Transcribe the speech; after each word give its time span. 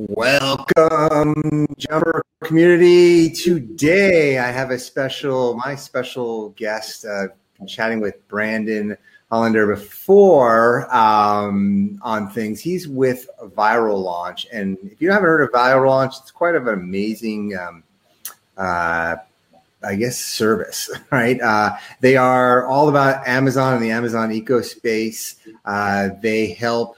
Welcome, 0.00 1.66
Jumper 1.76 2.22
community. 2.44 3.30
Today 3.30 4.38
I 4.38 4.46
have 4.46 4.70
a 4.70 4.78
special, 4.78 5.56
my 5.56 5.74
special 5.74 6.50
guest, 6.50 7.04
uh, 7.04 7.26
chatting 7.66 7.98
with 7.98 8.14
Brandon 8.28 8.96
Hollander 9.28 9.66
before 9.66 10.88
um, 10.94 11.98
on 12.02 12.30
things. 12.30 12.60
He's 12.60 12.86
with 12.86 13.28
Viral 13.42 14.00
Launch. 14.00 14.46
And 14.52 14.78
if 14.84 15.02
you 15.02 15.10
haven't 15.10 15.26
heard 15.26 15.42
of 15.42 15.50
Viral 15.50 15.88
Launch, 15.88 16.14
it's 16.20 16.30
quite 16.30 16.54
of 16.54 16.68
an 16.68 16.74
amazing, 16.74 17.58
um, 17.58 17.82
uh, 18.56 19.16
I 19.82 19.96
guess, 19.96 20.16
service, 20.16 20.96
right? 21.10 21.40
Uh, 21.40 21.76
they 21.98 22.16
are 22.16 22.68
all 22.68 22.88
about 22.88 23.26
Amazon 23.26 23.74
and 23.74 23.82
the 23.82 23.90
Amazon 23.90 24.30
ecospace. 24.30 25.34
Uh, 25.64 26.10
they 26.22 26.52
help, 26.52 26.96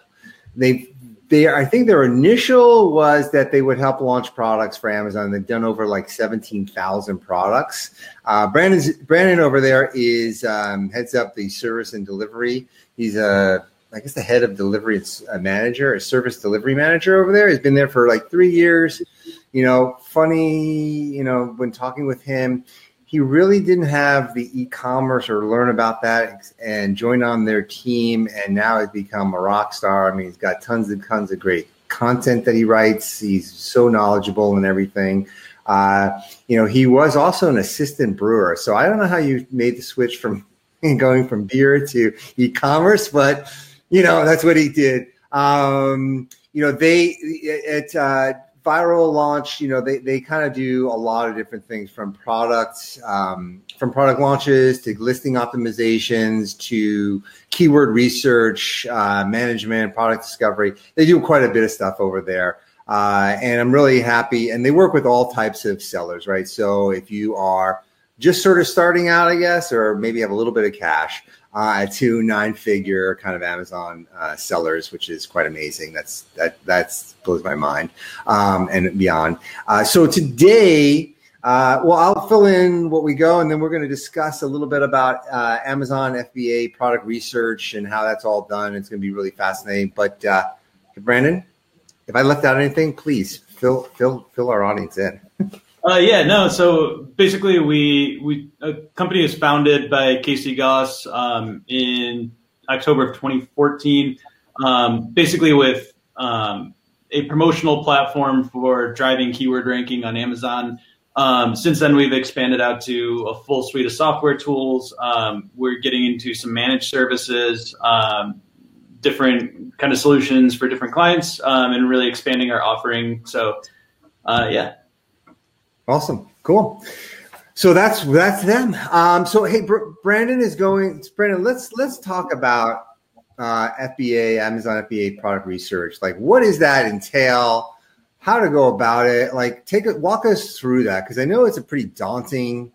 they 0.55 0.90
they 1.31 1.49
I 1.49 1.65
think 1.65 1.87
their 1.87 2.03
initial 2.03 2.93
was 2.93 3.31
that 3.31 3.53
they 3.53 3.63
would 3.63 3.79
help 3.79 4.01
launch 4.01 4.35
products 4.35 4.77
for 4.77 4.91
Amazon. 4.91 5.31
They've 5.31 5.47
done 5.47 5.65
over 5.65 5.87
like 5.87 6.11
seventeen 6.11 6.67
thousand 6.67 7.19
products. 7.19 7.95
Uh, 8.25 8.49
Brandon 8.49 9.41
over 9.41 9.61
there 9.61 9.91
is 9.95 10.45
um, 10.45 10.91
heads 10.91 11.15
up 11.15 11.35
the 11.35 11.49
service 11.49 11.95
and 11.95 12.05
delivery. 12.05 12.67
He's 12.97 13.17
a 13.17 13.65
I 13.93 14.01
guess 14.01 14.13
the 14.13 14.23
head 14.23 14.43
of 14.43 14.57
delivery 14.57 14.97
it's 14.97 15.23
a 15.29 15.39
manager, 15.39 15.95
a 15.95 16.01
service 16.01 16.41
delivery 16.41 16.75
manager 16.75 17.23
over 17.23 17.33
there. 17.33 17.49
He's 17.49 17.59
been 17.61 17.75
there 17.75 17.89
for 17.89 18.09
like 18.09 18.29
three 18.29 18.51
years. 18.51 19.01
You 19.53 19.65
know, 19.65 19.97
funny. 20.03 20.61
You 20.61 21.23
know, 21.23 21.55
when 21.57 21.71
talking 21.71 22.07
with 22.07 22.23
him, 22.23 22.65
he 23.11 23.19
really 23.19 23.59
didn't 23.59 23.87
have 23.87 24.35
the 24.35 24.49
e-commerce 24.55 25.29
or 25.29 25.45
learn 25.45 25.69
about 25.69 26.01
that 26.01 26.53
and 26.63 26.95
join 26.95 27.25
on 27.25 27.45
their 27.45 27.61
team 27.61 28.29
and 28.37 28.55
now 28.55 28.79
he's 28.79 28.89
become 28.91 29.35
a 29.35 29.41
rock 29.41 29.75
star. 29.75 30.13
I 30.13 30.15
mean 30.15 30.27
he's 30.27 30.37
got 30.37 30.63
tons 30.63 30.91
and 30.91 31.05
tons 31.05 31.33
of 31.33 31.41
great 31.41 31.67
content 31.89 32.45
that 32.45 32.55
he 32.55 32.65
writes. 32.65 33.19
He's 33.19 33.53
so 33.53 33.89
knowledgeable 33.89 34.57
and 34.57 34.65
everything. 34.65 35.27
Uh, 35.67 36.21
you 36.47 36.57
know 36.57 36.67
he 36.67 36.87
was 36.87 37.17
also 37.17 37.49
an 37.49 37.59
assistant 37.59 38.17
brewer. 38.17 38.55
So 38.57 38.77
i 38.77 38.87
don't 38.87 38.99
know 38.99 39.09
how 39.09 39.17
you 39.17 39.45
made 39.51 39.77
the 39.77 39.83
switch 39.83 40.19
from 40.19 40.47
going 40.97 41.27
from 41.27 41.47
beer 41.47 41.85
to 41.89 42.17
e-commerce 42.37 43.09
but 43.09 43.53
you 43.89 44.05
know 44.05 44.25
that's 44.25 44.45
what 44.45 44.57
he 44.57 44.69
did. 44.69 45.09
Um, 45.33 46.29
you 46.53 46.63
know 46.63 46.71
they 46.71 47.17
it 47.21 47.93
uh, 47.97 48.35
viral 48.65 49.13
launch 49.13 49.61
you 49.61 49.69
know 49.69 49.81
they, 49.81 49.99
they 49.99 50.21
kind 50.21 50.45
of 50.45 50.53
do 50.53 50.89
a 50.89 50.93
lot 50.93 51.29
of 51.29 51.37
different 51.37 51.65
things 51.65 51.91
from 51.91 52.13
products 52.13 53.01
um, 53.05 53.63
from 53.79 53.91
product 53.93 54.21
launches 54.21 54.81
to 54.83 54.95
listing 54.99 55.35
optimizations 55.35 56.59
to 56.59 57.23
keyword 57.51 57.91
research 57.91 58.87
uh, 58.87 59.25
management 59.25 59.95
product 59.95 60.23
discovery. 60.23 60.75
They 60.95 61.07
do 61.07 61.21
quite 61.21 61.43
a 61.43 61.49
bit 61.49 61.65
of 61.65 61.71
stuff 61.71 61.97
over 61.99 62.21
there. 62.21 62.59
Uh, 62.89 63.39
and 63.41 63.61
i'm 63.61 63.71
really 63.71 64.01
happy 64.01 64.51
and 64.51 64.67
they 64.67 64.73
work 64.73 64.93
with 64.93 65.07
all 65.07 65.31
types 65.31 65.65
of 65.65 65.81
sellers 65.81 66.27
right? 66.27 66.49
So 66.49 66.91
if 66.91 67.09
you 67.09 67.37
are 67.37 67.83
just 68.19 68.43
sort 68.43 68.59
of 68.59 68.67
starting 68.67 69.09
out 69.09 69.29
i 69.29 69.37
guess 69.37 69.73
or 69.73 69.95
maybe 69.97 70.21
have 70.21 70.31
a 70.31 70.35
little 70.35 70.53
bit 70.53 70.65
of 70.65 70.79
cash 70.79 71.23
uh, 71.53 71.87
to 71.87 72.23
nine 72.23 72.55
figure 72.55 73.17
kind 73.17 73.35
of 73.35 73.43
Amazon 73.43 74.07
uh, 74.17 74.37
sellers, 74.37 74.93
which 74.93 75.09
is 75.09 75.27
quite 75.27 75.47
amazing. 75.47 75.93
That's 75.93 76.23
that 76.37 76.63
that's 76.65 77.15
blows 77.25 77.43
my 77.43 77.55
mind 77.55 77.91
um, 78.27 78.69
and 78.71 78.97
beyond. 78.99 79.39
Uh, 79.67 79.83
so 79.83 80.07
today, 80.07 81.15
uh, 81.43 81.81
well, 81.85 81.99
I'll 81.99 82.29
fill 82.29 82.47
in 82.47 82.91
what 82.91 83.03
we 83.03 83.15
go, 83.15 83.41
and 83.41 83.51
then 83.51 83.61
we're 83.61 83.71
going 83.71 83.83
to 83.83 83.89
discuss 83.89 84.43
a 84.43 84.47
little 84.47 84.67
bit 84.67 84.83
about 84.83 85.23
uh, 85.31 85.59
Amazon 85.65 86.13
FBA 86.13 86.75
product 86.75 87.05
research 87.05 87.75
and 87.75 87.87
how 87.87 88.05
that's 88.05 88.25
all 88.25 88.43
done. 88.43 88.75
It's 88.75 88.89
going 88.89 89.01
to 89.01 89.07
be 89.07 89.13
really 89.13 89.31
fascinating. 89.31 89.93
But 89.97 90.25
uh, 90.25 90.51
Brandon, 90.99 91.45
if 92.07 92.15
I 92.15 92.23
left 92.23 92.45
out 92.45 92.57
anything, 92.57 92.93
please 92.93 93.39
fill 93.39 93.85
fill 93.95 94.29
fill 94.33 94.51
our 94.51 94.63
audience 94.63 94.99
in. 94.99 95.21
Uh, 95.89 95.97
yeah, 95.97 96.23
no. 96.23 96.49
So 96.49 97.05
basically, 97.17 97.59
we 97.59 98.21
we 98.23 98.51
a 98.61 98.75
company 98.95 99.25
is 99.25 99.35
founded 99.35 99.91
by 99.91 100.17
Casey 100.17 100.55
Gauss 100.55 101.07
um, 101.07 101.65
in 101.69 102.33
October 102.69 103.11
of 103.11 103.17
2014. 103.17 104.19
Um, 104.65 105.11
basically, 105.13 105.55
with 105.55 105.93
um, 106.17 106.75
a 107.13 107.23
promotional 107.27 107.83
platform 107.83 108.45
for 108.45 108.93
driving 108.93 109.33
keyword 109.33 109.67
ranking 109.67 110.05
on 110.05 110.17
Amazon. 110.17 110.79
Um, 111.17 111.57
since 111.57 111.81
then, 111.81 111.97
we've 111.97 112.13
expanded 112.13 112.61
out 112.61 112.83
to 112.83 113.27
a 113.29 113.43
full 113.45 113.63
suite 113.63 113.87
of 113.87 113.93
software 113.93 114.37
tools. 114.37 114.95
Um, 114.99 115.51
we're 115.57 115.79
getting 115.79 116.05
into 116.05 116.35
some 116.35 116.53
managed 116.53 116.85
services, 116.85 117.75
um, 117.81 118.41
different 119.01 119.77
kind 119.79 119.93
of 119.93 119.99
solutions 119.99 120.55
for 120.55 120.69
different 120.69 120.93
clients, 120.93 121.41
and 121.43 121.89
really 121.89 122.07
expanding 122.07 122.51
our 122.51 122.63
offering. 122.63 123.25
So, 123.25 123.61
uh, 124.27 124.49
yeah. 124.51 124.75
Awesome. 125.89 126.29
Cool. 126.43 126.85
So 127.55 127.75
that's 127.75 128.05
that's 128.05 128.43
them. 128.45 128.75
Um, 128.91 129.27
so 129.27 129.45
hey, 129.45 129.61
Br- 129.61 129.91
Brandon 130.03 130.41
is 130.41 130.55
going. 130.55 131.03
Brandon, 131.17 131.45
let's 131.45 131.73
let's 131.75 131.99
talk 131.99 132.33
about 132.33 132.87
uh, 133.39 133.71
FBA, 133.73 134.39
Amazon 134.39 134.83
FBA 134.85 135.19
product 135.19 135.47
research. 135.47 135.97
Like, 136.01 136.17
what 136.17 136.41
does 136.41 136.59
that 136.59 136.87
entail? 136.87 137.77
How 138.19 138.39
to 138.39 138.51
go 138.51 138.69
about 138.69 139.07
it? 139.07 139.35
Like, 139.35 139.65
take 139.65 139.87
it, 139.87 139.99
walk 139.99 140.27
us 140.27 140.59
through 140.59 140.85
that 140.85 141.05
because 141.05 141.19
I 141.19 141.25
know 141.25 141.47
it's 141.47 141.57
a 141.57 141.63
pretty 141.63 141.87
daunting 141.87 142.71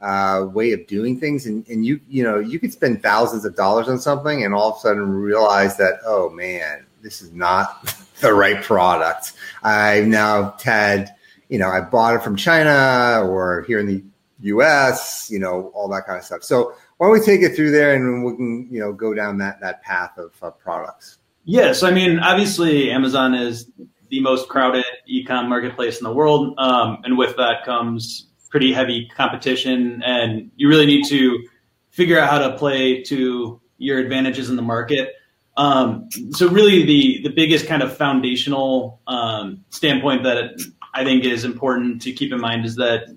uh, 0.00 0.46
way 0.52 0.72
of 0.72 0.86
doing 0.86 1.18
things, 1.18 1.46
and, 1.46 1.66
and 1.68 1.84
you 1.84 2.00
you 2.08 2.22
know 2.22 2.38
you 2.38 2.58
could 2.58 2.72
spend 2.72 3.02
thousands 3.02 3.44
of 3.44 3.56
dollars 3.56 3.88
on 3.88 3.98
something 3.98 4.44
and 4.44 4.54
all 4.54 4.72
of 4.72 4.76
a 4.76 4.80
sudden 4.80 5.10
realize 5.10 5.76
that 5.76 6.00
oh 6.04 6.30
man, 6.30 6.86
this 7.02 7.22
is 7.22 7.32
not 7.32 7.94
the 8.20 8.32
right 8.32 8.62
product. 8.62 9.32
I've 9.62 10.06
now 10.06 10.56
had 10.62 11.14
you 11.50 11.58
know, 11.58 11.68
I 11.68 11.80
bought 11.80 12.14
it 12.14 12.22
from 12.22 12.36
China 12.36 13.22
or 13.28 13.64
here 13.66 13.80
in 13.80 13.86
the 13.86 14.02
US, 14.42 15.28
you 15.30 15.38
know, 15.38 15.70
all 15.74 15.88
that 15.88 16.06
kind 16.06 16.18
of 16.18 16.24
stuff. 16.24 16.44
So 16.44 16.72
why 16.96 17.08
don't 17.08 17.12
we 17.12 17.20
take 17.20 17.42
it 17.42 17.54
through 17.54 17.72
there 17.72 17.94
and 17.94 18.24
we 18.24 18.36
can, 18.36 18.68
you 18.70 18.80
know, 18.80 18.92
go 18.92 19.12
down 19.12 19.38
that, 19.38 19.60
that 19.60 19.82
path 19.82 20.16
of 20.16 20.32
uh, 20.42 20.50
products? 20.50 21.18
Yes. 21.44 21.82
I 21.82 21.90
mean, 21.90 22.20
obviously 22.20 22.90
Amazon 22.90 23.34
is 23.34 23.68
the 24.08 24.20
most 24.20 24.48
crowded 24.48 24.84
e-com 25.06 25.48
marketplace 25.48 25.98
in 25.98 26.04
the 26.04 26.12
world. 26.12 26.54
Um, 26.58 26.98
and 27.04 27.18
with 27.18 27.36
that 27.36 27.64
comes 27.64 28.28
pretty 28.48 28.72
heavy 28.72 29.10
competition 29.16 30.02
and 30.04 30.50
you 30.56 30.68
really 30.68 30.86
need 30.86 31.06
to 31.08 31.46
figure 31.90 32.18
out 32.18 32.30
how 32.30 32.38
to 32.38 32.56
play 32.56 33.02
to 33.02 33.60
your 33.78 33.98
advantages 33.98 34.50
in 34.50 34.56
the 34.56 34.62
market. 34.62 35.14
Um, 35.56 36.08
so 36.30 36.48
really 36.48 36.84
the, 36.84 37.20
the 37.24 37.30
biggest 37.30 37.66
kind 37.66 37.82
of 37.82 37.96
foundational 37.96 39.00
um, 39.06 39.64
standpoint 39.70 40.22
that 40.22 40.54
I 41.00 41.04
think 41.04 41.24
is 41.24 41.44
important 41.46 42.02
to 42.02 42.12
keep 42.12 42.30
in 42.30 42.40
mind 42.40 42.66
is 42.66 42.76
that 42.76 43.16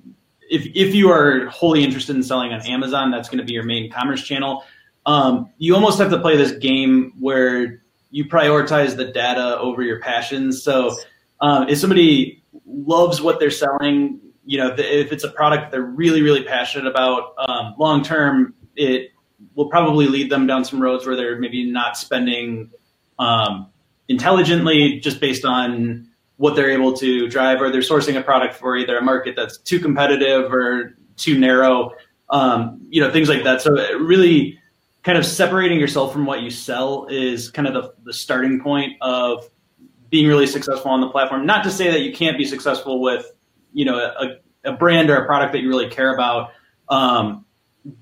if, 0.49 0.66
if 0.73 0.95
you 0.95 1.09
are 1.09 1.47
wholly 1.47 1.83
interested 1.83 2.16
in 2.16 2.23
selling 2.23 2.53
on 2.53 2.61
Amazon, 2.61 3.11
that's 3.11 3.27
going 3.27 3.39
to 3.39 3.44
be 3.44 3.51
your 3.51 3.63
main 3.63 3.91
commerce 3.91 4.23
channel. 4.23 4.63
Um, 5.05 5.49
you 5.57 5.75
almost 5.75 5.99
have 5.99 6.09
to 6.11 6.19
play 6.19 6.38
this 6.38 6.53
game 6.53 7.11
where 7.19 7.83
you 8.09 8.23
prioritize 8.23 8.95
the 8.95 9.05
data 9.05 9.59
over 9.59 9.81
your 9.81 9.99
passions. 9.99 10.63
So 10.63 10.95
um, 11.41 11.67
if 11.67 11.77
somebody 11.77 12.41
loves 12.66 13.19
what 13.19 13.39
they're 13.39 13.51
selling, 13.51 14.22
you 14.45 14.57
know, 14.57 14.73
if 14.77 15.11
it's 15.11 15.25
a 15.25 15.29
product 15.29 15.72
they're 15.72 15.81
really, 15.81 16.22
really 16.22 16.43
passionate 16.43 16.88
about, 16.88 17.33
um, 17.38 17.75
long 17.77 18.01
term, 18.01 18.53
it 18.77 19.11
will 19.55 19.67
probably 19.67 20.07
lead 20.07 20.31
them 20.31 20.47
down 20.47 20.63
some 20.63 20.81
roads 20.81 21.05
where 21.05 21.17
they're 21.17 21.38
maybe 21.38 21.69
not 21.69 21.97
spending 21.97 22.72
um, 23.19 23.67
intelligently 24.07 25.01
just 25.01 25.19
based 25.19 25.43
on 25.43 26.07
what 26.43 26.57
they're 26.57 26.71
able 26.79 26.91
to 26.91 27.29
drive, 27.29 27.61
or 27.61 27.71
they're 27.71 27.89
sourcing 27.93 28.19
a 28.19 28.21
product 28.21 28.53
for 28.53 28.75
either 28.75 28.97
a 28.97 29.01
market 29.01 29.33
that's 29.33 29.57
too 29.59 29.79
competitive 29.79 30.51
or 30.51 30.97
too 31.15 31.39
narrow, 31.39 31.91
um, 32.29 32.85
you 32.89 32.99
know, 33.01 33.09
things 33.09 33.29
like 33.29 33.43
that. 33.45 33.61
So 33.61 33.71
really 33.97 34.59
kind 35.03 35.17
of 35.17 35.25
separating 35.25 35.79
yourself 35.79 36.11
from 36.11 36.25
what 36.25 36.41
you 36.41 36.49
sell 36.49 37.07
is 37.09 37.49
kind 37.49 37.65
of 37.65 37.73
the, 37.73 37.93
the 38.03 38.11
starting 38.11 38.61
point 38.61 38.91
of 38.99 39.49
being 40.09 40.28
really 40.28 40.45
successful 40.45 40.91
on 40.91 40.99
the 40.99 41.09
platform. 41.09 41.45
Not 41.45 41.63
to 41.63 41.72
say 41.72 41.90
that 41.91 42.01
you 42.01 42.11
can't 42.11 42.37
be 42.37 42.43
successful 42.43 43.01
with, 43.01 43.25
you 43.72 43.85
know, 43.85 43.97
a, 43.97 44.25
a 44.66 44.73
brand 44.73 45.09
or 45.09 45.16
a 45.16 45.25
product 45.25 45.53
that 45.53 45.61
you 45.61 45.69
really 45.69 45.89
care 45.89 46.13
about. 46.13 46.49
Um, 46.89 47.46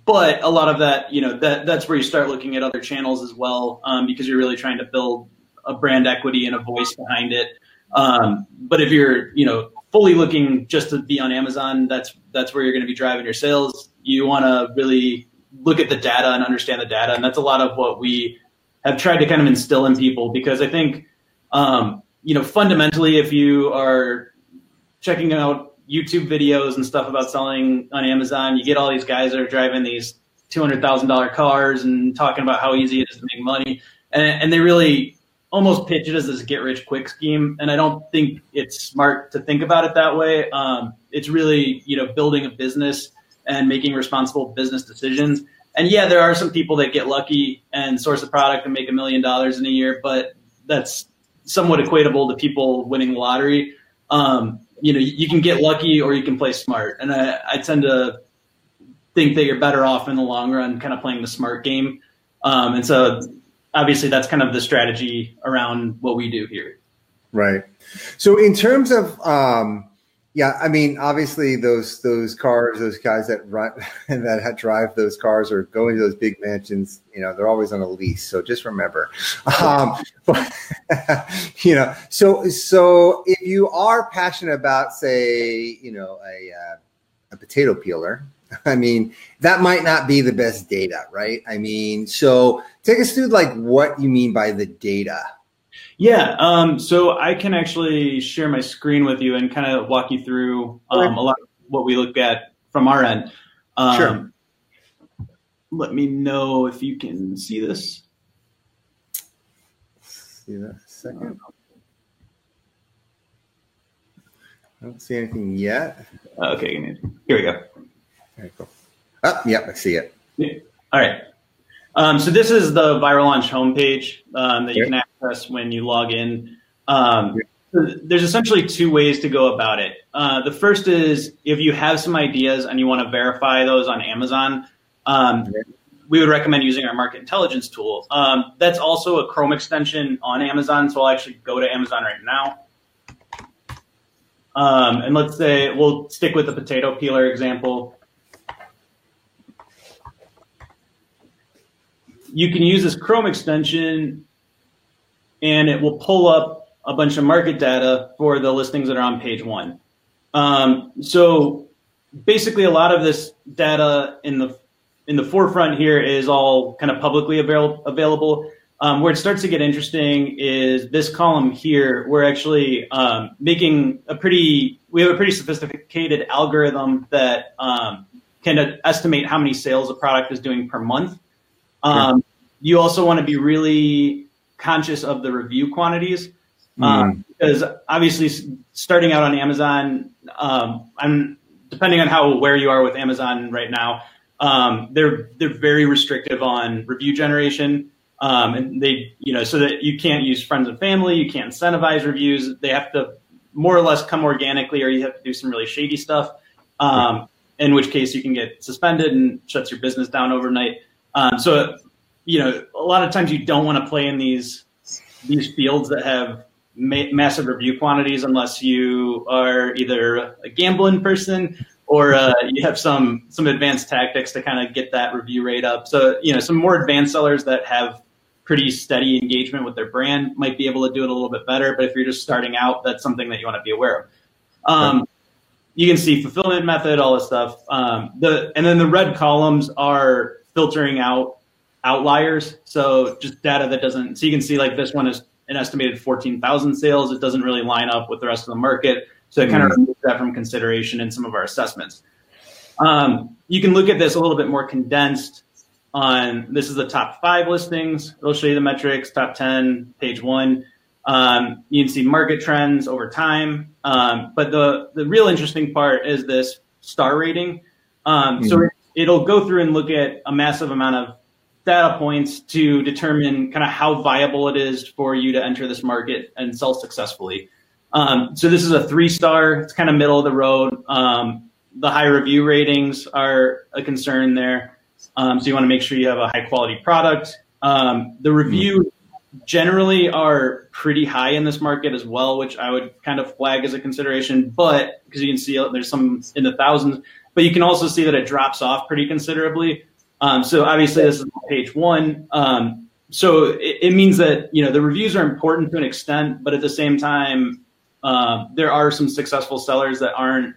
but 0.05 0.43
a 0.43 0.49
lot 0.49 0.67
of 0.67 0.79
that, 0.79 1.13
you 1.13 1.21
know, 1.21 1.37
that 1.37 1.67
that's 1.67 1.87
where 1.87 1.95
you 1.95 2.03
start 2.03 2.27
looking 2.27 2.55
at 2.55 2.63
other 2.63 2.81
channels 2.81 3.21
as 3.21 3.35
well, 3.35 3.81
um, 3.83 4.07
because 4.07 4.27
you're 4.27 4.39
really 4.39 4.57
trying 4.57 4.79
to 4.79 4.85
build 4.85 5.29
a 5.63 5.75
brand 5.75 6.07
equity 6.07 6.47
and 6.47 6.55
a 6.55 6.59
voice 6.59 6.95
behind 6.95 7.33
it. 7.33 7.47
Um, 7.93 8.47
but 8.51 8.81
if 8.81 8.91
you're, 8.91 9.35
you 9.35 9.45
know, 9.45 9.71
fully 9.91 10.13
looking 10.13 10.67
just 10.67 10.89
to 10.91 11.01
be 11.01 11.19
on 11.19 11.31
Amazon, 11.31 11.87
that's 11.87 12.15
that's 12.31 12.53
where 12.53 12.63
you're 12.63 12.73
going 12.73 12.81
to 12.83 12.87
be 12.87 12.95
driving 12.95 13.25
your 13.25 13.33
sales. 13.33 13.89
You 14.03 14.25
want 14.25 14.45
to 14.45 14.73
really 14.75 15.27
look 15.61 15.79
at 15.79 15.89
the 15.89 15.97
data 15.97 16.29
and 16.29 16.43
understand 16.43 16.81
the 16.81 16.85
data, 16.85 17.13
and 17.13 17.23
that's 17.23 17.37
a 17.37 17.41
lot 17.41 17.61
of 17.61 17.77
what 17.77 17.99
we 17.99 18.39
have 18.85 18.97
tried 18.97 19.17
to 19.17 19.25
kind 19.25 19.41
of 19.41 19.47
instill 19.47 19.85
in 19.85 19.95
people 19.95 20.31
because 20.31 20.61
I 20.61 20.67
think, 20.67 21.05
um, 21.51 22.01
you 22.23 22.33
know, 22.33 22.43
fundamentally, 22.43 23.19
if 23.19 23.31
you 23.33 23.71
are 23.73 24.33
checking 25.01 25.33
out 25.33 25.75
YouTube 25.89 26.27
videos 26.27 26.75
and 26.75 26.85
stuff 26.85 27.07
about 27.07 27.29
selling 27.29 27.89
on 27.91 28.05
Amazon, 28.05 28.57
you 28.57 28.63
get 28.63 28.77
all 28.77 28.89
these 28.89 29.05
guys 29.05 29.31
that 29.31 29.39
are 29.41 29.47
driving 29.47 29.83
these 29.83 30.15
two 30.49 30.61
hundred 30.61 30.81
thousand 30.81 31.09
dollar 31.09 31.29
cars 31.29 31.83
and 31.83 32.15
talking 32.15 32.43
about 32.43 32.59
how 32.59 32.75
easy 32.75 33.01
it 33.01 33.07
is 33.11 33.17
to 33.17 33.27
make 33.33 33.43
money, 33.43 33.81
and, 34.11 34.23
and 34.23 34.53
they 34.53 34.59
really 34.59 35.17
almost 35.51 35.87
pitch 35.87 36.07
it 36.07 36.15
as 36.15 36.27
this 36.27 36.41
get 36.41 36.57
rich 36.57 36.85
quick 36.85 37.07
scheme, 37.09 37.57
and 37.59 37.69
I 37.69 37.75
don't 37.75 38.09
think 38.11 38.41
it's 38.53 38.81
smart 38.81 39.31
to 39.33 39.39
think 39.39 39.61
about 39.61 39.85
it 39.85 39.93
that 39.93 40.15
way. 40.15 40.49
Um, 40.51 40.93
it's 41.11 41.29
really 41.29 41.83
you 41.85 41.97
know 41.97 42.11
building 42.13 42.45
a 42.45 42.49
business 42.49 43.09
and 43.45 43.67
making 43.67 43.93
responsible 43.93 44.47
business 44.47 44.83
decisions. 44.83 45.41
And 45.75 45.89
yeah, 45.89 46.07
there 46.07 46.19
are 46.19 46.35
some 46.35 46.51
people 46.51 46.75
that 46.77 46.93
get 46.93 47.07
lucky 47.07 47.63
and 47.71 47.99
source 47.99 48.23
a 48.23 48.27
product 48.27 48.65
and 48.65 48.73
make 48.73 48.89
a 48.89 48.91
million 48.91 49.21
dollars 49.21 49.57
in 49.57 49.65
a 49.65 49.69
year, 49.69 49.99
but 50.03 50.33
that's 50.65 51.07
somewhat 51.43 51.79
equatable 51.79 52.29
to 52.29 52.35
people 52.35 52.87
winning 52.87 53.13
the 53.13 53.19
lottery. 53.19 53.75
Um, 54.09 54.59
you 54.81 54.93
know, 54.93 54.99
you 54.99 55.29
can 55.29 55.41
get 55.41 55.61
lucky 55.61 56.01
or 56.01 56.13
you 56.13 56.23
can 56.23 56.37
play 56.37 56.53
smart, 56.53 56.97
and 56.99 57.13
I, 57.13 57.39
I 57.53 57.57
tend 57.57 57.83
to 57.83 58.19
think 59.13 59.35
that 59.35 59.45
you're 59.45 59.59
better 59.59 59.85
off 59.85 60.07
in 60.07 60.15
the 60.15 60.21
long 60.21 60.51
run, 60.51 60.79
kind 60.79 60.93
of 60.93 61.01
playing 61.01 61.21
the 61.21 61.27
smart 61.27 61.63
game. 61.63 61.99
Um, 62.43 62.75
and 62.75 62.85
so 62.85 63.21
obviously 63.73 64.09
that's 64.09 64.27
kind 64.27 64.41
of 64.41 64.53
the 64.53 64.61
strategy 64.61 65.37
around 65.45 65.97
what 66.01 66.15
we 66.15 66.29
do 66.29 66.45
here. 66.47 66.79
Right. 67.31 67.63
So 68.17 68.37
in 68.37 68.53
terms 68.53 68.91
of, 68.91 69.19
um, 69.21 69.87
yeah, 70.33 70.57
I 70.61 70.69
mean, 70.69 70.97
obviously 70.97 71.57
those 71.57 72.01
those 72.01 72.35
cars, 72.35 72.79
those 72.79 72.97
guys 72.97 73.27
that 73.27 73.41
run 73.49 73.71
and 74.07 74.25
that 74.25 74.57
drive 74.57 74.95
those 74.95 75.17
cars 75.17 75.51
or 75.51 75.63
go 75.63 75.89
into 75.89 76.01
those 76.01 76.15
big 76.15 76.37
mansions, 76.39 77.01
you 77.13 77.21
know, 77.21 77.35
they're 77.35 77.49
always 77.49 77.73
on 77.73 77.81
a 77.81 77.87
lease. 77.87 78.23
So 78.23 78.41
just 78.41 78.63
remember, 78.63 79.09
um, 79.61 80.01
but 80.25 80.53
you 81.63 81.75
know, 81.75 81.93
so 82.09 82.47
so 82.47 83.23
if 83.25 83.41
you 83.41 83.69
are 83.71 84.09
passionate 84.11 84.53
about, 84.53 84.93
say, 84.93 85.77
you 85.81 85.91
know, 85.91 86.19
a 86.25 86.51
uh, 86.53 86.75
a 87.33 87.37
potato 87.37 87.73
peeler, 87.73 88.23
I 88.65 88.75
mean, 88.75 89.13
that 89.39 89.61
might 89.61 89.83
not 89.83 90.07
be 90.07 90.21
the 90.21 90.33
best 90.33 90.69
data, 90.69 91.05
right? 91.11 91.41
I 91.47 91.57
mean, 91.57 92.07
so 92.07 92.63
take 92.83 92.99
us 92.99 93.13
through 93.13 93.27
like 93.27 93.53
what 93.55 93.99
you 93.99 94.09
mean 94.09 94.33
by 94.33 94.51
the 94.51 94.65
data. 94.65 95.19
Yeah, 95.97 96.35
um, 96.39 96.79
so 96.79 97.19
I 97.19 97.35
can 97.35 97.53
actually 97.53 98.19
share 98.19 98.49
my 98.49 98.59
screen 98.59 99.05
with 99.05 99.21
you 99.21 99.35
and 99.35 99.53
kind 99.53 99.71
of 99.71 99.87
walk 99.87 100.11
you 100.11 100.23
through 100.23 100.81
um, 100.89 101.17
a 101.17 101.21
lot 101.21 101.35
of 101.41 101.47
what 101.67 101.85
we 101.85 101.95
look 101.95 102.17
at 102.17 102.53
from 102.71 102.87
our 102.87 103.03
end. 103.03 103.31
Um, 103.77 103.97
sure. 103.97 104.33
Let 105.69 105.93
me 105.93 106.07
know 106.07 106.65
if 106.65 106.81
you 106.83 106.97
can 106.97 107.37
see 107.37 107.65
this. 107.65 108.03
See 110.01 110.55
that 110.57 110.79
second. 110.87 111.39
I 114.81 114.85
don't 114.85 114.99
see 114.99 115.17
anything 115.17 115.55
yet. 115.55 116.05
Okay, 116.39 116.97
here 117.27 117.37
we 117.37 117.43
go. 117.43 117.61
Oh, 119.23 119.41
yep, 119.45 119.67
I 119.67 119.73
see 119.73 119.95
it. 119.95 120.13
Yeah. 120.37 120.59
All 120.91 120.99
right. 120.99 121.21
Um, 121.95 122.19
so 122.19 122.31
this 122.31 122.51
is 122.51 122.73
the 122.73 122.99
Viral 122.99 123.25
Launch 123.25 123.49
homepage 123.49 124.19
um, 124.33 124.65
that 124.65 124.75
you 124.75 124.85
can 124.85 124.93
access 124.93 125.49
when 125.49 125.71
you 125.71 125.85
log 125.85 126.11
in. 126.11 126.57
Um, 126.87 127.35
there's 127.73 128.23
essentially 128.23 128.65
two 128.65 128.91
ways 128.91 129.19
to 129.21 129.29
go 129.29 129.53
about 129.53 129.79
it. 129.79 129.97
Uh, 130.13 130.41
the 130.41 130.51
first 130.51 130.87
is 130.87 131.33
if 131.45 131.59
you 131.59 131.73
have 131.73 131.99
some 131.99 132.15
ideas 132.15 132.65
and 132.65 132.79
you 132.79 132.87
want 132.87 133.05
to 133.05 133.09
verify 133.09 133.63
those 133.65 133.87
on 133.87 134.01
Amazon, 134.01 134.67
um, 135.05 135.45
we 136.09 136.19
would 136.19 136.29
recommend 136.29 136.63
using 136.63 136.85
our 136.85 136.93
market 136.93 137.21
intelligence 137.21 137.69
tool. 137.69 138.05
Um, 138.11 138.53
that's 138.57 138.79
also 138.79 139.19
a 139.19 139.27
Chrome 139.27 139.53
extension 139.53 140.19
on 140.21 140.41
Amazon, 140.41 140.89
so 140.89 141.01
I'll 141.01 141.07
actually 141.07 141.35
go 141.43 141.59
to 141.59 141.73
Amazon 141.73 142.03
right 142.03 142.21
now. 142.23 142.59
Um, 144.53 144.97
and 144.97 145.15
let's 145.15 145.37
say 145.37 145.73
we'll 145.73 146.09
stick 146.09 146.35
with 146.35 146.47
the 146.47 146.53
potato 146.53 146.95
peeler 146.95 147.27
example. 147.29 147.97
You 152.33 152.51
can 152.51 152.63
use 152.63 152.83
this 152.83 152.95
Chrome 152.95 153.25
extension 153.25 154.25
and 155.41 155.69
it 155.69 155.81
will 155.81 155.97
pull 155.97 156.27
up 156.27 156.75
a 156.85 156.93
bunch 156.93 157.17
of 157.17 157.23
market 157.23 157.59
data 157.59 158.11
for 158.17 158.39
the 158.39 158.51
listings 158.51 158.87
that 158.87 158.97
are 158.97 159.01
on 159.01 159.19
page 159.19 159.43
one. 159.43 159.79
Um, 160.33 160.91
so 161.01 161.67
basically, 162.25 162.63
a 162.63 162.71
lot 162.71 162.93
of 162.93 163.03
this 163.03 163.31
data 163.55 164.19
in 164.23 164.37
the 164.37 164.57
in 165.07 165.15
the 165.15 165.23
forefront 165.23 165.77
here 165.77 165.99
is 165.99 166.29
all 166.29 166.75
kind 166.75 166.91
of 166.91 167.01
publicly 167.01 167.39
avail- 167.39 167.83
available. 167.85 168.51
Um, 168.79 169.01
where 169.01 169.13
it 169.13 169.17
starts 169.17 169.43
to 169.43 169.47
get 169.47 169.61
interesting 169.61 170.39
is 170.39 170.89
this 170.89 171.13
column 171.15 171.51
here. 171.51 172.07
We're 172.07 172.23
actually 172.23 172.89
um, 172.89 173.35
making 173.39 173.99
a 174.07 174.15
pretty 174.15 174.79
we 174.89 175.03
have 175.03 175.11
a 175.11 175.15
pretty 175.15 175.33
sophisticated 175.33 176.25
algorithm 176.29 177.05
that 177.11 177.53
um, 177.59 178.07
can 178.43 178.79
estimate 178.83 179.27
how 179.27 179.37
many 179.37 179.53
sales 179.53 179.91
a 179.91 179.93
product 179.93 180.31
is 180.31 180.39
doing 180.39 180.67
per 180.67 180.79
month. 180.79 181.19
Um, 181.83 182.23
You 182.59 182.79
also 182.79 183.05
want 183.05 183.19
to 183.19 183.25
be 183.25 183.37
really 183.37 184.27
conscious 184.57 185.03
of 185.03 185.23
the 185.23 185.31
review 185.31 185.73
quantities 185.73 186.29
mm. 186.79 186.83
um, 186.83 187.25
because 187.27 187.63
obviously 187.89 188.29
starting 188.73 189.11
out 189.11 189.23
on 189.23 189.35
Amazon, 189.35 190.11
um, 190.37 190.91
I'm 190.97 191.37
depending 191.69 191.99
on 191.99 192.07
how 192.07 192.31
aware 192.31 192.55
you 192.55 192.69
are 192.69 192.83
with 192.83 192.95
Amazon 192.95 193.51
right 193.51 193.71
now. 193.71 194.03
Um, 194.39 194.89
they're 194.91 195.29
they're 195.37 195.53
very 195.53 195.85
restrictive 195.85 196.41
on 196.41 196.85
review 196.85 197.15
generation, 197.15 197.91
um, 198.19 198.53
and 198.55 198.81
they 198.81 199.13
you 199.19 199.33
know 199.33 199.43
so 199.43 199.59
that 199.59 199.83
you 199.83 199.97
can't 199.99 200.23
use 200.23 200.43
friends 200.43 200.67
and 200.67 200.79
family, 200.79 201.15
you 201.15 201.31
can't 201.31 201.51
incentivize 201.51 202.05
reviews. 202.05 202.57
They 202.59 202.69
have 202.69 202.91
to 202.93 203.13
more 203.53 203.75
or 203.75 203.81
less 203.81 204.05
come 204.05 204.23
organically, 204.23 204.81
or 204.81 204.89
you 204.89 205.01
have 205.01 205.15
to 205.15 205.23
do 205.23 205.33
some 205.33 205.49
really 205.49 205.65
shady 205.65 205.97
stuff. 205.97 206.31
Um, 206.79 207.27
in 207.59 207.75
which 207.75 207.91
case 207.91 208.15
you 208.15 208.23
can 208.23 208.33
get 208.33 208.63
suspended 208.63 209.13
and 209.13 209.39
shuts 209.45 209.69
your 209.69 209.79
business 209.79 210.09
down 210.09 210.31
overnight. 210.31 210.77
Um, 211.15 211.39
so, 211.39 211.77
you 212.25 212.39
know, 212.39 212.65
a 212.75 212.83
lot 212.83 213.03
of 213.03 213.11
times 213.11 213.31
you 213.31 213.45
don't 213.45 213.65
want 213.65 213.83
to 213.83 213.89
play 213.89 214.07
in 214.07 214.17
these 214.17 214.65
these 215.27 215.53
fields 215.53 215.89
that 215.89 216.03
have 216.03 216.45
ma- 216.75 217.11
massive 217.11 217.45
review 217.45 217.77
quantities 217.77 218.23
unless 218.23 218.61
you 218.61 219.25
are 219.29 219.73
either 219.75 220.35
a 220.43 220.49
gambling 220.49 221.01
person 221.01 221.63
or 221.87 222.13
uh, 222.13 222.33
you 222.49 222.63
have 222.63 222.79
some 222.79 223.23
some 223.29 223.47
advanced 223.47 223.89
tactics 223.89 224.31
to 224.31 224.41
kind 224.41 224.65
of 224.65 224.73
get 224.73 224.91
that 224.91 225.13
review 225.13 225.43
rate 225.43 225.65
up. 225.65 225.87
So, 225.87 226.17
you 226.21 226.33
know, 226.33 226.39
some 226.39 226.55
more 226.55 226.81
advanced 226.81 227.11
sellers 227.11 227.43
that 227.43 227.65
have 227.65 228.01
pretty 228.43 228.71
steady 228.71 229.17
engagement 229.17 229.65
with 229.65 229.75
their 229.75 229.89
brand 229.89 230.35
might 230.37 230.57
be 230.57 230.67
able 230.67 230.87
to 230.87 230.93
do 230.93 231.03
it 231.03 231.09
a 231.09 231.13
little 231.13 231.29
bit 231.29 231.45
better. 231.45 231.75
But 231.75 231.85
if 231.85 231.95
you're 231.95 232.05
just 232.05 232.21
starting 232.21 232.55
out, 232.55 232.83
that's 232.83 233.03
something 233.03 233.29
that 233.29 233.39
you 233.39 233.45
want 233.45 233.57
to 233.57 233.61
be 233.61 233.71
aware 233.71 233.99
of. 233.99 234.05
Um, 234.65 235.07
you 235.75 235.87
can 235.87 235.97
see 235.97 236.21
fulfillment 236.21 236.65
method, 236.65 236.99
all 236.99 237.13
this 237.15 237.27
stuff. 237.27 237.63
Um, 237.69 238.11
the 238.19 238.51
and 238.55 238.65
then 238.65 238.77
the 238.77 238.87
red 238.87 239.15
columns 239.15 239.69
are 239.71 240.37
filtering 240.53 240.99
out 240.99 241.37
outliers. 241.83 242.57
So 242.63 243.17
just 243.19 243.41
data 243.41 243.67
that 243.67 243.81
doesn't, 243.81 244.17
so 244.17 244.25
you 244.25 244.31
can 244.31 244.41
see 244.41 244.57
like 244.57 244.75
this 244.75 244.93
one 244.93 245.07
is 245.07 245.23
an 245.49 245.57
estimated 245.57 245.99
14,000 245.99 246.75
sales. 246.75 247.11
It 247.11 247.19
doesn't 247.19 247.41
really 247.41 247.63
line 247.63 247.89
up 247.89 248.09
with 248.09 248.21
the 248.21 248.27
rest 248.27 248.47
of 248.47 248.53
the 248.53 248.59
market. 248.59 249.07
So 249.29 249.41
it 249.41 249.49
kind 249.49 249.63
of 249.63 249.71
mm-hmm. 249.71 249.81
removes 249.81 249.99
that 250.03 250.17
from 250.17 250.33
consideration 250.33 251.01
in 251.01 251.11
some 251.11 251.25
of 251.25 251.33
our 251.33 251.43
assessments. 251.43 252.03
Um, 252.79 253.37
you 253.47 253.61
can 253.61 253.73
look 253.73 253.89
at 253.89 253.99
this 253.99 254.15
a 254.15 254.19
little 254.19 254.37
bit 254.37 254.47
more 254.47 254.67
condensed 254.67 255.43
on, 255.93 256.47
this 256.53 256.69
is 256.69 256.75
the 256.75 256.87
top 256.87 257.19
five 257.21 257.47
listings. 257.47 258.15
It'll 258.19 258.33
show 258.33 258.47
you 258.47 258.55
the 258.55 258.61
metrics, 258.61 259.11
top 259.11 259.35
10, 259.35 259.93
page 259.99 260.21
one. 260.21 260.65
Um, 261.05 261.63
you 261.69 261.83
can 261.83 261.91
see 261.91 262.03
market 262.03 262.41
trends 262.41 262.87
over 262.87 263.09
time. 263.09 263.73
Um, 263.83 264.33
but 264.35 264.51
the, 264.51 264.91
the 264.93 265.05
real 265.05 265.27
interesting 265.27 265.73
part 265.73 266.05
is 266.05 266.25
this 266.25 266.59
star 266.81 267.17
rating. 267.17 267.61
Um, 268.05 268.39
mm-hmm. 268.39 268.47
So 268.47 268.69
it'll 268.95 269.25
go 269.25 269.45
through 269.45 269.61
and 269.61 269.73
look 269.73 269.89
at 269.89 270.21
a 270.25 270.31
massive 270.31 270.71
amount 270.71 270.95
of 270.95 271.15
data 271.65 271.97
points 271.97 272.39
to 272.39 272.81
determine 272.83 273.51
kind 273.51 273.63
of 273.63 273.69
how 273.69 274.01
viable 274.01 274.49
it 274.49 274.57
is 274.57 274.87
for 274.87 275.13
you 275.15 275.31
to 275.31 275.43
enter 275.43 275.67
this 275.67 275.83
market 275.83 276.33
and 276.37 276.57
sell 276.57 276.73
successfully. 276.73 277.49
Um, 277.93 278.35
so 278.35 278.49
this 278.49 278.63
is 278.63 278.71
a 278.71 278.87
three 278.87 279.09
star. 279.09 279.53
It's 279.55 279.73
kind 279.73 279.89
of 279.89 279.95
middle 279.95 280.17
of 280.17 280.23
the 280.23 280.31
road. 280.31 280.83
Um, 280.87 281.49
the 281.75 281.89
high 281.89 282.05
review 282.05 282.45
ratings 282.45 283.07
are 283.07 283.67
a 283.73 283.81
concern 283.81 284.33
there. 284.33 284.77
Um, 285.17 285.39
so 285.39 285.47
you 285.47 285.53
want 285.53 285.63
to 285.63 285.67
make 285.67 285.81
sure 285.81 285.97
you 285.97 286.07
have 286.07 286.17
a 286.17 286.27
high 286.27 286.45
quality 286.47 286.79
product. 286.83 287.37
Um, 287.61 288.17
the 288.21 288.31
review 288.31 288.91
generally 289.45 290.09
are 290.09 290.67
pretty 290.71 291.05
high 291.05 291.29
in 291.29 291.43
this 291.43 291.61
market 291.61 291.93
as 291.93 292.05
well, 292.05 292.37
which 292.37 292.57
I 292.57 292.69
would 292.69 292.93
kind 293.03 293.19
of 293.19 293.35
flag 293.35 293.63
as 293.63 293.73
a 293.73 293.79
consideration. 293.79 294.49
But 294.49 295.03
because 295.05 295.21
you 295.21 295.29
can 295.29 295.37
see 295.37 295.57
there's 295.71 295.89
some 295.89 296.23
in 296.35 296.43
the 296.43 296.55
thousands, 296.57 297.03
but 297.33 297.43
you 297.43 297.51
can 297.51 297.61
also 297.61 297.87
see 297.87 298.03
that 298.03 298.13
it 298.13 298.27
drops 298.27 298.61
off 298.61 298.87
pretty 298.87 299.07
considerably. 299.07 299.83
Um, 300.21 300.43
so 300.43 300.63
obviously 300.63 301.03
this 301.03 301.19
is 301.19 301.25
page 301.49 301.73
one. 301.73 302.27
Um, 302.31 302.87
so 303.09 303.45
it, 303.45 303.77
it, 303.81 303.93
means 303.93 304.17
that 304.17 304.53
you 304.53 304.63
know 304.63 304.71
the 304.71 304.81
reviews 304.81 305.15
are 305.15 305.29
important 305.29 305.71
to 305.71 305.77
an 305.77 305.83
extent, 305.83 306.43
but 306.43 306.53
at 306.53 306.61
the 306.61 306.69
same 306.69 306.97
time, 306.97 307.61
uh, 308.03 308.45
there 308.53 308.71
are 308.71 308.91
some 308.91 309.09
successful 309.09 309.59
sellers 309.59 309.99
that 309.99 310.13
aren't 310.13 310.55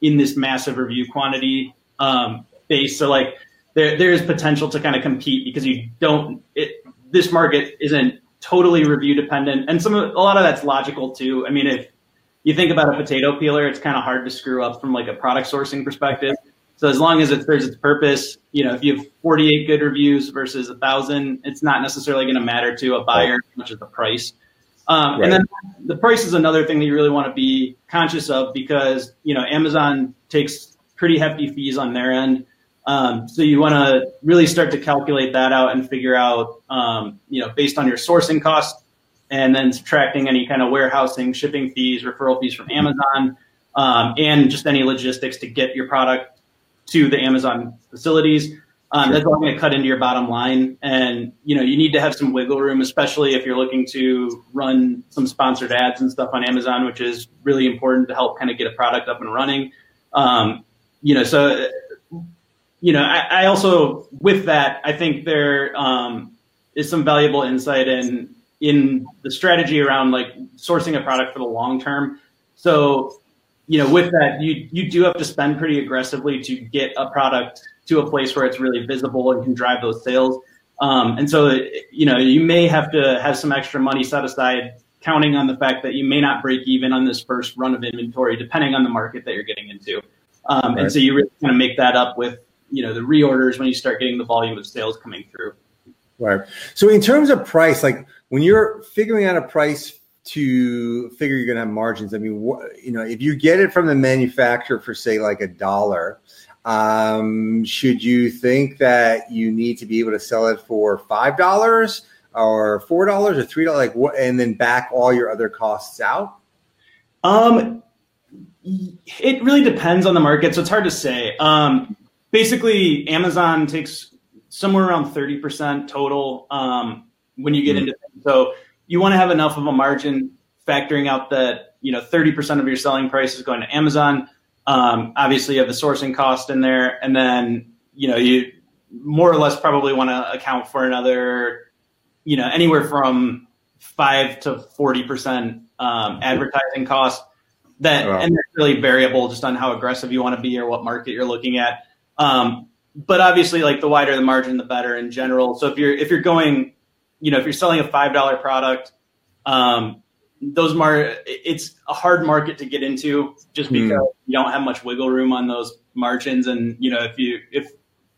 in 0.00 0.16
this 0.16 0.36
massive 0.36 0.76
review 0.76 1.06
quantity 1.10 1.74
um, 1.98 2.46
base. 2.68 2.98
So 2.98 3.08
like 3.08 3.36
there 3.74 3.98
there 3.98 4.12
is 4.12 4.22
potential 4.22 4.68
to 4.68 4.80
kind 4.80 4.94
of 4.94 5.02
compete 5.02 5.44
because 5.44 5.66
you 5.66 5.88
don't. 5.98 6.42
It, 6.54 6.84
this 7.10 7.32
market 7.32 7.74
isn't 7.80 8.20
totally 8.40 8.84
review 8.84 9.14
dependent, 9.14 9.68
and 9.68 9.82
some 9.82 9.94
a 9.94 10.12
lot 10.12 10.36
of 10.36 10.42
that's 10.42 10.62
logical 10.62 11.10
too. 11.10 11.46
I 11.46 11.50
mean, 11.50 11.66
if 11.66 11.88
you 12.42 12.54
think 12.54 12.70
about 12.70 12.94
a 12.94 12.96
potato 12.96 13.38
peeler, 13.38 13.66
it's 13.68 13.78
kind 13.78 13.96
of 13.96 14.04
hard 14.04 14.24
to 14.24 14.30
screw 14.30 14.64
up 14.64 14.80
from 14.80 14.92
like 14.92 15.08
a 15.08 15.14
product 15.14 15.50
sourcing 15.50 15.84
perspective. 15.84 16.34
So 16.76 16.88
as 16.88 16.98
long 16.98 17.20
as 17.20 17.30
it 17.30 17.44
serves 17.44 17.66
its 17.66 17.76
purpose, 17.76 18.38
you 18.52 18.64
know, 18.64 18.74
if 18.74 18.82
you 18.82 18.96
have 18.96 19.06
48 19.22 19.66
good 19.66 19.82
reviews 19.82 20.30
versus 20.30 20.70
a 20.70 20.78
thousand, 20.78 21.40
it's 21.44 21.62
not 21.62 21.82
necessarily 21.82 22.24
going 22.24 22.36
to 22.36 22.40
matter 22.40 22.74
to 22.76 22.94
a 22.96 23.04
buyer 23.04 23.34
as 23.34 23.56
much 23.56 23.70
as 23.70 23.78
the 23.78 23.86
price. 23.86 24.32
Um, 24.88 25.20
right. 25.20 25.24
And 25.24 25.32
then 25.32 25.44
the 25.84 25.96
price 25.96 26.24
is 26.24 26.32
another 26.32 26.66
thing 26.66 26.78
that 26.78 26.86
you 26.86 26.94
really 26.94 27.10
want 27.10 27.26
to 27.26 27.34
be 27.34 27.76
conscious 27.88 28.30
of 28.30 28.54
because 28.54 29.12
you 29.22 29.34
know 29.34 29.44
Amazon 29.48 30.14
takes 30.30 30.78
pretty 30.96 31.18
hefty 31.18 31.48
fees 31.48 31.78
on 31.78 31.92
their 31.92 32.12
end. 32.12 32.46
Um, 32.86 33.28
so 33.28 33.42
you 33.42 33.60
want 33.60 33.74
to 33.74 34.10
really 34.22 34.46
start 34.46 34.70
to 34.72 34.78
calculate 34.78 35.32
that 35.34 35.52
out 35.52 35.72
and 35.72 35.88
figure 35.88 36.14
out, 36.14 36.62
um, 36.70 37.20
you 37.28 37.40
know, 37.40 37.50
based 37.50 37.78
on 37.78 37.86
your 37.86 37.98
sourcing 37.98 38.42
cost, 38.42 38.79
and 39.30 39.54
then 39.54 39.72
subtracting 39.72 40.28
any 40.28 40.46
kind 40.46 40.62
of 40.62 40.70
warehousing, 40.70 41.32
shipping 41.32 41.70
fees, 41.70 42.02
referral 42.02 42.40
fees 42.40 42.54
from 42.54 42.70
Amazon, 42.70 43.36
um, 43.76 44.14
and 44.18 44.50
just 44.50 44.66
any 44.66 44.82
logistics 44.82 45.36
to 45.38 45.46
get 45.46 45.74
your 45.74 45.88
product 45.88 46.40
to 46.86 47.08
the 47.08 47.18
Amazon 47.18 47.78
facilities. 47.90 48.52
Um, 48.92 49.04
sure. 49.04 49.12
That's 49.12 49.26
all 49.26 49.36
going 49.36 49.54
to 49.54 49.60
cut 49.60 49.72
into 49.72 49.86
your 49.86 49.98
bottom 49.98 50.28
line, 50.28 50.76
and 50.82 51.32
you 51.44 51.54
know 51.54 51.62
you 51.62 51.76
need 51.76 51.92
to 51.92 52.00
have 52.00 52.14
some 52.14 52.32
wiggle 52.32 52.60
room, 52.60 52.80
especially 52.80 53.34
if 53.34 53.46
you're 53.46 53.56
looking 53.56 53.86
to 53.92 54.44
run 54.52 55.04
some 55.10 55.28
sponsored 55.28 55.70
ads 55.70 56.00
and 56.00 56.10
stuff 56.10 56.30
on 56.32 56.44
Amazon, 56.44 56.84
which 56.84 57.00
is 57.00 57.28
really 57.44 57.66
important 57.66 58.08
to 58.08 58.14
help 58.14 58.36
kind 58.36 58.50
of 58.50 58.58
get 58.58 58.66
a 58.66 58.72
product 58.72 59.08
up 59.08 59.20
and 59.20 59.32
running. 59.32 59.70
Um, 60.12 60.64
you 61.02 61.14
know, 61.14 61.22
so 61.22 61.68
you 62.80 62.92
know, 62.92 63.02
I, 63.02 63.42
I, 63.42 63.46
also 63.46 64.08
with 64.20 64.46
that, 64.46 64.80
I 64.84 64.92
think 64.92 65.24
there 65.24 65.76
um, 65.76 66.32
is 66.74 66.88
some 66.88 67.04
valuable 67.04 67.42
insight 67.42 67.88
in 67.88 68.34
in 68.60 69.06
the 69.22 69.30
strategy 69.30 69.80
around 69.80 70.10
like 70.10 70.36
sourcing 70.56 70.98
a 70.98 71.02
product 71.02 71.32
for 71.32 71.38
the 71.38 71.44
long 71.46 71.80
term. 71.80 72.20
So 72.54 73.20
you 73.66 73.78
know, 73.78 73.88
with 73.88 74.10
that, 74.10 74.40
you 74.40 74.68
you 74.72 74.90
do 74.90 75.04
have 75.04 75.16
to 75.16 75.24
spend 75.24 75.58
pretty 75.58 75.78
aggressively 75.78 76.42
to 76.42 76.56
get 76.56 76.92
a 76.96 77.08
product 77.10 77.62
to 77.86 78.00
a 78.00 78.10
place 78.10 78.34
where 78.34 78.44
it's 78.44 78.58
really 78.58 78.84
visible 78.84 79.30
and 79.32 79.44
can 79.44 79.54
drive 79.54 79.80
those 79.80 80.02
sales. 80.02 80.42
Um, 80.80 81.18
and 81.18 81.28
so, 81.28 81.60
you 81.92 82.06
know, 82.06 82.16
you 82.16 82.40
may 82.40 82.66
have 82.66 82.90
to 82.92 83.20
have 83.20 83.36
some 83.36 83.52
extra 83.52 83.78
money 83.78 84.02
set 84.02 84.24
aside, 84.24 84.76
counting 85.00 85.36
on 85.36 85.46
the 85.46 85.56
fact 85.56 85.82
that 85.82 85.94
you 85.94 86.04
may 86.04 86.20
not 86.20 86.42
break 86.42 86.62
even 86.66 86.92
on 86.92 87.04
this 87.04 87.22
first 87.22 87.56
run 87.56 87.74
of 87.74 87.84
inventory, 87.84 88.36
depending 88.36 88.74
on 88.74 88.82
the 88.82 88.88
market 88.88 89.24
that 89.24 89.34
you're 89.34 89.44
getting 89.44 89.68
into. 89.68 90.02
Um, 90.46 90.74
right. 90.74 90.84
And 90.84 90.92
so 90.92 90.98
you 90.98 91.14
really 91.14 91.30
kind 91.40 91.52
of 91.52 91.58
make 91.58 91.76
that 91.76 91.96
up 91.96 92.16
with, 92.16 92.38
you 92.70 92.82
know, 92.82 92.94
the 92.94 93.00
reorders 93.00 93.58
when 93.58 93.68
you 93.68 93.74
start 93.74 94.00
getting 94.00 94.18
the 94.18 94.24
volume 94.24 94.56
of 94.56 94.66
sales 94.66 94.96
coming 94.96 95.24
through. 95.30 95.52
Right. 96.18 96.40
So 96.74 96.88
in 96.88 97.00
terms 97.00 97.30
of 97.30 97.44
price, 97.44 97.82
like 97.82 98.06
when 98.30 98.42
you're 98.42 98.82
figuring 98.94 99.26
out 99.26 99.36
a 99.36 99.42
price 99.42 100.00
to 100.22 101.10
figure 101.10 101.36
you're 101.36 101.46
going 101.46 101.56
to 101.56 101.62
have 101.62 101.68
margins. 101.68 102.14
I 102.14 102.18
mean, 102.18 102.40
wh- 102.40 102.84
you 102.84 102.92
know, 102.92 103.02
if 103.02 103.20
you 103.20 103.34
get 103.34 103.60
it 103.60 103.72
from 103.72 103.86
the 103.86 103.94
manufacturer 103.94 104.80
for 104.80 104.94
say 104.94 105.18
like 105.18 105.40
a 105.40 105.46
dollar, 105.46 106.20
um, 106.64 107.64
should 107.64 108.02
you 108.02 108.30
think 108.30 108.78
that 108.78 109.30
you 109.30 109.50
need 109.50 109.78
to 109.78 109.86
be 109.86 109.98
able 109.98 110.12
to 110.12 110.20
sell 110.20 110.46
it 110.46 110.60
for 110.60 110.98
five 110.98 111.36
dollars 111.36 112.02
or 112.34 112.80
four 112.80 113.06
dollars 113.06 113.38
or 113.38 113.44
three 113.44 113.64
dollars, 113.64 113.88
like 113.88 113.94
what, 113.94 114.16
and 114.16 114.38
then 114.38 114.54
back 114.54 114.90
all 114.92 115.12
your 115.12 115.30
other 115.30 115.48
costs 115.48 116.00
out? 116.00 116.36
Um, 117.24 117.82
it 118.62 119.42
really 119.42 119.64
depends 119.64 120.06
on 120.06 120.14
the 120.14 120.20
market, 120.20 120.54
so 120.54 120.60
it's 120.60 120.70
hard 120.70 120.84
to 120.84 120.90
say. 120.90 121.36
Um, 121.38 121.96
basically, 122.30 123.08
Amazon 123.08 123.66
takes 123.66 124.14
somewhere 124.50 124.86
around 124.86 125.12
thirty 125.12 125.38
percent 125.38 125.88
total 125.88 126.46
um, 126.50 127.08
when 127.36 127.54
you 127.54 127.64
get 127.64 127.76
mm-hmm. 127.76 127.88
into 127.88 127.94
so 128.22 128.54
you 128.86 129.00
want 129.00 129.12
to 129.12 129.18
have 129.18 129.30
enough 129.30 129.56
of 129.56 129.66
a 129.66 129.72
margin 129.72 130.32
factoring 130.66 131.08
out 131.08 131.30
that 131.30 131.76
you 131.80 131.92
know 131.92 132.00
30% 132.00 132.60
of 132.60 132.66
your 132.66 132.76
selling 132.76 133.08
price 133.08 133.36
is 133.36 133.42
going 133.42 133.60
to 133.60 133.74
Amazon. 133.74 134.28
Um, 134.66 135.12
obviously, 135.16 135.54
you 135.54 135.60
have 135.60 135.68
the 135.68 135.74
sourcing 135.74 136.14
cost 136.14 136.50
in 136.50 136.60
there, 136.60 137.02
and 137.02 137.14
then 137.14 137.72
you 137.94 138.08
know 138.08 138.16
you 138.16 138.52
more 138.92 139.30
or 139.30 139.36
less 139.36 139.58
probably 139.58 139.92
want 139.92 140.10
to 140.10 140.32
account 140.32 140.66
for 140.68 140.84
another 140.84 141.72
you 142.24 142.36
know 142.36 142.48
anywhere 142.52 142.84
from 142.84 143.46
five 143.78 144.38
to 144.40 144.56
40% 144.78 145.62
um, 145.78 146.18
advertising 146.22 146.84
cost. 146.84 147.22
That 147.80 148.06
wow. 148.06 148.18
and 148.18 148.30
that's 148.30 148.48
really 148.56 148.78
variable 148.78 149.28
just 149.28 149.42
on 149.42 149.56
how 149.56 149.74
aggressive 149.74 150.12
you 150.12 150.22
want 150.22 150.36
to 150.36 150.42
be 150.42 150.58
or 150.58 150.66
what 150.66 150.84
market 150.84 151.12
you're 151.12 151.24
looking 151.24 151.56
at. 151.56 151.84
Um, 152.18 152.68
but 152.94 153.22
obviously, 153.22 153.62
like 153.62 153.80
the 153.80 153.88
wider 153.88 154.14
the 154.14 154.22
margin, 154.22 154.58
the 154.58 154.64
better 154.64 154.96
in 154.96 155.10
general. 155.10 155.54
So 155.54 155.68
if 155.68 155.78
you're 155.78 155.92
if 155.92 156.10
you're 156.10 156.20
going 156.20 156.74
you 157.20 157.30
know, 157.30 157.38
if 157.38 157.44
you're 157.44 157.52
selling 157.52 157.80
a 157.80 157.88
five 157.88 158.12
dollar 158.12 158.36
product, 158.36 158.92
um, 159.46 160.02
those 160.40 160.74
mar 160.74 161.16
it's 161.26 161.74
a 161.88 161.92
hard 161.92 162.24
market 162.24 162.58
to 162.58 162.64
get 162.64 162.82
into 162.82 163.36
just 163.52 163.68
hmm. 163.68 163.74
because 163.74 163.98
mm. 163.98 164.12
you 164.26 164.38
don't 164.38 164.50
have 164.50 164.62
much 164.62 164.82
wiggle 164.84 165.10
room 165.10 165.32
on 165.32 165.48
those 165.48 165.78
margins. 165.94 166.46
And 166.46 166.76
you 166.78 166.90
know, 166.90 167.04
if 167.04 167.18
you 167.18 167.40
if 167.52 167.70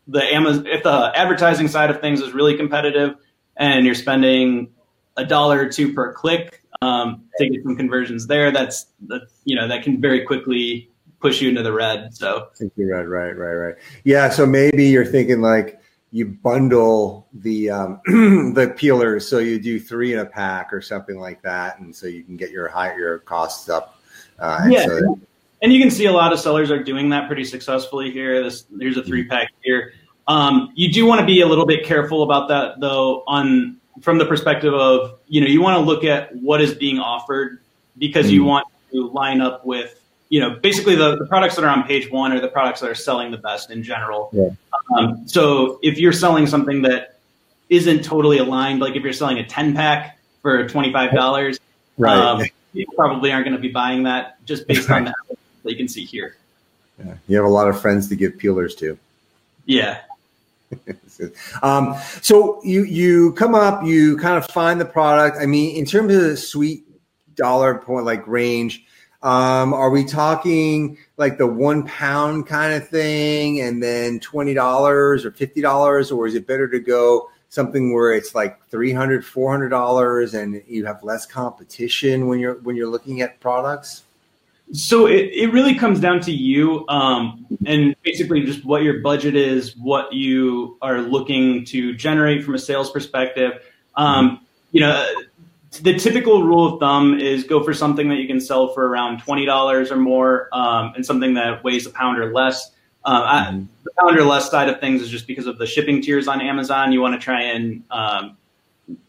the 0.07 0.23
Amazon 0.23 0.65
if 0.67 0.83
the 0.83 1.11
advertising 1.15 1.67
side 1.67 1.89
of 1.89 1.99
things 2.01 2.21
is 2.21 2.33
really 2.33 2.55
competitive 2.55 3.15
and 3.57 3.85
you're 3.85 3.95
spending 3.95 4.71
a 5.17 5.25
dollar 5.25 5.59
or 5.59 5.69
two 5.69 5.93
per 5.93 6.13
click 6.13 6.61
um, 6.81 7.25
to 7.37 7.49
get 7.49 7.63
some 7.63 7.75
conversions 7.75 8.27
there, 8.27 8.51
that's 8.51 8.85
that 9.07 9.23
you 9.43 9.55
know 9.55 9.67
that 9.67 9.83
can 9.83 9.99
very 9.99 10.25
quickly 10.25 10.89
push 11.19 11.41
you 11.41 11.49
into 11.49 11.63
the 11.63 11.73
red. 11.73 12.13
So 12.13 12.49
into 12.59 12.89
red, 12.91 13.07
right, 13.07 13.31
right, 13.31 13.53
right. 13.53 13.75
Yeah. 14.03 14.29
So 14.29 14.45
maybe 14.45 14.85
you're 14.85 15.05
thinking 15.05 15.41
like 15.41 15.79
you 16.13 16.27
bundle 16.27 17.27
the 17.33 17.71
um, 17.71 17.99
the 18.53 18.71
peelers, 18.77 19.27
so 19.27 19.39
you 19.39 19.59
do 19.59 19.79
three 19.79 20.13
in 20.13 20.19
a 20.19 20.25
pack 20.25 20.71
or 20.71 20.79
something 20.79 21.19
like 21.19 21.41
that, 21.41 21.79
and 21.79 21.93
so 21.93 22.05
you 22.05 22.23
can 22.23 22.37
get 22.37 22.51
your 22.51 22.67
high 22.67 22.95
your 22.95 23.17
costs 23.19 23.67
up. 23.67 23.99
Uh, 24.37 24.59
and 24.61 24.71
yeah, 24.71 24.85
so, 24.85 25.19
and 25.63 25.73
you 25.73 25.81
can 25.81 25.89
see 25.89 26.05
a 26.05 26.11
lot 26.11 26.31
of 26.31 26.39
sellers 26.39 26.69
are 26.69 26.83
doing 26.83 27.09
that 27.09 27.25
pretty 27.25 27.43
successfully 27.43 28.11
here. 28.11 28.43
This 28.43 28.65
here's 28.79 28.95
a 28.95 29.03
three 29.03 29.27
pack 29.27 29.49
here. 29.63 29.93
Um, 30.27 30.71
you 30.75 30.93
do 30.93 31.07
want 31.07 31.19
to 31.19 31.25
be 31.25 31.41
a 31.41 31.47
little 31.47 31.65
bit 31.65 31.83
careful 31.83 32.21
about 32.21 32.47
that 32.49 32.79
though, 32.79 33.23
on 33.25 33.77
from 34.01 34.19
the 34.19 34.25
perspective 34.25 34.73
of 34.73 35.19
you 35.27 35.41
know 35.41 35.47
you 35.47 35.63
want 35.63 35.77
to 35.77 35.83
look 35.83 36.03
at 36.03 36.33
what 36.35 36.61
is 36.61 36.75
being 36.75 36.99
offered 36.99 37.59
because 37.97 38.27
mm-hmm. 38.27 38.35
you 38.35 38.43
want 38.43 38.67
to 38.91 39.09
line 39.09 39.41
up 39.41 39.65
with 39.65 39.99
you 40.33 40.39
know, 40.39 40.49
basically 40.49 40.95
the, 40.95 41.15
the 41.15 41.27
products 41.27 41.55
that 41.57 41.63
are 41.63 41.69
on 41.69 41.83
page 41.83 42.09
one 42.09 42.31
are 42.31 42.39
the 42.39 42.47
products 42.47 42.79
that 42.79 42.89
are 42.89 42.95
selling 42.95 43.29
the 43.29 43.37
best 43.37 43.69
in 43.69 43.83
general. 43.83 44.31
Yeah. 44.33 44.49
Um, 44.97 45.27
so 45.27 45.77
if 45.83 45.99
you're 45.99 46.11
selling 46.11 46.47
something 46.47 46.81
that 46.81 47.19
isn't 47.69 48.03
totally 48.03 48.39
aligned, 48.39 48.79
like 48.79 48.95
if 48.95 49.03
you're 49.03 49.13
selling 49.13 49.37
a 49.37 49.45
10 49.45 49.75
pack 49.75 50.17
for 50.41 50.67
$25, 50.67 51.59
right. 51.99 52.17
Um, 52.17 52.47
you 52.73 52.87
probably 52.95 53.31
aren't 53.31 53.45
going 53.45 53.55
to 53.55 53.61
be 53.61 53.67
buying 53.67 54.01
that 54.03 54.43
just 54.43 54.65
based 54.65 54.89
on 54.89 55.05
that 55.05 55.13
that 55.27 55.71
you 55.71 55.77
can 55.77 55.87
see 55.87 56.03
here. 56.03 56.35
Yeah. 56.97 57.13
You 57.27 57.35
have 57.35 57.45
a 57.45 57.49
lot 57.49 57.67
of 57.67 57.79
friends 57.79 58.09
to 58.09 58.15
give 58.15 58.35
peelers 58.39 58.73
to. 58.77 58.97
Yeah. 59.67 60.01
um, 61.61 61.95
so 62.23 62.59
you 62.63 62.85
you 62.85 63.33
come 63.33 63.53
up, 63.53 63.85
you 63.85 64.17
kind 64.17 64.43
of 64.43 64.47
find 64.47 64.81
the 64.81 64.85
product. 64.85 65.37
I 65.39 65.45
mean, 65.45 65.75
in 65.75 65.85
terms 65.85 66.15
of 66.15 66.21
the 66.23 66.37
sweet 66.37 66.85
dollar 67.35 67.77
point 67.77 68.05
like 68.05 68.25
range, 68.25 68.83
um, 69.23 69.73
are 69.73 69.89
we 69.89 70.03
talking 70.03 70.97
like 71.15 71.37
the 71.37 71.47
one 71.47 71.87
pound 71.87 72.45
kind 72.45 72.73
of 72.73 72.87
thing 72.89 73.61
and 73.61 73.81
then 73.81 74.19
$20 74.19 74.55
or 74.57 75.17
$50? 75.17 76.11
Or 76.11 76.27
is 76.27 76.35
it 76.35 76.45
better 76.45 76.67
to 76.67 76.79
go 76.79 77.29
something 77.47 77.93
where 77.93 78.13
it's 78.13 78.35
like 78.35 78.59
$300, 78.69 79.23
$400 79.23 80.33
and 80.33 80.61
you 80.67 80.85
have 80.85 81.01
less 81.03 81.25
competition 81.25 82.27
when 82.27 82.39
you're, 82.39 82.55
when 82.55 82.75
you're 82.75 82.89
looking 82.89 83.21
at 83.21 83.39
products? 83.39 84.03
So 84.73 85.05
it, 85.07 85.29
it 85.31 85.53
really 85.53 85.75
comes 85.75 86.01
down 86.01 86.19
to 86.21 86.31
you 86.31 86.85
um, 86.89 87.45
and 87.65 87.95
basically 88.03 88.43
just 88.43 88.65
what 88.65 88.83
your 88.83 88.99
budget 88.99 89.35
is, 89.35 89.77
what 89.77 90.11
you 90.11 90.77
are 90.81 90.99
looking 90.99 91.63
to 91.65 91.93
generate 91.93 92.43
from 92.43 92.55
a 92.55 92.59
sales 92.59 92.91
perspective. 92.91 93.63
Um, 93.95 94.45
you 94.73 94.81
know, 94.81 95.07
the 95.81 95.97
typical 95.97 96.43
rule 96.43 96.73
of 96.73 96.79
thumb 96.79 97.19
is 97.19 97.43
go 97.43 97.63
for 97.63 97.73
something 97.73 98.09
that 98.09 98.17
you 98.17 98.27
can 98.27 98.39
sell 98.39 98.73
for 98.73 98.87
around 98.87 99.19
twenty 99.19 99.45
dollars 99.45 99.91
or 99.91 99.97
more, 99.97 100.49
um, 100.53 100.93
and 100.95 101.05
something 101.05 101.33
that 101.35 101.63
weighs 101.63 101.85
a 101.85 101.89
pound 101.89 102.19
or 102.19 102.31
less. 102.33 102.71
Uh, 103.05 103.21
mm-hmm. 103.21 103.57
I, 103.57 103.67
the 103.83 103.91
pound 103.99 104.17
or 104.17 104.23
less 104.23 104.49
side 104.49 104.69
of 104.69 104.79
things 104.79 105.01
is 105.01 105.09
just 105.09 105.27
because 105.27 105.47
of 105.47 105.57
the 105.57 105.65
shipping 105.65 106.01
tiers 106.01 106.27
on 106.27 106.41
Amazon. 106.41 106.91
You 106.91 107.01
want 107.01 107.19
to 107.19 107.23
try 107.23 107.41
and 107.41 107.83
um, 107.91 108.37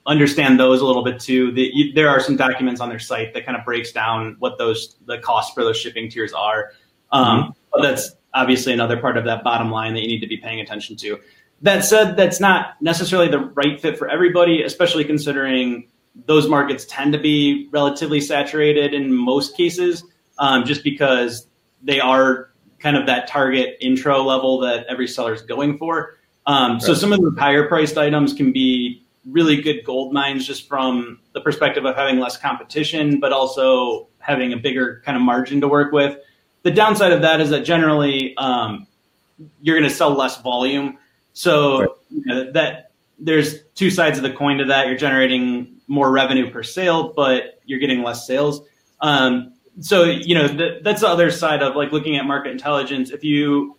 understand 0.06 0.58
those 0.58 0.80
a 0.80 0.86
little 0.86 1.04
bit 1.04 1.20
too. 1.20 1.52
The, 1.52 1.70
you, 1.72 1.92
there 1.92 2.08
are 2.08 2.20
some 2.20 2.36
documents 2.36 2.80
on 2.80 2.88
their 2.88 2.98
site 2.98 3.34
that 3.34 3.44
kind 3.44 3.56
of 3.56 3.64
breaks 3.64 3.92
down 3.92 4.36
what 4.38 4.58
those 4.58 4.96
the 5.06 5.18
costs 5.18 5.54
for 5.54 5.64
those 5.64 5.76
shipping 5.76 6.10
tiers 6.10 6.32
are. 6.32 6.72
Um, 7.12 7.24
mm-hmm. 7.24 7.50
But 7.72 7.82
that's 7.82 8.16
obviously 8.32 8.72
another 8.72 8.96
part 8.96 9.16
of 9.16 9.24
that 9.24 9.44
bottom 9.44 9.70
line 9.70 9.94
that 9.94 10.00
you 10.00 10.08
need 10.08 10.20
to 10.20 10.26
be 10.26 10.36
paying 10.36 10.60
attention 10.60 10.96
to. 10.96 11.20
That 11.62 11.84
said, 11.84 12.16
that's 12.16 12.40
not 12.40 12.80
necessarily 12.82 13.28
the 13.28 13.38
right 13.38 13.80
fit 13.80 13.96
for 13.96 14.08
everybody, 14.08 14.62
especially 14.62 15.04
considering 15.04 15.88
those 16.26 16.48
markets 16.48 16.84
tend 16.88 17.12
to 17.12 17.18
be 17.18 17.68
relatively 17.72 18.20
saturated 18.20 18.94
in 18.94 19.12
most 19.12 19.56
cases, 19.56 20.04
um, 20.38 20.64
just 20.64 20.84
because 20.84 21.46
they 21.82 22.00
are 22.00 22.50
kind 22.78 22.96
of 22.96 23.06
that 23.06 23.26
target 23.26 23.76
intro 23.80 24.22
level 24.22 24.60
that 24.60 24.86
every 24.86 25.08
seller 25.08 25.32
is 25.32 25.42
going 25.42 25.78
for. 25.78 26.16
Um, 26.46 26.72
right. 26.74 26.82
So 26.82 26.94
some 26.94 27.12
of 27.12 27.20
the 27.20 27.34
higher 27.38 27.66
priced 27.66 27.96
items 27.96 28.32
can 28.34 28.52
be 28.52 29.02
really 29.26 29.60
good 29.60 29.84
gold 29.84 30.12
mines 30.12 30.46
just 30.46 30.68
from 30.68 31.18
the 31.32 31.40
perspective 31.40 31.84
of 31.86 31.96
having 31.96 32.18
less 32.18 32.36
competition, 32.36 33.20
but 33.20 33.32
also 33.32 34.08
having 34.18 34.52
a 34.52 34.56
bigger 34.56 35.02
kind 35.04 35.16
of 35.16 35.22
margin 35.22 35.60
to 35.62 35.68
work 35.68 35.92
with. 35.92 36.18
The 36.62 36.70
downside 36.70 37.12
of 37.12 37.22
that 37.22 37.40
is 37.40 37.50
that 37.50 37.64
generally, 37.64 38.36
um, 38.36 38.86
you're 39.62 39.78
going 39.78 39.88
to 39.88 39.94
sell 39.94 40.10
less 40.10 40.40
volume. 40.42 40.98
So 41.32 41.80
right. 41.80 41.88
you 42.10 42.22
know, 42.26 42.52
that 42.52 42.90
there's 43.18 43.62
two 43.74 43.90
sides 43.90 44.18
of 44.18 44.24
the 44.24 44.32
coin 44.32 44.58
to 44.58 44.64
that. 44.66 44.86
You're 44.86 44.96
generating 44.96 45.76
more 45.86 46.10
revenue 46.10 46.50
per 46.50 46.62
sale, 46.62 47.12
but 47.14 47.60
you're 47.64 47.78
getting 47.78 48.02
less 48.02 48.26
sales. 48.26 48.62
Um, 49.00 49.54
so 49.80 50.04
you 50.04 50.34
know 50.34 50.48
the, 50.48 50.80
that's 50.82 51.00
the 51.00 51.08
other 51.08 51.30
side 51.30 51.62
of 51.62 51.74
like 51.76 51.92
looking 51.92 52.16
at 52.16 52.24
market 52.24 52.50
intelligence. 52.50 53.10
If 53.10 53.24
you 53.24 53.76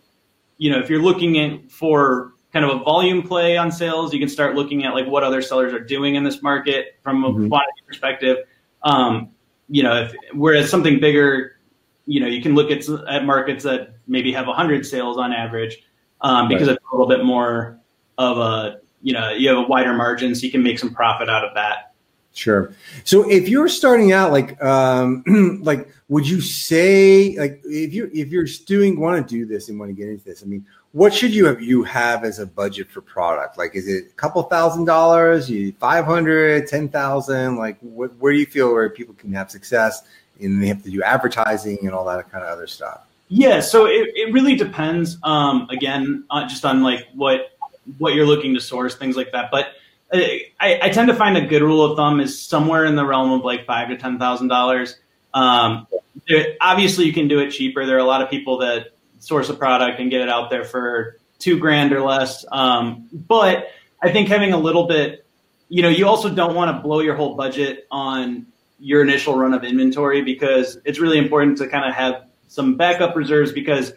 you 0.58 0.70
know 0.70 0.78
if 0.78 0.90
you're 0.90 1.02
looking 1.02 1.38
at 1.38 1.70
for 1.70 2.32
kind 2.52 2.64
of 2.64 2.80
a 2.80 2.84
volume 2.84 3.22
play 3.22 3.56
on 3.56 3.72
sales, 3.72 4.12
you 4.12 4.20
can 4.20 4.28
start 4.28 4.54
looking 4.54 4.84
at 4.84 4.94
like 4.94 5.06
what 5.06 5.22
other 5.22 5.42
sellers 5.42 5.72
are 5.72 5.80
doing 5.80 6.14
in 6.14 6.24
this 6.24 6.42
market 6.42 6.96
from 7.02 7.24
a 7.24 7.30
mm-hmm. 7.30 7.48
quantity 7.48 7.82
perspective. 7.86 8.38
Um, 8.82 9.30
you 9.68 9.82
know, 9.82 10.04
if, 10.04 10.14
whereas 10.32 10.70
something 10.70 11.00
bigger, 11.00 11.58
you 12.06 12.20
know, 12.20 12.26
you 12.26 12.42
can 12.42 12.54
look 12.54 12.70
at 12.70 12.88
at 13.08 13.24
markets 13.24 13.64
that 13.64 13.96
maybe 14.06 14.32
have 14.32 14.46
100 14.46 14.86
sales 14.86 15.18
on 15.18 15.32
average 15.32 15.82
um, 16.20 16.48
because 16.48 16.68
right. 16.68 16.76
it's 16.76 16.84
a 16.92 16.94
little 16.94 17.08
bit 17.08 17.24
more 17.24 17.78
of 18.18 18.38
a 18.38 18.80
you 19.02 19.12
know 19.12 19.30
you 19.30 19.48
have 19.48 19.58
a 19.58 19.62
wider 19.68 19.92
margin, 19.92 20.34
so 20.34 20.44
you 20.44 20.52
can 20.52 20.62
make 20.62 20.78
some 20.78 20.92
profit 20.94 21.28
out 21.28 21.44
of 21.44 21.54
that. 21.54 21.92
Sure. 22.36 22.74
So 23.04 23.28
if 23.30 23.48
you're 23.48 23.66
starting 23.66 24.12
out, 24.12 24.30
like, 24.30 24.62
um, 24.62 25.24
like, 25.62 25.88
would 26.10 26.28
you 26.28 26.42
say, 26.42 27.34
like, 27.38 27.62
if 27.64 27.94
you 27.94 28.10
if 28.12 28.28
you're 28.28 28.44
doing 28.66 29.00
want 29.00 29.26
to 29.26 29.34
do 29.34 29.46
this 29.46 29.70
and 29.70 29.78
want 29.78 29.88
to 29.88 29.94
get 29.94 30.08
into 30.08 30.22
this, 30.22 30.42
I 30.42 30.46
mean, 30.46 30.66
what 30.92 31.14
should 31.14 31.34
you 31.34 31.46
have 31.46 31.62
you 31.62 31.82
have 31.84 32.24
as 32.24 32.38
a 32.38 32.46
budget 32.46 32.90
for 32.90 33.00
product? 33.00 33.56
Like, 33.56 33.74
is 33.74 33.88
it 33.88 34.08
a 34.08 34.14
couple 34.16 34.42
thousand 34.44 34.84
dollars, 34.84 35.48
you 35.50 35.72
five 35.80 36.04
hundred, 36.04 36.68
ten 36.68 36.90
thousand? 36.90 37.56
Like, 37.56 37.78
what, 37.80 38.14
where 38.16 38.34
do 38.34 38.38
you 38.38 38.46
feel 38.46 38.70
where 38.70 38.90
people 38.90 39.14
can 39.14 39.32
have 39.32 39.50
success 39.50 40.02
and 40.38 40.62
they 40.62 40.66
have 40.66 40.82
to 40.82 40.90
do 40.90 41.02
advertising 41.02 41.78
and 41.82 41.92
all 41.92 42.04
that 42.04 42.30
kind 42.30 42.44
of 42.44 42.50
other 42.50 42.66
stuff? 42.66 43.00
Yeah. 43.28 43.60
So 43.60 43.86
it, 43.86 44.10
it 44.14 44.32
really 44.32 44.56
depends. 44.56 45.16
Um, 45.22 45.68
again, 45.70 46.24
uh, 46.30 46.46
just 46.46 46.64
on 46.64 46.82
like 46.82 47.06
what 47.14 47.55
what 47.98 48.14
you're 48.14 48.26
looking 48.26 48.54
to 48.54 48.60
source, 48.60 48.96
things 48.96 49.16
like 49.16 49.32
that, 49.32 49.50
but 49.50 49.68
I, 50.12 50.50
I, 50.60 50.90
tend 50.90 51.08
to 51.08 51.14
find 51.14 51.36
a 51.36 51.44
good 51.44 51.62
rule 51.62 51.84
of 51.84 51.96
thumb 51.96 52.20
is 52.20 52.40
somewhere 52.40 52.84
in 52.84 52.94
the 52.94 53.04
realm 53.04 53.32
of 53.32 53.44
like 53.44 53.66
five 53.66 53.88
to 53.88 53.96
ten 53.96 54.18
thousand 54.18 54.48
dollars. 54.48 54.96
Um, 55.34 55.86
obviously, 56.60 57.06
you 57.06 57.12
can 57.12 57.28
do 57.28 57.40
it 57.40 57.50
cheaper. 57.50 57.84
There 57.86 57.96
are 57.96 58.00
a 58.00 58.04
lot 58.04 58.22
of 58.22 58.30
people 58.30 58.58
that 58.58 58.88
source 59.18 59.48
a 59.48 59.54
product 59.54 59.98
and 59.98 60.10
get 60.10 60.20
it 60.20 60.28
out 60.28 60.50
there 60.50 60.64
for 60.64 61.16
two 61.38 61.58
grand 61.58 61.92
or 61.92 62.02
less. 62.02 62.44
Um, 62.52 63.08
but 63.12 63.68
I 64.02 64.12
think 64.12 64.28
having 64.28 64.52
a 64.52 64.58
little 64.58 64.86
bit, 64.86 65.26
you 65.68 65.82
know, 65.82 65.88
you 65.88 66.06
also 66.06 66.32
don't 66.32 66.54
want 66.54 66.74
to 66.74 66.82
blow 66.82 67.00
your 67.00 67.16
whole 67.16 67.34
budget 67.34 67.86
on 67.90 68.46
your 68.78 69.02
initial 69.02 69.36
run 69.36 69.54
of 69.54 69.64
inventory 69.64 70.22
because 70.22 70.78
it's 70.84 71.00
really 71.00 71.18
important 71.18 71.58
to 71.58 71.66
kind 71.66 71.84
of 71.84 71.94
have 71.94 72.26
some 72.48 72.76
backup 72.76 73.16
reserves 73.16 73.52
because 73.52 73.92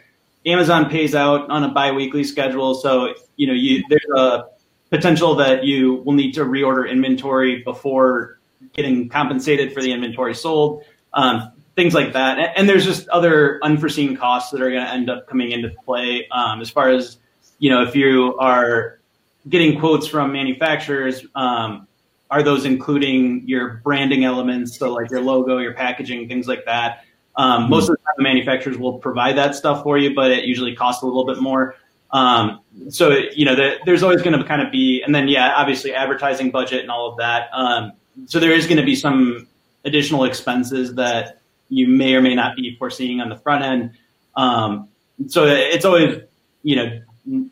Amazon 0.45 0.89
pays 0.89 1.15
out 1.15 1.49
on 1.49 1.63
a 1.63 1.69
biweekly 1.69 2.23
schedule. 2.23 2.75
So, 2.75 3.13
you 3.35 3.47
know, 3.47 3.53
you 3.53 3.83
there's 3.89 4.05
a 4.15 4.45
potential 4.89 5.35
that 5.35 5.63
you 5.63 5.95
will 6.05 6.13
need 6.13 6.33
to 6.33 6.41
reorder 6.41 6.89
inventory 6.89 7.61
before 7.63 8.39
getting 8.73 9.09
compensated 9.09 9.73
for 9.73 9.81
the 9.81 9.91
inventory 9.91 10.33
sold, 10.35 10.83
um, 11.13 11.51
things 11.75 11.93
like 11.93 12.13
that. 12.13 12.53
And 12.55 12.67
there's 12.67 12.85
just 12.85 13.07
other 13.09 13.59
unforeseen 13.63 14.15
costs 14.15 14.51
that 14.51 14.61
are 14.61 14.69
going 14.69 14.83
to 14.83 14.91
end 14.91 15.09
up 15.09 15.27
coming 15.27 15.51
into 15.51 15.69
play 15.85 16.27
um, 16.29 16.61
as 16.61 16.69
far 16.69 16.89
as, 16.89 17.17
you 17.59 17.69
know, 17.69 17.83
if 17.83 17.95
you 17.95 18.37
are 18.37 18.99
getting 19.47 19.79
quotes 19.79 20.07
from 20.07 20.31
manufacturers, 20.31 21.25
um, 21.35 21.87
are 22.31 22.43
those 22.43 22.65
including 22.65 23.47
your 23.47 23.81
branding 23.83 24.23
elements, 24.23 24.77
so 24.77 24.93
like 24.93 25.09
your 25.09 25.21
logo, 25.21 25.57
your 25.57 25.73
packaging, 25.73 26.27
things 26.27 26.47
like 26.47 26.65
that? 26.65 27.05
Um, 27.39 27.69
most 27.69 27.83
of 27.83 27.95
the 27.95 28.03
time, 28.03 28.15
the 28.17 28.23
manufacturers 28.23 28.77
will 28.77 28.99
provide 28.99 29.37
that 29.37 29.55
stuff 29.55 29.81
for 29.81 29.97
you, 29.97 30.13
but 30.13 30.29
it 30.29 30.43
usually 30.43 30.75
costs 30.75 31.01
a 31.01 31.05
little 31.05 31.25
bit 31.25 31.41
more. 31.41 31.73
Um, 32.11 32.59
so 32.89 33.11
you 33.33 33.45
know, 33.45 33.55
the, 33.55 33.77
there's 33.85 34.03
always 34.03 34.21
going 34.21 34.37
to 34.37 34.43
kind 34.43 34.61
of 34.61 34.73
be, 34.73 35.01
and 35.01 35.15
then 35.15 35.29
yeah, 35.29 35.53
obviously 35.55 35.93
advertising 35.93 36.51
budget 36.51 36.81
and 36.81 36.91
all 36.91 37.09
of 37.09 37.17
that. 37.17 37.49
Um, 37.53 37.93
so 38.25 38.41
there 38.41 38.51
is 38.51 38.65
going 38.65 38.75
to 38.77 38.83
be 38.83 38.93
some 38.93 39.47
additional 39.85 40.25
expenses 40.25 40.95
that 40.95 41.39
you 41.69 41.87
may 41.87 42.13
or 42.13 42.21
may 42.21 42.35
not 42.35 42.57
be 42.57 42.75
foreseeing 42.75 43.21
on 43.21 43.29
the 43.29 43.37
front 43.37 43.63
end. 43.63 43.91
Um, 44.35 44.89
so 45.27 45.45
it's 45.45 45.85
always 45.85 46.21
you 46.63 46.75
know 46.75 47.01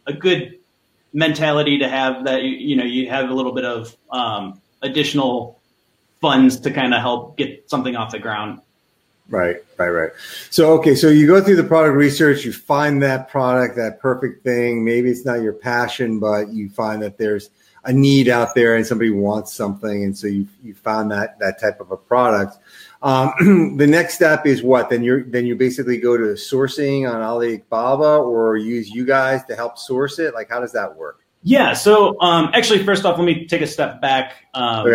a 0.06 0.12
good 0.12 0.60
mentality 1.14 1.78
to 1.78 1.88
have 1.88 2.26
that 2.26 2.44
you, 2.44 2.50
you 2.50 2.76
know 2.76 2.84
you 2.84 3.10
have 3.10 3.30
a 3.30 3.34
little 3.34 3.54
bit 3.54 3.64
of 3.64 3.96
um, 4.12 4.60
additional 4.82 5.62
funds 6.20 6.60
to 6.60 6.72
kind 6.72 6.94
of 6.94 7.00
help 7.00 7.38
get 7.38 7.70
something 7.70 7.96
off 7.96 8.12
the 8.12 8.20
ground. 8.20 8.60
Right, 9.30 9.58
right, 9.78 9.90
right. 9.90 10.12
So, 10.50 10.74
okay, 10.80 10.96
so 10.96 11.10
you 11.10 11.28
go 11.28 11.42
through 11.42 11.58
the 11.58 11.64
product 11.64 11.98
research, 11.98 12.46
you 12.46 12.54
find 12.54 13.02
that 13.04 13.30
product, 13.30 13.76
that 13.76 14.00
perfect 14.00 14.44
thing. 14.44 14.86
Maybe 14.86 15.10
it's 15.10 15.26
not 15.26 15.42
your 15.42 15.54
passion, 15.54 16.20
but 16.20 16.50
you 16.50 16.70
find 16.70 17.02
that 17.02 17.18
there's 17.18 17.50
a 17.84 17.94
need 17.94 18.28
out 18.30 18.56
there 18.56 18.76
and 18.76 18.86
somebody 18.86 19.10
wants 19.10 19.54
something, 19.54 20.04
and 20.04 20.18
so 20.18 20.28
you 20.28 20.48
you 20.64 20.74
found 20.74 21.12
that 21.12 21.40
that 21.40 21.60
type 21.60 21.80
of 21.80 21.92
a 21.92 21.98
product. 21.98 22.58
Um, 23.02 23.34
the 23.78 23.88
next 23.88 24.16
step 24.16 24.46
is 24.46 24.64
what? 24.64 24.90
Then 24.90 25.04
you're 25.04 25.24
then 25.24 25.46
you 25.46 25.56
basically 25.56 25.98
go 25.98 26.18
to 26.18 26.24
sourcing 26.34 27.10
on 27.10 27.22
Alibaba 27.22 28.18
or 28.18 28.58
use 28.58 28.90
you 28.90 29.06
guys 29.06 29.44
to 29.46 29.56
help 29.56 29.78
source 29.78 30.20
it. 30.20 30.34
Like, 30.34 30.50
how 30.50 30.60
does 30.60 30.74
that 30.74 30.96
work? 30.96 31.27
Yeah. 31.48 31.72
So 31.72 32.20
um, 32.20 32.50
actually, 32.54 32.84
first 32.84 33.06
off, 33.06 33.18
let 33.18 33.24
me 33.24 33.46
take 33.48 33.62
a 33.62 33.68
step 33.68 34.02
back. 34.02 34.34
Um, 34.54 34.86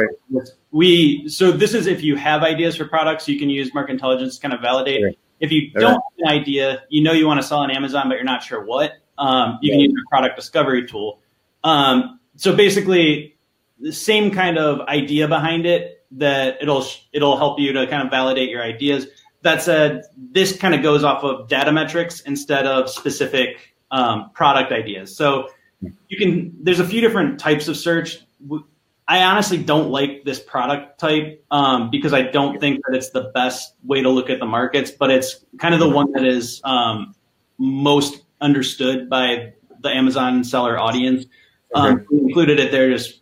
We 0.71 1.27
so 1.29 1.51
this 1.51 1.73
is 1.73 1.87
if 1.87 2.03
you 2.03 2.15
have 2.17 2.43
ideas 2.43 2.77
for 2.77 2.85
products, 2.85 3.27
you 3.27 3.39
can 3.39 3.49
use 3.49 3.73
market 3.73 3.93
intelligence 3.93 4.37
to 4.37 4.43
kind 4.43 4.53
of 4.53 4.61
validate. 4.61 5.19
If 5.41 5.51
you 5.51 5.71
don't 5.71 5.93
have 5.93 6.01
an 6.19 6.29
idea, 6.29 6.83
you 6.91 7.03
know 7.03 7.13
you 7.13 7.27
want 7.27 7.41
to 7.41 7.47
sell 7.47 7.61
on 7.61 7.71
Amazon, 7.71 8.09
but 8.09 8.17
you're 8.17 8.25
not 8.25 8.43
sure 8.43 8.65
what, 8.65 8.93
um, 9.19 9.59
you 9.63 9.73
can 9.73 9.81
use 9.81 9.93
a 9.93 10.09
product 10.11 10.37
discovery 10.37 10.87
tool. 10.87 11.21
Um, 11.65 12.21
so 12.37 12.55
basically, 12.55 13.37
the 13.81 13.93
same 13.93 14.31
kind 14.31 14.59
of 14.59 14.81
idea 14.89 15.29
behind 15.29 15.65
it 15.65 16.05
that 16.13 16.59
it'll 16.61 16.85
it'll 17.15 17.39
help 17.39 17.61
you 17.61 17.73
to 17.73 17.87
kind 17.87 18.03
of 18.03 18.11
validate 18.11 18.51
your 18.51 18.63
ideas. 18.63 19.07
That 19.41 19.63
said, 19.63 20.03
this 20.17 20.57
kind 20.57 20.75
of 20.75 20.83
goes 20.83 21.03
off 21.03 21.25
of 21.25 21.49
data 21.49 21.73
metrics 21.73 22.21
instead 22.21 22.67
of 22.67 22.91
specific 22.91 23.75
um, 23.91 24.31
product 24.35 24.71
ideas. 24.71 25.17
So 25.17 25.49
you 26.09 26.17
can 26.17 26.57
there's 26.63 26.81
a 26.81 26.87
few 26.87 27.01
different 27.01 27.39
types 27.39 27.69
of 27.69 27.77
search. 27.77 28.19
I 29.09 29.25
honestly 29.25 29.63
don't 29.63 29.91
like 29.91 30.25
this 30.25 30.41
product 30.41 30.99
type 30.99 31.45
um, 31.51 31.91
because 31.91 32.13
i 32.15 32.23
don't 32.23 32.61
think 32.61 32.81
that 32.87 32.97
it's 32.97 33.11
the 33.11 33.33
best 33.35 33.75
way 33.85 34.01
to 34.01 34.09
look 34.09 34.31
at 34.31 34.39
the 34.39 34.47
markets 34.47 34.91
but 34.93 35.11
it's 35.11 35.45
kind 35.59 35.75
of 35.75 35.81
the 35.81 35.89
one 35.89 36.13
that 36.13 36.25
is 36.25 36.61
um, 36.65 37.15
most 37.59 38.23
understood 38.41 39.11
by 39.11 39.53
the 39.83 39.91
amazon 39.91 40.45
seller 40.45 40.79
audience. 40.79 41.27
Um, 41.75 42.07
we 42.11 42.19
included 42.21 42.61
it 42.61 42.71
there 42.71 42.91
just 42.91 43.21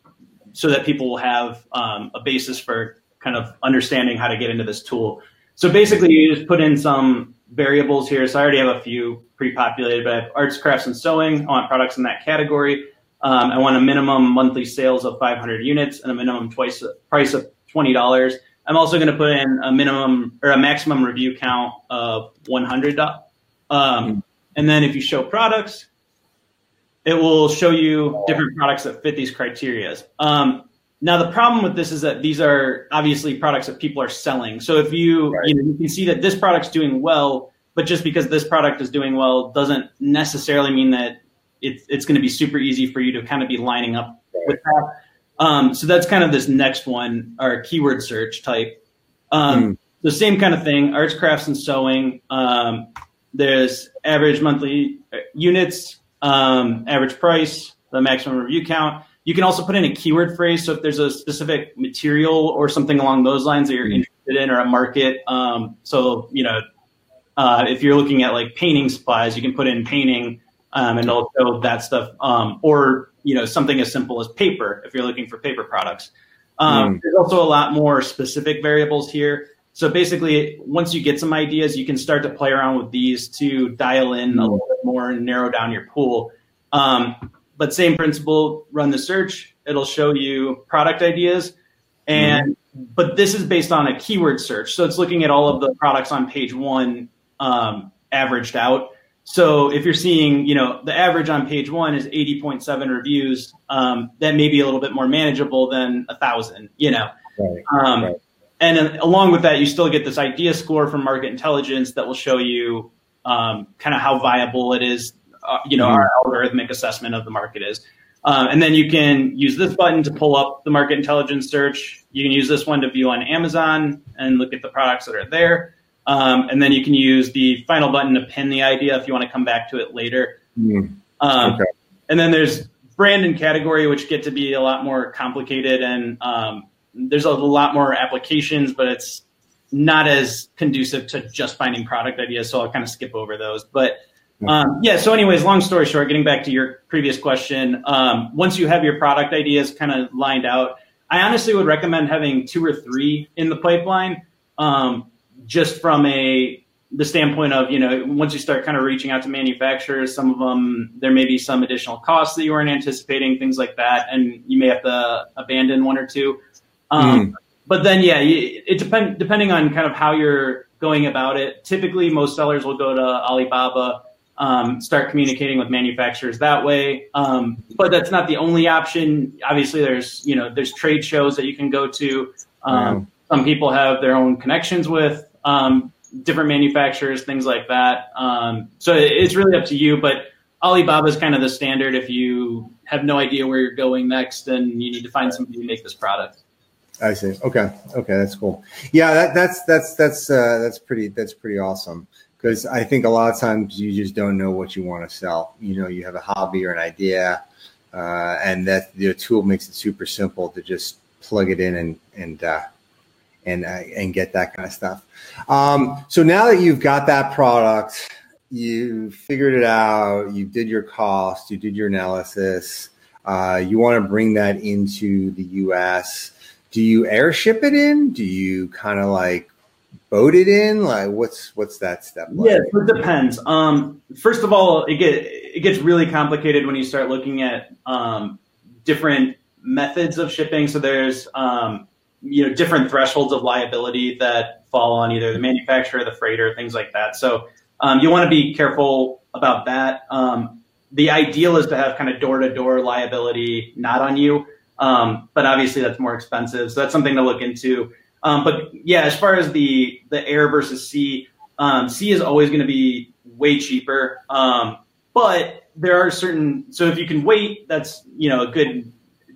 so 0.53 0.69
that 0.69 0.85
people 0.85 1.09
will 1.09 1.17
have 1.19 1.67
um, 1.73 2.11
a 2.15 2.21
basis 2.21 2.59
for 2.59 2.97
kind 3.21 3.37
of 3.37 3.55
understanding 3.63 4.17
how 4.17 4.29
to 4.29 4.37
get 4.37 4.51
into 4.51 4.65
this 4.65 4.83
tool. 4.83 5.23
So 5.55 5.71
basically 5.71 6.11
you 6.13 6.35
just 6.35 6.49
put 6.49 6.61
in 6.61 6.77
some 6.77 7.35
variables 7.53 8.09
here. 8.09 8.27
So 8.27 8.39
I 8.39 8.43
already 8.43 8.59
have 8.59 8.77
a 8.77 8.81
few 8.81 9.23
pre-populated, 9.41 10.05
but 10.05 10.13
I 10.13 10.21
have 10.21 10.31
arts, 10.35 10.59
crafts, 10.59 10.85
and 10.85 10.95
sewing. 10.95 11.45
I 11.45 11.47
want 11.47 11.67
products 11.67 11.97
in 11.97 12.03
that 12.03 12.23
category. 12.23 12.89
Um, 13.23 13.51
I 13.51 13.57
want 13.57 13.75
a 13.75 13.81
minimum 13.81 14.31
monthly 14.31 14.67
sales 14.67 15.07
of 15.07 15.19
500 15.19 15.65
units 15.65 16.01
and 16.01 16.13
a 16.13 16.15
minimum 16.15 16.51
twice 16.51 16.85
price 17.09 17.33
of 17.33 17.51
$20. 17.75 18.35
I'm 18.67 18.77
also 18.77 18.99
going 18.99 19.11
to 19.11 19.17
put 19.17 19.31
in 19.31 19.61
a 19.65 19.73
minimum 19.73 20.39
or 20.43 20.51
a 20.51 20.59
maximum 20.59 21.03
review 21.03 21.39
count 21.39 21.73
of 21.89 22.33
100. 22.49 23.01
Um, 23.71 24.23
and 24.57 24.69
then 24.69 24.85
if 24.85 24.95
you 24.95 25.01
show 25.01 25.23
products, 25.23 25.87
it 27.07 27.15
will 27.15 27.49
show 27.49 27.71
you 27.71 28.23
different 28.27 28.55
products 28.59 28.83
that 28.83 29.03
fit 29.03 29.17
these 29.17 29.31
criteria. 29.31 29.97
Um, 30.19 30.69
now 31.01 31.17
the 31.17 31.33
problem 31.33 31.65
with 31.65 31.77
this 31.77 31.93
is 31.93 32.03
that 32.03 32.21
these 32.21 32.43
are 32.43 32.89
obviously 32.93 33.39
products 33.39 33.69
that 33.69 33.79
people 33.79 34.03
are 34.03 34.11
selling. 34.11 34.61
So 34.61 34.77
if 34.77 34.93
you 34.93 35.33
right. 35.33 35.49
you 35.49 35.55
know 35.55 35.63
you 35.63 35.79
can 35.79 35.89
see 35.89 36.05
that 36.05 36.21
this 36.21 36.39
product's 36.39 36.69
doing 36.69 37.01
well, 37.01 37.50
but 37.75 37.87
just 37.87 38.05
because 38.05 38.29
this 38.29 38.47
product 38.47 38.81
is 38.81 38.91
doing 38.91 39.17
well 39.17 39.51
doesn't 39.53 39.91
necessarily 40.01 40.73
mean 40.73 40.91
that 40.91 41.23
it's 41.63 41.85
it's 41.89 42.05
going 42.05 42.15
to 42.15 42.21
be 42.21 42.29
super 42.29 42.59
easy 42.59 42.91
for 42.93 43.01
you 43.01 43.13
to 43.13 43.23
kind 43.27 43.43
of 43.43 43.49
be 43.49 43.57
lining 43.57 43.97
up 43.97 44.23
with 44.47 44.59
that. 44.65 44.93
Um, 45.39 45.75
so 45.75 45.87
that's 45.87 46.07
kind 46.07 46.23
of 46.23 46.33
this 46.33 46.49
next 46.49 46.87
one, 46.87 47.35
our 47.39 47.61
keyword 47.63 48.03
search 48.03 48.43
type. 48.43 48.85
Um, 49.33 49.63
mm. 49.63 49.79
The 50.03 50.11
same 50.11 50.39
kind 50.39 50.55
of 50.55 50.65
thing, 50.65 50.95
arts, 50.95 51.15
crafts, 51.15 51.47
and 51.47 51.57
sewing. 51.57 52.21
Um, 52.31 52.93
there's 53.33 53.89
average 54.05 54.41
monthly 54.41 54.99
uh, 55.13 55.19
units, 55.35 56.01
um, 56.23 56.85
average 56.89 57.19
price, 57.19 57.75
the 57.93 58.01
maximum 58.01 58.39
review 58.39 58.65
count 58.65 59.05
you 59.25 59.35
can 59.35 59.45
also 59.45 59.65
put 59.65 59.77
in 59.77 59.85
a 59.85 59.95
keyword 59.95 60.37
phrase. 60.37 60.65
So 60.65 60.73
if 60.73 60.83
there's 60.83 60.99
a 60.99 61.11
specific 61.11 61.77
material 61.77 62.49
or 62.49 62.69
something 62.69 62.99
along 62.99 63.25
those 63.25 63.45
lines 63.45 63.69
that 63.69 63.75
you're 63.75 63.87
mm-hmm. 63.87 64.03
interested 64.27 64.37
in 64.37 64.51
or 64.51 64.61
a 64.61 64.65
market, 64.65 65.19
um, 65.27 65.77
so 65.83 66.29
you 66.33 66.43
know, 66.43 66.61
uh, 67.41 67.65
if 67.67 67.83
you're 67.83 67.97
looking 67.97 68.23
at 68.23 68.35
like 68.35 68.55
painting 68.55 68.91
supplies, 68.91 69.35
you 69.35 69.41
can 69.41 69.55
put 69.55 69.67
in 69.67 69.83
painting 69.83 70.43
um, 70.75 70.99
and 70.99 71.09
it'll 71.09 71.33
show 71.39 71.59
that 71.61 71.79
stuff. 71.79 72.11
Um, 72.21 72.59
or 72.61 73.13
you 73.23 73.35
know, 73.35 73.47
something 73.47 73.81
as 73.81 73.91
simple 73.91 74.21
as 74.21 74.29
paper 74.29 74.83
if 74.85 74.93
you're 74.93 75.05
looking 75.05 75.27
for 75.27 75.39
paper 75.39 75.65
products. 75.65 76.11
Um, 76.59 76.97
mm. 76.97 77.01
There's 77.03 77.15
also 77.15 77.43
a 77.43 77.49
lot 77.49 77.73
more 77.73 78.03
specific 78.03 78.63
variables 78.63 79.11
here. 79.11 79.49
So 79.73 79.89
basically, 79.89 80.59
once 80.61 80.93
you 80.93 81.03
get 81.03 81.19
some 81.19 81.33
ideas, 81.33 81.79
you 81.79 81.87
can 81.87 81.97
start 81.97 82.23
to 82.25 82.29
play 82.29 82.51
around 82.51 82.77
with 82.77 82.91
these 82.91 83.29
to 83.39 83.71
dial 83.71 84.13
in 84.13 84.39
a 84.39 84.43
little 84.43 84.59
bit 84.69 84.85
more 84.85 85.09
and 85.09 85.25
narrow 85.25 85.51
down 85.51 85.73
your 85.73 85.87
pool. 85.87 86.33
Um, 86.73 87.33
but 87.57 87.73
same 87.73 87.97
principle, 87.97 88.67
run 88.71 88.91
the 88.91 88.99
search. 88.99 89.55
It'll 89.67 89.87
show 89.87 90.13
you 90.13 90.67
product 90.69 91.01
ideas. 91.01 91.55
And 92.07 92.57
mm-hmm. 92.77 92.85
but 92.95 93.17
this 93.17 93.33
is 93.33 93.47
based 93.47 93.73
on 93.73 93.87
a 93.87 93.99
keyword 93.99 94.41
search. 94.41 94.75
So 94.75 94.85
it's 94.85 94.99
looking 94.99 95.25
at 95.25 95.31
all 95.31 95.49
of 95.49 95.63
the 95.63 95.75
products 95.77 96.13
on 96.13 96.31
page 96.31 96.53
one 96.53 97.09
um, 97.41 97.91
averaged 98.13 98.55
out. 98.55 98.91
So 99.25 99.71
if 99.73 99.85
you're 99.85 99.95
seeing, 99.95 100.47
you 100.47 100.55
know, 100.55 100.81
the 100.85 100.95
average 100.95 101.29
on 101.29 101.47
page 101.47 101.71
one 101.71 101.95
is 101.95 102.07
80.7 102.07 102.89
reviews, 102.89 103.53
um, 103.69 104.11
that 104.19 104.35
may 104.35 104.49
be 104.49 104.61
a 104.61 104.65
little 104.65 104.81
bit 104.81 104.93
more 104.93 105.07
manageable 105.07 105.69
than 105.69 106.07
a 106.09 106.17
thousand, 106.17 106.69
you 106.77 106.91
know. 106.91 107.09
Right, 107.39 107.85
um, 107.85 108.05
right. 108.05 108.17
And 108.61 108.79
along 108.99 109.33
with 109.33 109.43
that, 109.43 109.59
you 109.59 109.67
still 109.67 109.89
get 109.89 110.05
this 110.05 110.19
idea 110.19 110.53
score 110.53 110.87
from 110.89 111.03
market 111.03 111.29
intelligence 111.29 111.93
that 111.93 112.07
will 112.07 112.15
show 112.15 112.37
you 112.37 112.93
um, 113.25 113.69
kind 113.79 113.95
of 113.95 114.03
how 114.03 114.19
viable 114.19 114.75
it 114.75 114.83
is, 114.83 115.15
uh, 115.47 115.59
you 115.67 115.77
know, 115.77 115.87
mm-hmm. 115.87 115.97
our 115.97 116.11
algorithmic 116.25 116.69
assessment 116.69 117.15
of 117.15 117.25
the 117.25 117.31
market 117.31 117.63
is. 117.63 117.85
Um, 118.25 118.49
and 118.49 118.63
then 118.63 118.75
you 118.75 118.91
can 118.91 119.39
use 119.39 119.57
this 119.57 119.75
button 119.75 120.03
to 120.03 120.11
pull 120.11 120.37
up 120.37 120.63
the 120.65 120.71
market 120.71 120.99
intelligence 120.99 121.49
search. 121.49 122.05
You 122.13 122.23
can 122.23 122.33
use 122.33 122.49
this 122.49 122.67
one 122.67 122.83
to 122.83 122.91
view 122.91 123.09
on 123.09 123.23
Amazon 123.23 124.03
and 124.19 124.37
look 124.37 124.53
at 124.53 124.61
the 124.61 124.69
products 124.69 125.07
that 125.07 125.15
are 125.15 125.29
there. 125.29 125.75
Um, 126.11 126.49
and 126.49 126.61
then 126.61 126.73
you 126.73 126.83
can 126.83 126.93
use 126.93 127.31
the 127.31 127.63
final 127.69 127.93
button 127.93 128.15
to 128.15 128.23
pin 128.23 128.49
the 128.49 128.65
idea 128.65 129.01
if 129.01 129.07
you 129.07 129.13
want 129.13 129.25
to 129.25 129.31
come 129.31 129.45
back 129.45 129.71
to 129.71 129.77
it 129.77 129.95
later. 129.95 130.41
Mm. 130.59 130.97
Um, 131.21 131.55
okay. 131.55 131.65
And 132.09 132.19
then 132.19 132.33
there's 132.33 132.67
brand 132.97 133.25
and 133.25 133.39
category, 133.39 133.87
which 133.87 134.09
get 134.09 134.25
to 134.25 134.33
be 134.33 134.55
a 134.55 134.61
lot 134.61 134.83
more 134.83 135.13
complicated. 135.13 135.83
And 135.83 136.21
um, 136.21 136.65
there's 136.95 137.27
a 137.27 137.31
lot 137.31 137.75
more 137.75 137.95
applications, 137.95 138.73
but 138.73 138.89
it's 138.89 139.23
not 139.71 140.09
as 140.09 140.49
conducive 140.57 141.07
to 141.07 141.29
just 141.29 141.57
finding 141.57 141.85
product 141.85 142.19
ideas. 142.19 142.51
So 142.51 142.61
I'll 142.61 142.73
kind 142.73 142.83
of 142.83 142.91
skip 142.91 143.15
over 143.15 143.39
those. 143.39 143.63
But 143.63 143.99
um, 144.49 144.81
yeah, 144.83 144.97
so 144.97 145.15
anyways, 145.15 145.45
long 145.45 145.61
story 145.61 145.87
short, 145.87 146.09
getting 146.09 146.25
back 146.25 146.43
to 146.45 146.51
your 146.51 146.83
previous 146.89 147.19
question, 147.19 147.85
um, 147.87 148.35
once 148.35 148.59
you 148.59 148.67
have 148.67 148.83
your 148.83 148.99
product 148.99 149.33
ideas 149.33 149.73
kind 149.73 149.93
of 149.93 150.13
lined 150.13 150.45
out, 150.45 150.79
I 151.09 151.23
honestly 151.23 151.55
would 151.55 151.67
recommend 151.67 152.09
having 152.09 152.49
two 152.49 152.65
or 152.65 152.73
three 152.75 153.29
in 153.37 153.49
the 153.49 153.59
pipeline. 153.59 154.23
Um, 154.59 155.10
just 155.51 155.81
from 155.81 156.07
a 156.07 156.65
the 156.93 157.05
standpoint 157.05 157.53
of 157.53 157.71
you 157.71 157.79
know 157.79 158.05
once 158.07 158.33
you 158.33 158.39
start 158.39 158.65
kind 158.65 158.77
of 158.77 158.85
reaching 158.85 159.11
out 159.11 159.23
to 159.23 159.29
manufacturers 159.29 160.15
some 160.15 160.31
of 160.31 160.39
them 160.39 160.91
there 160.99 161.11
may 161.11 161.25
be 161.25 161.37
some 161.37 161.63
additional 161.63 161.99
costs 161.99 162.37
that 162.37 162.45
you 162.45 162.53
weren't 162.53 162.71
anticipating 162.71 163.39
things 163.39 163.59
like 163.59 163.77
that 163.77 164.07
and 164.11 164.43
you 164.47 164.59
may 164.59 164.69
have 164.69 164.83
to 164.83 165.27
abandon 165.37 165.85
one 165.85 165.99
or 165.99 166.07
two 166.07 166.39
um, 166.91 167.33
mm. 167.33 167.35
but 167.67 167.83
then 167.83 168.03
yeah 168.03 168.19
it 168.21 168.79
depend 168.79 169.19
depending 169.19 169.53
on 169.53 169.73
kind 169.75 169.87
of 169.87 169.93
how 169.93 170.13
you're 170.13 170.69
going 170.79 171.07
about 171.07 171.37
it 171.37 171.65
typically 171.65 172.11
most 172.11 172.35
sellers 172.35 172.65
will 172.65 172.79
go 172.79 172.95
to 172.95 173.03
alibaba 173.03 174.03
um, 174.39 174.81
start 174.81 175.11
communicating 175.11 175.59
with 175.59 175.69
manufacturers 175.69 176.39
that 176.39 176.65
way 176.65 177.07
um, 177.15 177.63
but 177.77 177.91
that's 177.91 178.11
not 178.11 178.27
the 178.27 178.37
only 178.37 178.67
option 178.67 179.37
obviously 179.49 179.81
there's 179.81 180.25
you 180.25 180.35
know 180.35 180.53
there's 180.53 180.73
trade 180.73 181.05
shows 181.05 181.37
that 181.37 181.45
you 181.45 181.57
can 181.57 181.71
go 181.71 181.87
to 181.87 182.33
mm. 182.65 183.07
some 183.29 183.45
people 183.45 183.71
have 183.71 184.01
their 184.01 184.17
own 184.17 184.37
connections 184.37 184.89
with 184.89 185.30
um, 185.45 185.93
different 186.23 186.49
manufacturers, 186.49 187.23
things 187.25 187.47
like 187.47 187.69
that. 187.69 188.11
Um, 188.17 188.69
so 188.79 188.95
it's 188.95 189.35
really 189.35 189.57
up 189.57 189.65
to 189.67 189.77
you, 189.77 189.97
but 189.97 190.33
Alibaba 190.63 191.07
is 191.09 191.17
kind 191.17 191.35
of 191.35 191.41
the 191.41 191.49
standard 191.49 191.95
if 191.95 192.11
you 192.11 192.71
have 192.85 193.05
no 193.05 193.19
idea 193.19 193.47
where 193.47 193.61
you're 193.61 193.71
going 193.71 194.09
next 194.09 194.49
and 194.49 194.83
you 194.83 194.91
need 194.91 195.03
to 195.03 195.11
find 195.11 195.33
somebody 195.33 195.59
to 195.59 195.65
make 195.65 195.83
this 195.83 195.95
product. 195.95 196.43
I 197.01 197.15
see. 197.15 197.39
Okay. 197.43 197.73
Okay. 197.95 198.17
That's 198.17 198.35
cool. 198.35 198.63
Yeah. 198.93 199.15
That, 199.15 199.35
that's, 199.35 199.65
that's, 199.65 199.95
that's, 199.95 200.29
uh, 200.29 200.59
that's 200.59 200.79
pretty, 200.79 201.09
that's 201.09 201.33
pretty 201.33 201.59
awesome. 201.59 202.07
Cause 202.43 202.67
I 202.67 202.85
think 202.85 203.05
a 203.05 203.09
lot 203.09 203.33
of 203.33 203.39
times 203.39 203.79
you 203.79 203.93
just 203.93 204.15
don't 204.15 204.37
know 204.37 204.51
what 204.51 204.75
you 204.75 204.83
want 204.83 205.09
to 205.09 205.15
sell. 205.15 205.55
You 205.61 205.81
know, 205.81 205.89
you 205.89 206.05
have 206.05 206.15
a 206.15 206.21
hobby 206.21 206.65
or 206.67 206.73
an 206.73 206.79
idea, 206.79 207.45
uh, 207.93 208.39
and 208.43 208.67
that 208.67 208.95
the 208.95 209.15
tool 209.15 209.43
makes 209.43 209.69
it 209.69 209.75
super 209.75 210.07
simple 210.07 210.49
to 210.51 210.63
just 210.63 210.99
plug 211.21 211.51
it 211.51 211.61
in 211.61 211.77
and, 211.77 212.01
and, 212.17 212.43
uh, 212.43 212.63
and 213.51 213.65
uh, 213.65 213.83
and 213.97 214.15
get 214.15 214.33
that 214.33 214.55
kind 214.55 214.67
of 214.67 214.73
stuff. 214.73 215.05
Um, 215.49 216.05
so 216.09 216.23
now 216.23 216.47
that 216.47 216.61
you've 216.61 216.81
got 216.81 217.07
that 217.07 217.35
product, 217.35 218.11
you 218.51 219.11
figured 219.11 219.55
it 219.55 219.65
out, 219.65 220.33
you 220.33 220.47
did 220.47 220.69
your 220.69 220.83
cost, 220.83 221.51
you 221.51 221.57
did 221.57 221.77
your 221.77 221.89
analysis, 221.89 222.91
uh, 223.25 223.63
you 223.65 223.79
want 223.79 224.03
to 224.03 224.09
bring 224.09 224.35
that 224.35 224.61
into 224.61 225.31
the 225.33 225.43
U.S. 225.43 226.33
Do 226.71 226.83
you 226.83 227.07
airship 227.07 227.63
it 227.63 227.75
in? 227.75 228.13
Do 228.13 228.25
you 228.25 228.69
kind 228.69 229.01
of 229.01 229.09
like 229.09 229.51
boat 230.09 230.35
it 230.35 230.49
in? 230.49 230.85
Like 230.85 231.11
what's 231.11 231.55
what's 231.57 231.79
that 231.79 232.05
step 232.05 232.29
like? 232.33 232.51
Yeah, 232.51 232.59
it 232.59 232.87
depends. 232.87 233.39
Um, 233.47 234.03
first 234.19 234.43
of 234.43 234.53
all, 234.53 234.85
it 234.85 234.97
get 234.97 235.25
it 235.25 235.63
gets 235.63 235.79
really 235.79 236.07
complicated 236.11 236.67
when 236.67 236.77
you 236.77 236.85
start 236.85 237.09
looking 237.09 237.43
at 237.43 237.73
um, 237.87 238.39
different 238.85 239.37
methods 239.63 240.19
of 240.19 240.33
shipping. 240.33 240.69
So 240.69 240.79
there's 240.79 241.29
um, 241.35 241.89
you 242.23 242.47
know 242.47 242.55
different 242.55 242.91
thresholds 242.91 243.33
of 243.33 243.43
liability 243.43 244.17
that 244.21 244.69
fall 244.71 244.93
on 244.93 245.13
either 245.13 245.33
the 245.33 245.39
manufacturer, 245.39 246.05
the 246.05 246.13
freighter, 246.13 246.55
things 246.55 246.75
like 246.75 246.93
that. 246.93 247.17
So 247.17 247.49
um, 247.81 248.01
you 248.01 248.11
want 248.11 248.25
to 248.25 248.31
be 248.31 248.55
careful 248.55 249.23
about 249.35 249.67
that. 249.67 250.03
Um, 250.11 250.63
the 250.93 251.11
ideal 251.11 251.57
is 251.57 251.67
to 251.69 251.77
have 251.77 251.97
kind 251.97 252.11
of 252.11 252.21
door 252.21 252.41
to 252.41 252.53
door 252.53 252.81
liability 252.81 253.73
not 253.77 254.03
on 254.03 254.17
you, 254.17 254.47
um, 254.79 255.29
but 255.35 255.47
obviously 255.47 255.83
that's 255.83 255.99
more 255.99 256.15
expensive. 256.15 256.73
So 256.73 256.81
that's 256.81 256.93
something 256.93 257.15
to 257.15 257.23
look 257.23 257.43
into. 257.43 257.93
Um, 258.23 258.45
but 258.45 258.71
yeah, 258.73 259.03
as 259.03 259.19
far 259.19 259.35
as 259.35 259.53
the 259.53 260.01
the 260.11 260.27
air 260.27 260.49
versus 260.49 260.89
sea, 260.89 261.29
um, 261.59 261.89
sea 261.89 262.13
is 262.13 262.21
always 262.21 262.51
going 262.51 262.61
to 262.61 262.67
be 262.67 263.13
way 263.25 263.59
cheaper. 263.59 264.19
Um, 264.29 264.79
but 265.15 265.69
there 265.77 266.01
are 266.01 266.11
certain 266.11 266.73
so 266.73 266.87
if 266.87 266.99
you 266.99 267.07
can 267.07 267.25
wait, 267.25 267.69
that's 267.69 268.03
you 268.17 268.29
know 268.29 268.43
a 268.43 268.51
good 268.51 268.93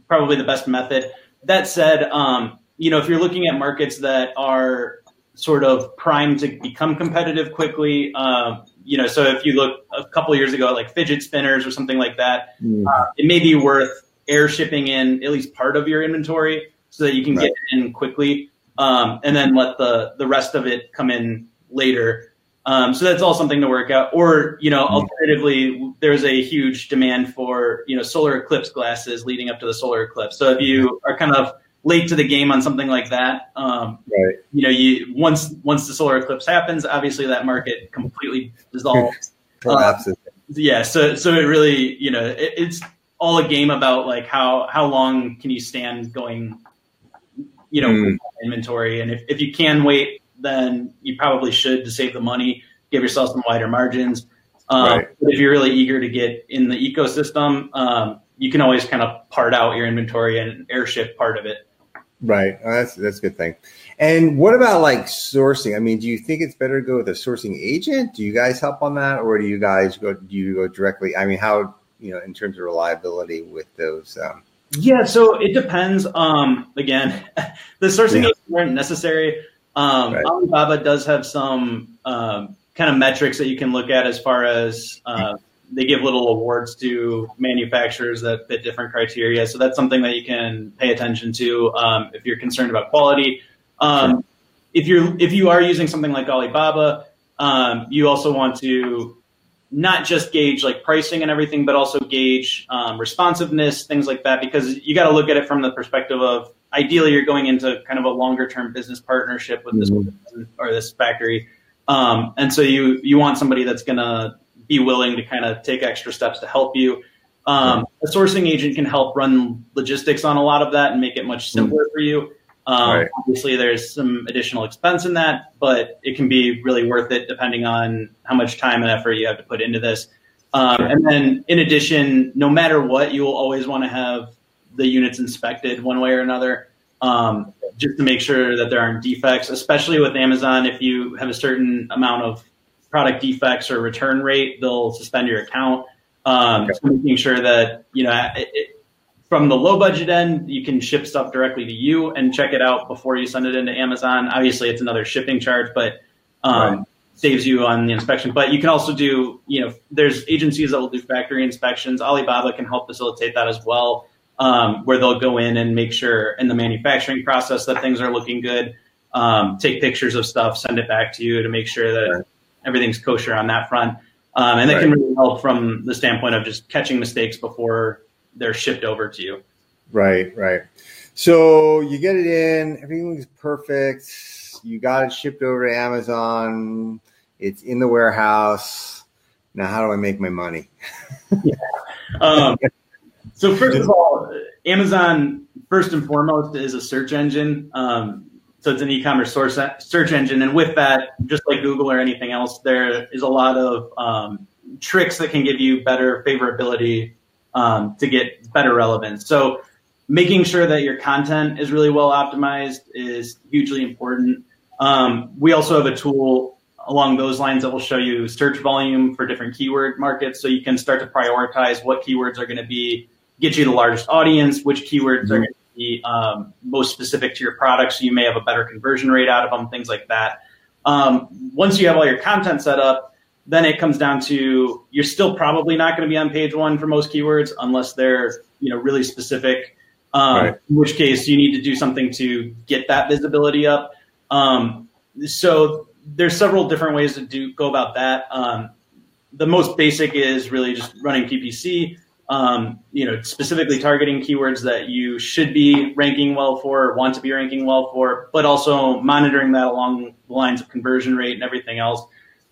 probably 0.08 0.36
the 0.36 0.44
best 0.44 0.68
method. 0.68 1.10
That 1.44 1.66
said, 1.66 2.02
um, 2.04 2.58
you 2.76 2.90
know, 2.90 2.98
if 2.98 3.08
you're 3.08 3.20
looking 3.20 3.46
at 3.46 3.58
markets 3.58 3.98
that 3.98 4.30
are 4.36 5.00
sort 5.34 5.64
of 5.64 5.96
primed 5.96 6.40
to 6.40 6.58
become 6.60 6.96
competitive 6.96 7.52
quickly, 7.52 8.12
um, 8.14 8.64
you 8.84 8.96
know, 8.98 9.06
so 9.06 9.22
if 9.22 9.44
you 9.44 9.54
look 9.54 9.86
a 9.96 10.04
couple 10.04 10.34
years 10.34 10.52
ago 10.52 10.68
at 10.68 10.74
like 10.74 10.92
fidget 10.92 11.22
spinners 11.22 11.66
or 11.66 11.70
something 11.70 11.98
like 11.98 12.16
that, 12.16 12.60
mm. 12.62 12.84
uh, 12.86 13.06
it 13.16 13.26
may 13.26 13.40
be 13.40 13.54
worth 13.54 13.90
air 14.28 14.48
shipping 14.48 14.88
in 14.88 15.22
at 15.24 15.30
least 15.30 15.54
part 15.54 15.76
of 15.76 15.88
your 15.88 16.02
inventory 16.02 16.68
so 16.90 17.04
that 17.04 17.14
you 17.14 17.24
can 17.24 17.36
right. 17.36 17.50
get 17.50 17.78
in 17.78 17.92
quickly, 17.92 18.50
um, 18.78 19.20
and 19.24 19.34
then 19.34 19.54
let 19.54 19.78
the 19.78 20.14
the 20.18 20.26
rest 20.26 20.54
of 20.54 20.66
it 20.66 20.92
come 20.92 21.10
in 21.10 21.48
later. 21.70 22.32
Um, 22.66 22.94
so 22.94 23.04
that's 23.04 23.22
all 23.22 23.34
something 23.34 23.60
to 23.60 23.68
work 23.68 23.90
out. 23.90 24.10
Or 24.12 24.58
you 24.60 24.70
know, 24.70 24.86
mm. 24.86 24.90
alternatively, 24.90 25.92
there's 26.00 26.24
a 26.24 26.42
huge 26.42 26.88
demand 26.88 27.34
for 27.34 27.84
you 27.86 27.96
know 27.96 28.02
solar 28.02 28.36
eclipse 28.36 28.70
glasses 28.70 29.24
leading 29.24 29.50
up 29.50 29.58
to 29.60 29.66
the 29.66 29.74
solar 29.74 30.04
eclipse. 30.04 30.38
So 30.38 30.52
if 30.52 30.60
you 30.60 31.00
are 31.04 31.16
kind 31.16 31.34
of 31.34 31.54
late 31.84 32.08
to 32.08 32.16
the 32.16 32.26
game 32.26 32.50
on 32.50 32.62
something 32.62 32.88
like 32.88 33.10
that. 33.10 33.52
Um, 33.54 33.98
right. 34.10 34.36
You 34.52 34.62
know, 34.62 34.70
you 34.70 35.14
once 35.14 35.50
once 35.62 35.86
the 35.86 35.94
solar 35.94 36.16
eclipse 36.16 36.46
happens, 36.46 36.84
obviously 36.84 37.26
that 37.26 37.46
market 37.46 37.92
completely 37.92 38.52
dissolves. 38.72 39.32
Collapses. 39.60 40.16
Uh, 40.26 40.30
yeah. 40.48 40.82
So 40.82 41.14
so 41.14 41.34
it 41.34 41.44
really, 41.44 41.96
you 41.96 42.10
know, 42.10 42.24
it, 42.24 42.54
it's 42.56 42.80
all 43.18 43.38
a 43.38 43.48
game 43.48 43.70
about 43.70 44.06
like 44.06 44.26
how 44.26 44.66
how 44.70 44.86
long 44.86 45.36
can 45.36 45.50
you 45.50 45.60
stand 45.60 46.12
going, 46.12 46.58
you 47.70 47.80
know, 47.80 47.88
mm. 47.88 48.16
inventory, 48.42 49.00
and 49.00 49.10
if 49.10 49.22
if 49.28 49.40
you 49.40 49.52
can 49.52 49.84
wait, 49.84 50.22
then 50.38 50.92
you 51.02 51.16
probably 51.16 51.52
should 51.52 51.84
to 51.84 51.90
save 51.90 52.12
the 52.12 52.20
money, 52.20 52.62
give 52.90 53.02
yourself 53.02 53.30
some 53.30 53.42
wider 53.46 53.68
margins. 53.68 54.26
Um, 54.68 54.88
right. 54.88 55.08
But 55.20 55.34
if 55.34 55.38
you're 55.38 55.50
really 55.50 55.72
eager 55.72 56.00
to 56.00 56.08
get 56.08 56.46
in 56.48 56.68
the 56.68 56.76
ecosystem, 56.76 57.68
um, 57.74 58.20
you 58.38 58.50
can 58.50 58.60
always 58.60 58.84
kind 58.84 59.02
of 59.02 59.28
part 59.28 59.54
out 59.54 59.76
your 59.76 59.86
inventory 59.86 60.38
and 60.38 60.66
airship 60.70 61.16
part 61.18 61.38
of 61.38 61.46
it. 61.46 61.66
Right. 62.24 62.58
Oh, 62.64 62.72
that's 62.72 62.94
that's 62.94 63.18
a 63.18 63.20
good 63.20 63.36
thing. 63.36 63.54
And 63.98 64.38
what 64.38 64.54
about 64.54 64.80
like 64.80 65.06
sourcing? 65.06 65.76
I 65.76 65.78
mean, 65.78 65.98
do 65.98 66.06
you 66.06 66.18
think 66.18 66.40
it's 66.40 66.54
better 66.54 66.80
to 66.80 66.86
go 66.86 66.96
with 66.96 67.08
a 67.08 67.12
sourcing 67.12 67.54
agent? 67.60 68.14
Do 68.14 68.22
you 68.22 68.32
guys 68.32 68.60
help 68.60 68.82
on 68.82 68.94
that, 68.94 69.20
or 69.20 69.38
do 69.38 69.46
you 69.46 69.58
guys 69.58 69.98
go? 69.98 70.14
Do 70.14 70.34
you 70.34 70.54
go 70.54 70.68
directly? 70.68 71.14
I 71.16 71.26
mean, 71.26 71.38
how 71.38 71.74
you 72.00 72.12
know 72.12 72.20
in 72.20 72.32
terms 72.32 72.56
of 72.56 72.64
reliability 72.64 73.42
with 73.42 73.66
those? 73.76 74.16
Um, 74.16 74.42
yeah, 74.78 75.04
so 75.04 75.38
it 75.40 75.52
depends. 75.52 76.06
Um, 76.14 76.72
again, 76.76 77.24
the 77.78 77.88
sourcing 77.88 78.22
yeah. 78.22 78.28
agents 78.28 78.40
aren't 78.54 78.72
necessary. 78.72 79.44
Um, 79.76 80.14
right. 80.14 80.24
Alibaba 80.24 80.82
does 80.82 81.04
have 81.04 81.26
some 81.26 81.98
um, 82.06 82.56
kind 82.74 82.90
of 82.90 82.96
metrics 82.96 83.38
that 83.38 83.48
you 83.48 83.58
can 83.58 83.72
look 83.72 83.90
at 83.90 84.06
as 84.06 84.18
far 84.18 84.44
as 84.44 85.00
uh, 85.04 85.36
they 85.72 85.84
give 85.84 86.02
little 86.02 86.28
awards 86.28 86.74
to 86.76 87.28
manufacturers 87.38 88.20
that 88.22 88.46
fit 88.48 88.62
different 88.62 88.92
criteria. 88.92 89.46
So 89.46 89.58
that's 89.58 89.76
something 89.76 90.02
that 90.02 90.14
you 90.14 90.24
can 90.24 90.72
pay 90.78 90.92
attention 90.92 91.32
to 91.34 91.72
um, 91.74 92.10
if 92.14 92.24
you're 92.24 92.38
concerned 92.38 92.70
about 92.70 92.90
quality. 92.90 93.42
Um, 93.80 94.10
sure. 94.10 94.24
If 94.74 94.86
you're 94.86 95.16
if 95.18 95.32
you 95.32 95.50
are 95.50 95.60
using 95.60 95.86
something 95.86 96.12
like 96.12 96.28
Alibaba, 96.28 97.06
um, 97.38 97.86
you 97.90 98.08
also 98.08 98.32
want 98.32 98.56
to 98.56 99.16
not 99.70 100.04
just 100.04 100.32
gauge 100.32 100.62
like 100.62 100.84
pricing 100.84 101.22
and 101.22 101.30
everything, 101.30 101.64
but 101.64 101.74
also 101.74 101.98
gauge 101.98 102.66
um, 102.70 102.98
responsiveness, 102.98 103.86
things 103.86 104.06
like 104.06 104.22
that, 104.22 104.40
because 104.40 104.76
you 104.86 104.94
got 104.94 105.08
to 105.08 105.14
look 105.14 105.28
at 105.28 105.36
it 105.36 105.48
from 105.48 105.62
the 105.62 105.72
perspective 105.72 106.20
of 106.20 106.52
ideally 106.72 107.12
you're 107.12 107.24
going 107.24 107.46
into 107.46 107.82
kind 107.86 107.98
of 107.98 108.04
a 108.04 108.08
longer 108.08 108.48
term 108.48 108.72
business 108.72 109.00
partnership 109.00 109.64
with 109.64 109.78
this 109.78 109.90
mm-hmm. 109.90 110.42
or 110.58 110.72
this 110.72 110.92
factory. 110.92 111.48
Um, 111.88 112.34
and 112.36 112.52
so 112.52 112.62
you 112.62 113.00
you 113.02 113.18
want 113.18 113.38
somebody 113.38 113.64
that's 113.64 113.82
going 113.82 113.98
to 113.98 114.36
be 114.66 114.78
willing 114.78 115.16
to 115.16 115.24
kind 115.24 115.44
of 115.44 115.62
take 115.62 115.82
extra 115.82 116.12
steps 116.12 116.40
to 116.40 116.46
help 116.46 116.76
you. 116.76 117.02
Um, 117.46 117.86
a 118.02 118.06
sourcing 118.08 118.48
agent 118.48 118.74
can 118.74 118.84
help 118.84 119.16
run 119.16 119.64
logistics 119.74 120.24
on 120.24 120.36
a 120.36 120.42
lot 120.42 120.62
of 120.62 120.72
that 120.72 120.92
and 120.92 121.00
make 121.00 121.16
it 121.16 121.24
much 121.24 121.52
simpler 121.52 121.84
mm-hmm. 121.84 121.92
for 121.92 122.00
you. 122.00 122.32
Um, 122.66 122.90
right. 122.90 123.08
Obviously, 123.18 123.56
there's 123.56 123.92
some 123.92 124.24
additional 124.28 124.64
expense 124.64 125.04
in 125.04 125.14
that, 125.14 125.52
but 125.60 126.00
it 126.02 126.16
can 126.16 126.28
be 126.28 126.62
really 126.62 126.86
worth 126.86 127.12
it 127.12 127.28
depending 127.28 127.66
on 127.66 128.08
how 128.22 128.34
much 128.34 128.58
time 128.58 128.82
and 128.82 128.90
effort 128.90 129.12
you 129.12 129.26
have 129.26 129.36
to 129.36 129.42
put 129.42 129.60
into 129.60 129.78
this. 129.78 130.08
Um, 130.54 130.80
and 130.80 131.06
then, 131.06 131.44
in 131.48 131.58
addition, 131.58 132.32
no 132.34 132.48
matter 132.48 132.80
what, 132.80 133.12
you 133.12 133.22
will 133.22 133.36
always 133.36 133.66
want 133.66 133.82
to 133.84 133.88
have 133.88 134.30
the 134.76 134.86
units 134.86 135.18
inspected 135.18 135.82
one 135.82 136.00
way 136.00 136.12
or 136.12 136.20
another, 136.20 136.68
um, 137.02 137.52
just 137.76 137.98
to 137.98 138.02
make 138.02 138.20
sure 138.20 138.56
that 138.56 138.70
there 138.70 138.80
aren't 138.80 139.02
defects. 139.02 139.50
Especially 139.50 140.00
with 140.00 140.16
Amazon, 140.16 140.64
if 140.64 140.80
you 140.80 141.16
have 141.16 141.28
a 141.28 141.34
certain 141.34 141.88
amount 141.90 142.22
of 142.22 142.44
product 142.94 143.20
defects 143.20 143.72
or 143.72 143.80
return 143.80 144.22
rate, 144.22 144.60
they'll 144.60 144.92
suspend 144.92 145.26
your 145.26 145.40
account. 145.40 145.84
Um, 146.24 146.62
okay. 146.62 146.74
So 146.74 146.90
making 146.90 147.16
sure 147.16 147.40
that 147.40 147.86
you 147.92 148.04
know 148.04 148.30
it, 148.36 148.48
it, 148.54 148.84
from 149.28 149.48
the 149.48 149.56
low 149.56 149.80
budget 149.80 150.08
end, 150.08 150.48
you 150.48 150.64
can 150.64 150.78
ship 150.80 151.04
stuff 151.04 151.32
directly 151.32 151.64
to 151.64 151.72
you 151.72 152.12
and 152.12 152.32
check 152.32 152.52
it 152.52 152.62
out 152.62 152.86
before 152.86 153.16
you 153.16 153.26
send 153.26 153.46
it 153.46 153.56
into 153.56 153.72
Amazon. 153.72 154.28
Obviously, 154.28 154.70
it's 154.70 154.80
another 154.80 155.04
shipping 155.04 155.40
charge, 155.40 155.72
but 155.74 156.02
um, 156.44 156.76
right. 156.76 156.86
saves 157.16 157.44
you 157.44 157.66
on 157.66 157.88
the 157.88 157.92
inspection. 157.92 158.30
But 158.30 158.52
you 158.52 158.60
can 158.60 158.68
also 158.68 158.94
do, 158.94 159.40
you 159.48 159.60
know, 159.60 159.74
there's 159.90 160.24
agencies 160.28 160.70
that 160.70 160.78
will 160.78 160.88
do 160.88 161.00
factory 161.00 161.42
inspections. 161.42 162.00
Alibaba 162.00 162.52
can 162.52 162.64
help 162.64 162.86
facilitate 162.86 163.34
that 163.34 163.48
as 163.48 163.58
well, 163.66 164.06
um, 164.38 164.84
where 164.84 164.98
they'll 164.98 165.18
go 165.18 165.38
in 165.38 165.56
and 165.56 165.74
make 165.74 165.92
sure 165.92 166.34
in 166.34 166.46
the 166.46 166.54
manufacturing 166.54 167.24
process 167.24 167.66
that 167.66 167.82
things 167.82 168.00
are 168.00 168.12
looking 168.12 168.40
good. 168.40 168.76
Um, 169.14 169.58
take 169.58 169.80
pictures 169.80 170.14
of 170.14 170.26
stuff, 170.26 170.56
send 170.56 170.78
it 170.78 170.86
back 170.86 171.12
to 171.14 171.24
you 171.24 171.42
to 171.42 171.48
make 171.48 171.66
sure 171.66 171.92
that 171.92 172.14
right. 172.14 172.24
Everything's 172.64 172.98
kosher 172.98 173.34
on 173.34 173.46
that 173.48 173.68
front. 173.68 173.98
Um, 174.36 174.58
and 174.58 174.68
that 174.68 174.74
right. 174.74 174.82
can 174.82 174.90
really 174.92 175.14
help 175.14 175.40
from 175.40 175.84
the 175.84 175.94
standpoint 175.94 176.34
of 176.34 176.44
just 176.44 176.68
catching 176.68 176.98
mistakes 176.98 177.36
before 177.36 178.02
they're 178.34 178.54
shipped 178.54 178.84
over 178.84 179.08
to 179.08 179.22
you. 179.22 179.42
Right, 179.92 180.36
right. 180.36 180.62
So 181.14 181.80
you 181.80 181.98
get 181.98 182.16
it 182.16 182.26
in, 182.26 182.82
everything's 182.82 183.26
perfect. 183.38 184.10
You 184.64 184.80
got 184.80 185.04
it 185.04 185.12
shipped 185.12 185.42
over 185.42 185.68
to 185.68 185.76
Amazon. 185.76 187.00
It's 187.38 187.62
in 187.62 187.78
the 187.78 187.86
warehouse. 187.86 189.04
Now, 189.54 189.68
how 189.68 189.86
do 189.86 189.92
I 189.92 189.96
make 189.96 190.18
my 190.18 190.30
money? 190.30 190.68
yeah. 191.44 191.54
Um, 192.20 192.56
so 193.32 193.56
first 193.56 193.76
of 193.76 193.90
all, 193.90 194.32
Amazon 194.66 195.48
first 195.68 195.92
and 195.92 196.06
foremost 196.06 196.54
is 196.54 196.74
a 196.74 196.80
search 196.80 197.12
engine. 197.12 197.70
Um, 197.74 198.30
so 198.64 198.70
it's 198.70 198.80
an 198.80 198.90
e-commerce 198.90 199.30
source 199.30 199.58
search 199.78 200.12
engine, 200.12 200.40
and 200.40 200.54
with 200.54 200.74
that, 200.76 201.10
just 201.26 201.42
like 201.46 201.60
Google 201.60 201.90
or 201.90 201.98
anything 201.98 202.32
else, 202.32 202.60
there 202.60 203.04
is 203.12 203.20
a 203.20 203.28
lot 203.28 203.58
of 203.58 203.92
um, 203.98 204.46
tricks 204.80 205.18
that 205.18 205.30
can 205.30 205.44
give 205.44 205.60
you 205.60 205.84
better 205.84 206.24
favorability 206.26 207.12
um, 207.52 207.94
to 207.96 208.08
get 208.08 208.50
better 208.54 208.72
relevance. 208.72 209.26
So 209.26 209.60
making 210.08 210.44
sure 210.44 210.66
that 210.66 210.80
your 210.80 210.96
content 210.96 211.60
is 211.60 211.72
really 211.72 211.90
well 211.90 212.08
optimized 212.08 212.88
is 212.94 213.36
hugely 213.50 213.82
important. 213.82 214.46
Um, 214.80 215.38
we 215.38 215.52
also 215.52 215.76
have 215.76 215.92
a 215.92 215.94
tool 215.94 216.56
along 216.86 217.18
those 217.18 217.38
lines 217.38 217.64
that 217.64 217.70
will 217.70 217.78
show 217.80 217.98
you 217.98 218.28
search 218.28 218.60
volume 218.60 219.14
for 219.14 219.26
different 219.26 219.54
keyword 219.58 219.98
markets, 219.98 220.40
so 220.40 220.48
you 220.48 220.62
can 220.62 220.78
start 220.78 221.00
to 221.00 221.06
prioritize 221.06 221.84
what 221.84 222.02
keywords 222.02 222.38
are 222.38 222.46
going 222.46 222.56
to 222.56 222.64
be 222.66 223.10
get 223.40 223.58
you 223.58 223.66
the 223.66 223.72
largest 223.72 224.08
audience, 224.08 224.62
which 224.62 224.90
keywords 224.90 225.24
mm-hmm. 225.24 225.32
are 225.32 225.36
going 225.36 225.52
to 225.52 225.63
be 225.74 226.02
um, 226.04 226.52
most 226.62 226.92
specific 226.92 227.34
to 227.36 227.44
your 227.44 227.52
product, 227.52 227.92
so 227.94 228.04
you 228.04 228.12
may 228.12 228.24
have 228.24 228.36
a 228.36 228.40
better 228.40 228.64
conversion 228.64 229.10
rate 229.10 229.28
out 229.28 229.44
of 229.44 229.50
them, 229.50 229.68
things 229.68 229.88
like 229.88 230.08
that. 230.08 230.40
Um, 230.84 231.28
once 231.54 231.78
you 231.78 231.86
have 231.88 231.96
all 231.96 232.06
your 232.06 232.18
content 232.18 232.62
set 232.62 232.78
up, 232.78 233.14
then 233.46 233.64
it 233.64 233.78
comes 233.78 233.98
down 233.98 234.20
to 234.20 234.86
you're 234.90 235.04
still 235.04 235.36
probably 235.36 235.76
not 235.76 235.96
going 235.96 236.08
to 236.08 236.12
be 236.12 236.16
on 236.16 236.30
page 236.30 236.54
one 236.54 236.78
for 236.78 236.86
most 236.86 237.12
keywords 237.12 237.52
unless 237.60 237.92
they're 237.92 238.42
you 238.60 238.70
know 238.70 238.76
really 238.76 239.04
specific. 239.04 239.76
Um, 240.12 240.36
right. 240.36 240.54
In 240.70 240.76
which 240.76 240.96
case, 240.96 241.26
you 241.26 241.36
need 241.36 241.56
to 241.56 241.62
do 241.62 241.74
something 241.74 242.12
to 242.12 242.54
get 242.66 242.86
that 242.88 243.08
visibility 243.08 243.66
up. 243.66 243.92
Um, 244.30 244.88
so 245.26 245.88
there's 246.06 246.36
several 246.36 246.68
different 246.68 246.94
ways 246.94 247.14
to 247.14 247.22
do 247.22 247.52
go 247.54 247.68
about 247.68 247.94
that. 247.94 248.26
Um, 248.30 248.70
the 249.32 249.46
most 249.46 249.76
basic 249.76 250.14
is 250.14 250.50
really 250.50 250.74
just 250.74 250.94
running 251.02 251.28
PPC. 251.28 251.98
Um, 252.30 252.80
you 252.90 253.04
know, 253.04 253.20
specifically 253.20 253.78
targeting 253.78 254.20
keywords 254.20 254.62
that 254.62 254.88
you 254.88 255.18
should 255.18 255.52
be 255.52 255.92
ranking 255.94 256.34
well 256.34 256.56
for, 256.56 256.94
want 256.94 257.14
to 257.16 257.20
be 257.20 257.30
ranking 257.32 257.66
well 257.66 257.92
for, 257.92 258.30
but 258.32 258.46
also 258.46 259.00
monitoring 259.00 259.52
that 259.52 259.66
along 259.66 260.04
the 260.04 260.34
lines 260.34 260.62
of 260.62 260.70
conversion 260.70 261.16
rate 261.16 261.34
and 261.34 261.42
everything 261.42 261.78
else 261.78 262.00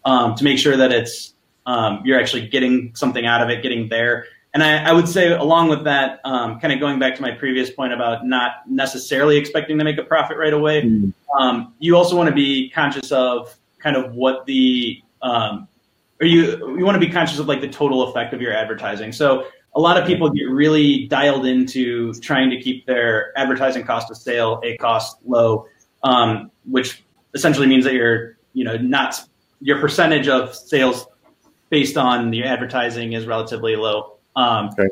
um, 0.04 0.34
to 0.34 0.44
make 0.44 0.58
sure 0.58 0.76
that 0.76 0.92
it's 0.92 1.32
um, 1.64 2.02
you're 2.04 2.20
actually 2.20 2.48
getting 2.48 2.94
something 2.94 3.24
out 3.24 3.42
of 3.42 3.48
it, 3.48 3.62
getting 3.62 3.88
there. 3.88 4.26
And 4.54 4.62
I, 4.62 4.90
I 4.90 4.92
would 4.92 5.08
say, 5.08 5.32
along 5.32 5.70
with 5.70 5.84
that, 5.84 6.20
um, 6.24 6.60
kind 6.60 6.74
of 6.74 6.80
going 6.80 6.98
back 6.98 7.14
to 7.16 7.22
my 7.22 7.30
previous 7.30 7.70
point 7.70 7.94
about 7.94 8.26
not 8.26 8.68
necessarily 8.68 9.38
expecting 9.38 9.78
to 9.78 9.84
make 9.84 9.96
a 9.96 10.02
profit 10.02 10.36
right 10.36 10.52
away, 10.52 10.82
mm. 10.82 11.72
you 11.78 11.96
also 11.96 12.14
want 12.16 12.28
to 12.28 12.34
be 12.34 12.68
conscious 12.68 13.10
of 13.10 13.56
kind 13.78 13.96
of 13.96 14.14
what 14.14 14.44
the 14.44 15.02
um, 15.22 15.68
or 16.20 16.26
you 16.26 16.76
you 16.78 16.84
want 16.84 17.00
to 17.00 17.06
be 17.06 17.12
conscious 17.12 17.38
of 17.38 17.48
like 17.48 17.60
the 17.60 17.68
total 17.68 18.02
effect 18.08 18.34
of 18.34 18.40
your 18.40 18.52
advertising. 18.52 19.12
So 19.12 19.46
a 19.74 19.80
lot 19.80 19.96
of 19.96 20.06
people 20.06 20.28
get 20.30 20.44
really 20.50 21.06
dialed 21.06 21.46
into 21.46 22.12
trying 22.14 22.50
to 22.50 22.60
keep 22.60 22.86
their 22.86 23.36
advertising 23.38 23.84
cost 23.84 24.10
of 24.10 24.16
sale 24.16 24.60
a 24.64 24.76
cost 24.76 25.18
low, 25.24 25.66
um, 26.02 26.50
which 26.64 27.02
essentially 27.34 27.66
means 27.66 27.84
that 27.84 27.94
you're 27.94 28.36
you 28.52 28.64
know 28.64 28.76
not 28.76 29.24
your 29.60 29.80
percentage 29.80 30.28
of 30.28 30.54
sales 30.54 31.06
based 31.70 31.96
on 31.96 32.30
the 32.30 32.44
advertising 32.44 33.14
is 33.14 33.26
relatively 33.26 33.76
low. 33.76 34.16
Um, 34.36 34.68
okay. 34.78 34.90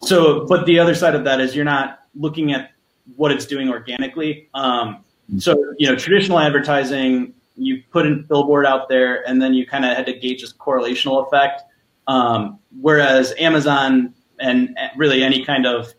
So, 0.00 0.46
but 0.46 0.64
the 0.66 0.78
other 0.78 0.94
side 0.94 1.14
of 1.14 1.24
that 1.24 1.40
is 1.40 1.54
you're 1.54 1.64
not 1.64 2.00
looking 2.14 2.52
at 2.52 2.72
what 3.16 3.32
it's 3.32 3.46
doing 3.46 3.68
organically. 3.68 4.48
Um, 4.54 5.04
so, 5.38 5.74
you 5.78 5.88
know, 5.88 5.96
traditional 5.96 6.38
advertising, 6.38 7.34
you 7.56 7.82
put 7.90 8.06
a 8.06 8.14
billboard 8.14 8.66
out 8.66 8.88
there 8.88 9.28
and 9.28 9.42
then 9.42 9.54
you 9.54 9.66
kind 9.66 9.84
of 9.84 9.96
had 9.96 10.06
to 10.06 10.12
gauge 10.12 10.40
this 10.40 10.52
correlational 10.52 11.26
effect. 11.26 11.62
Um, 12.06 12.58
whereas 12.80 13.34
Amazon 13.38 14.14
and 14.38 14.76
really 14.96 15.22
any 15.22 15.44
kind 15.44 15.66
of 15.66 15.92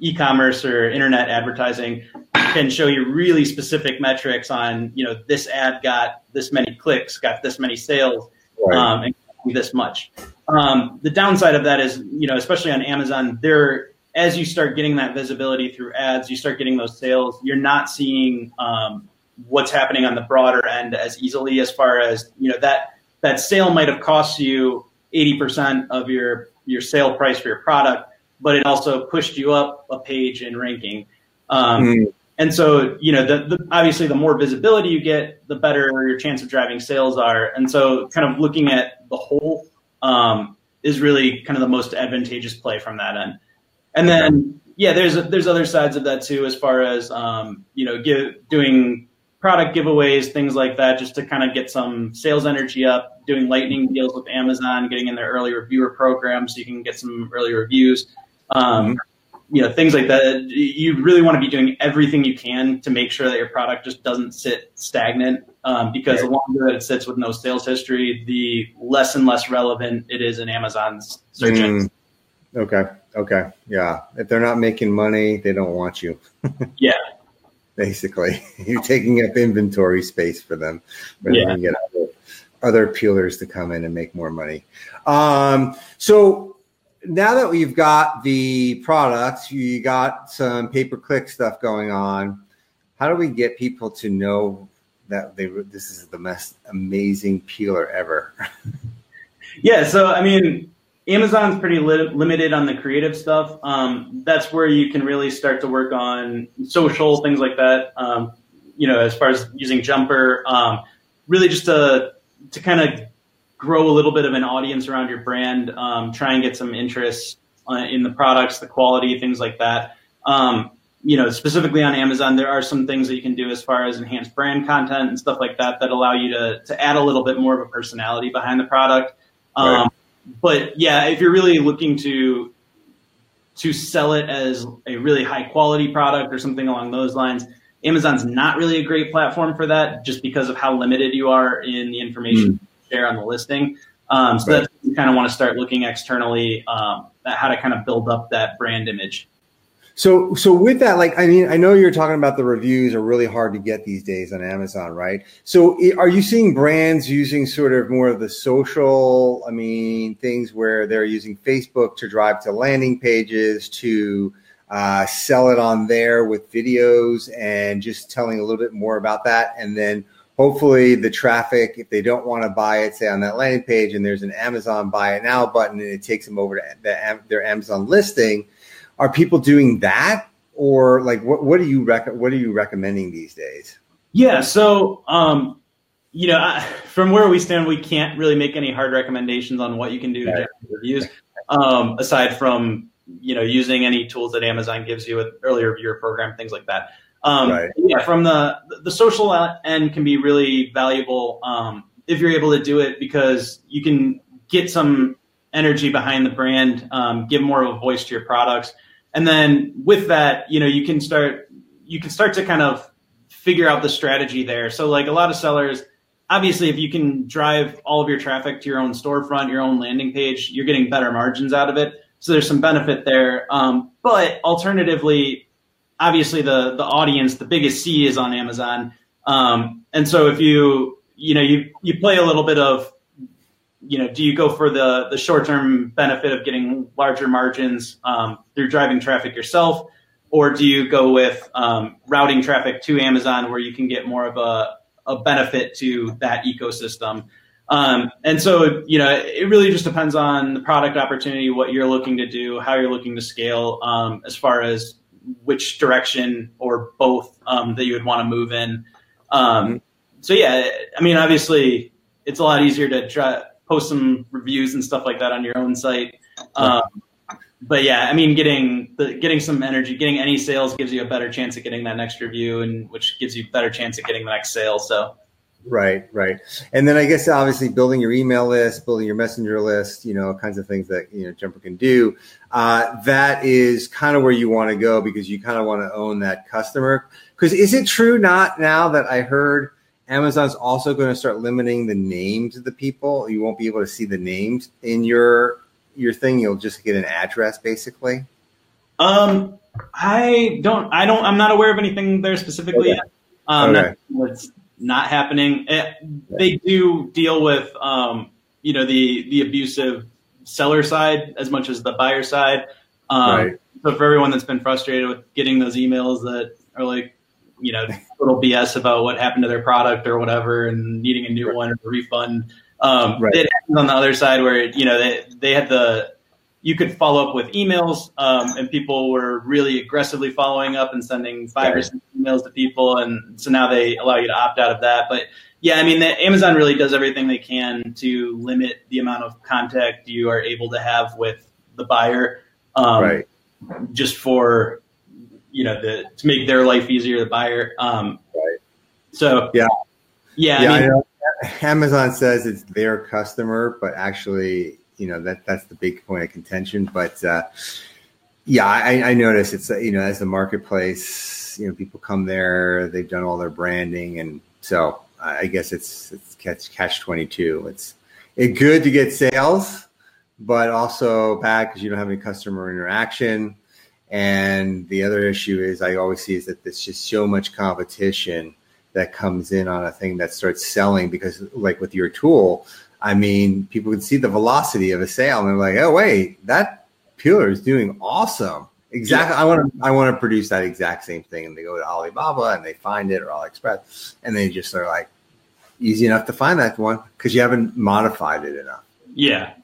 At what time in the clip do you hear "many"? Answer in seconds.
6.52-6.74, 7.58-7.76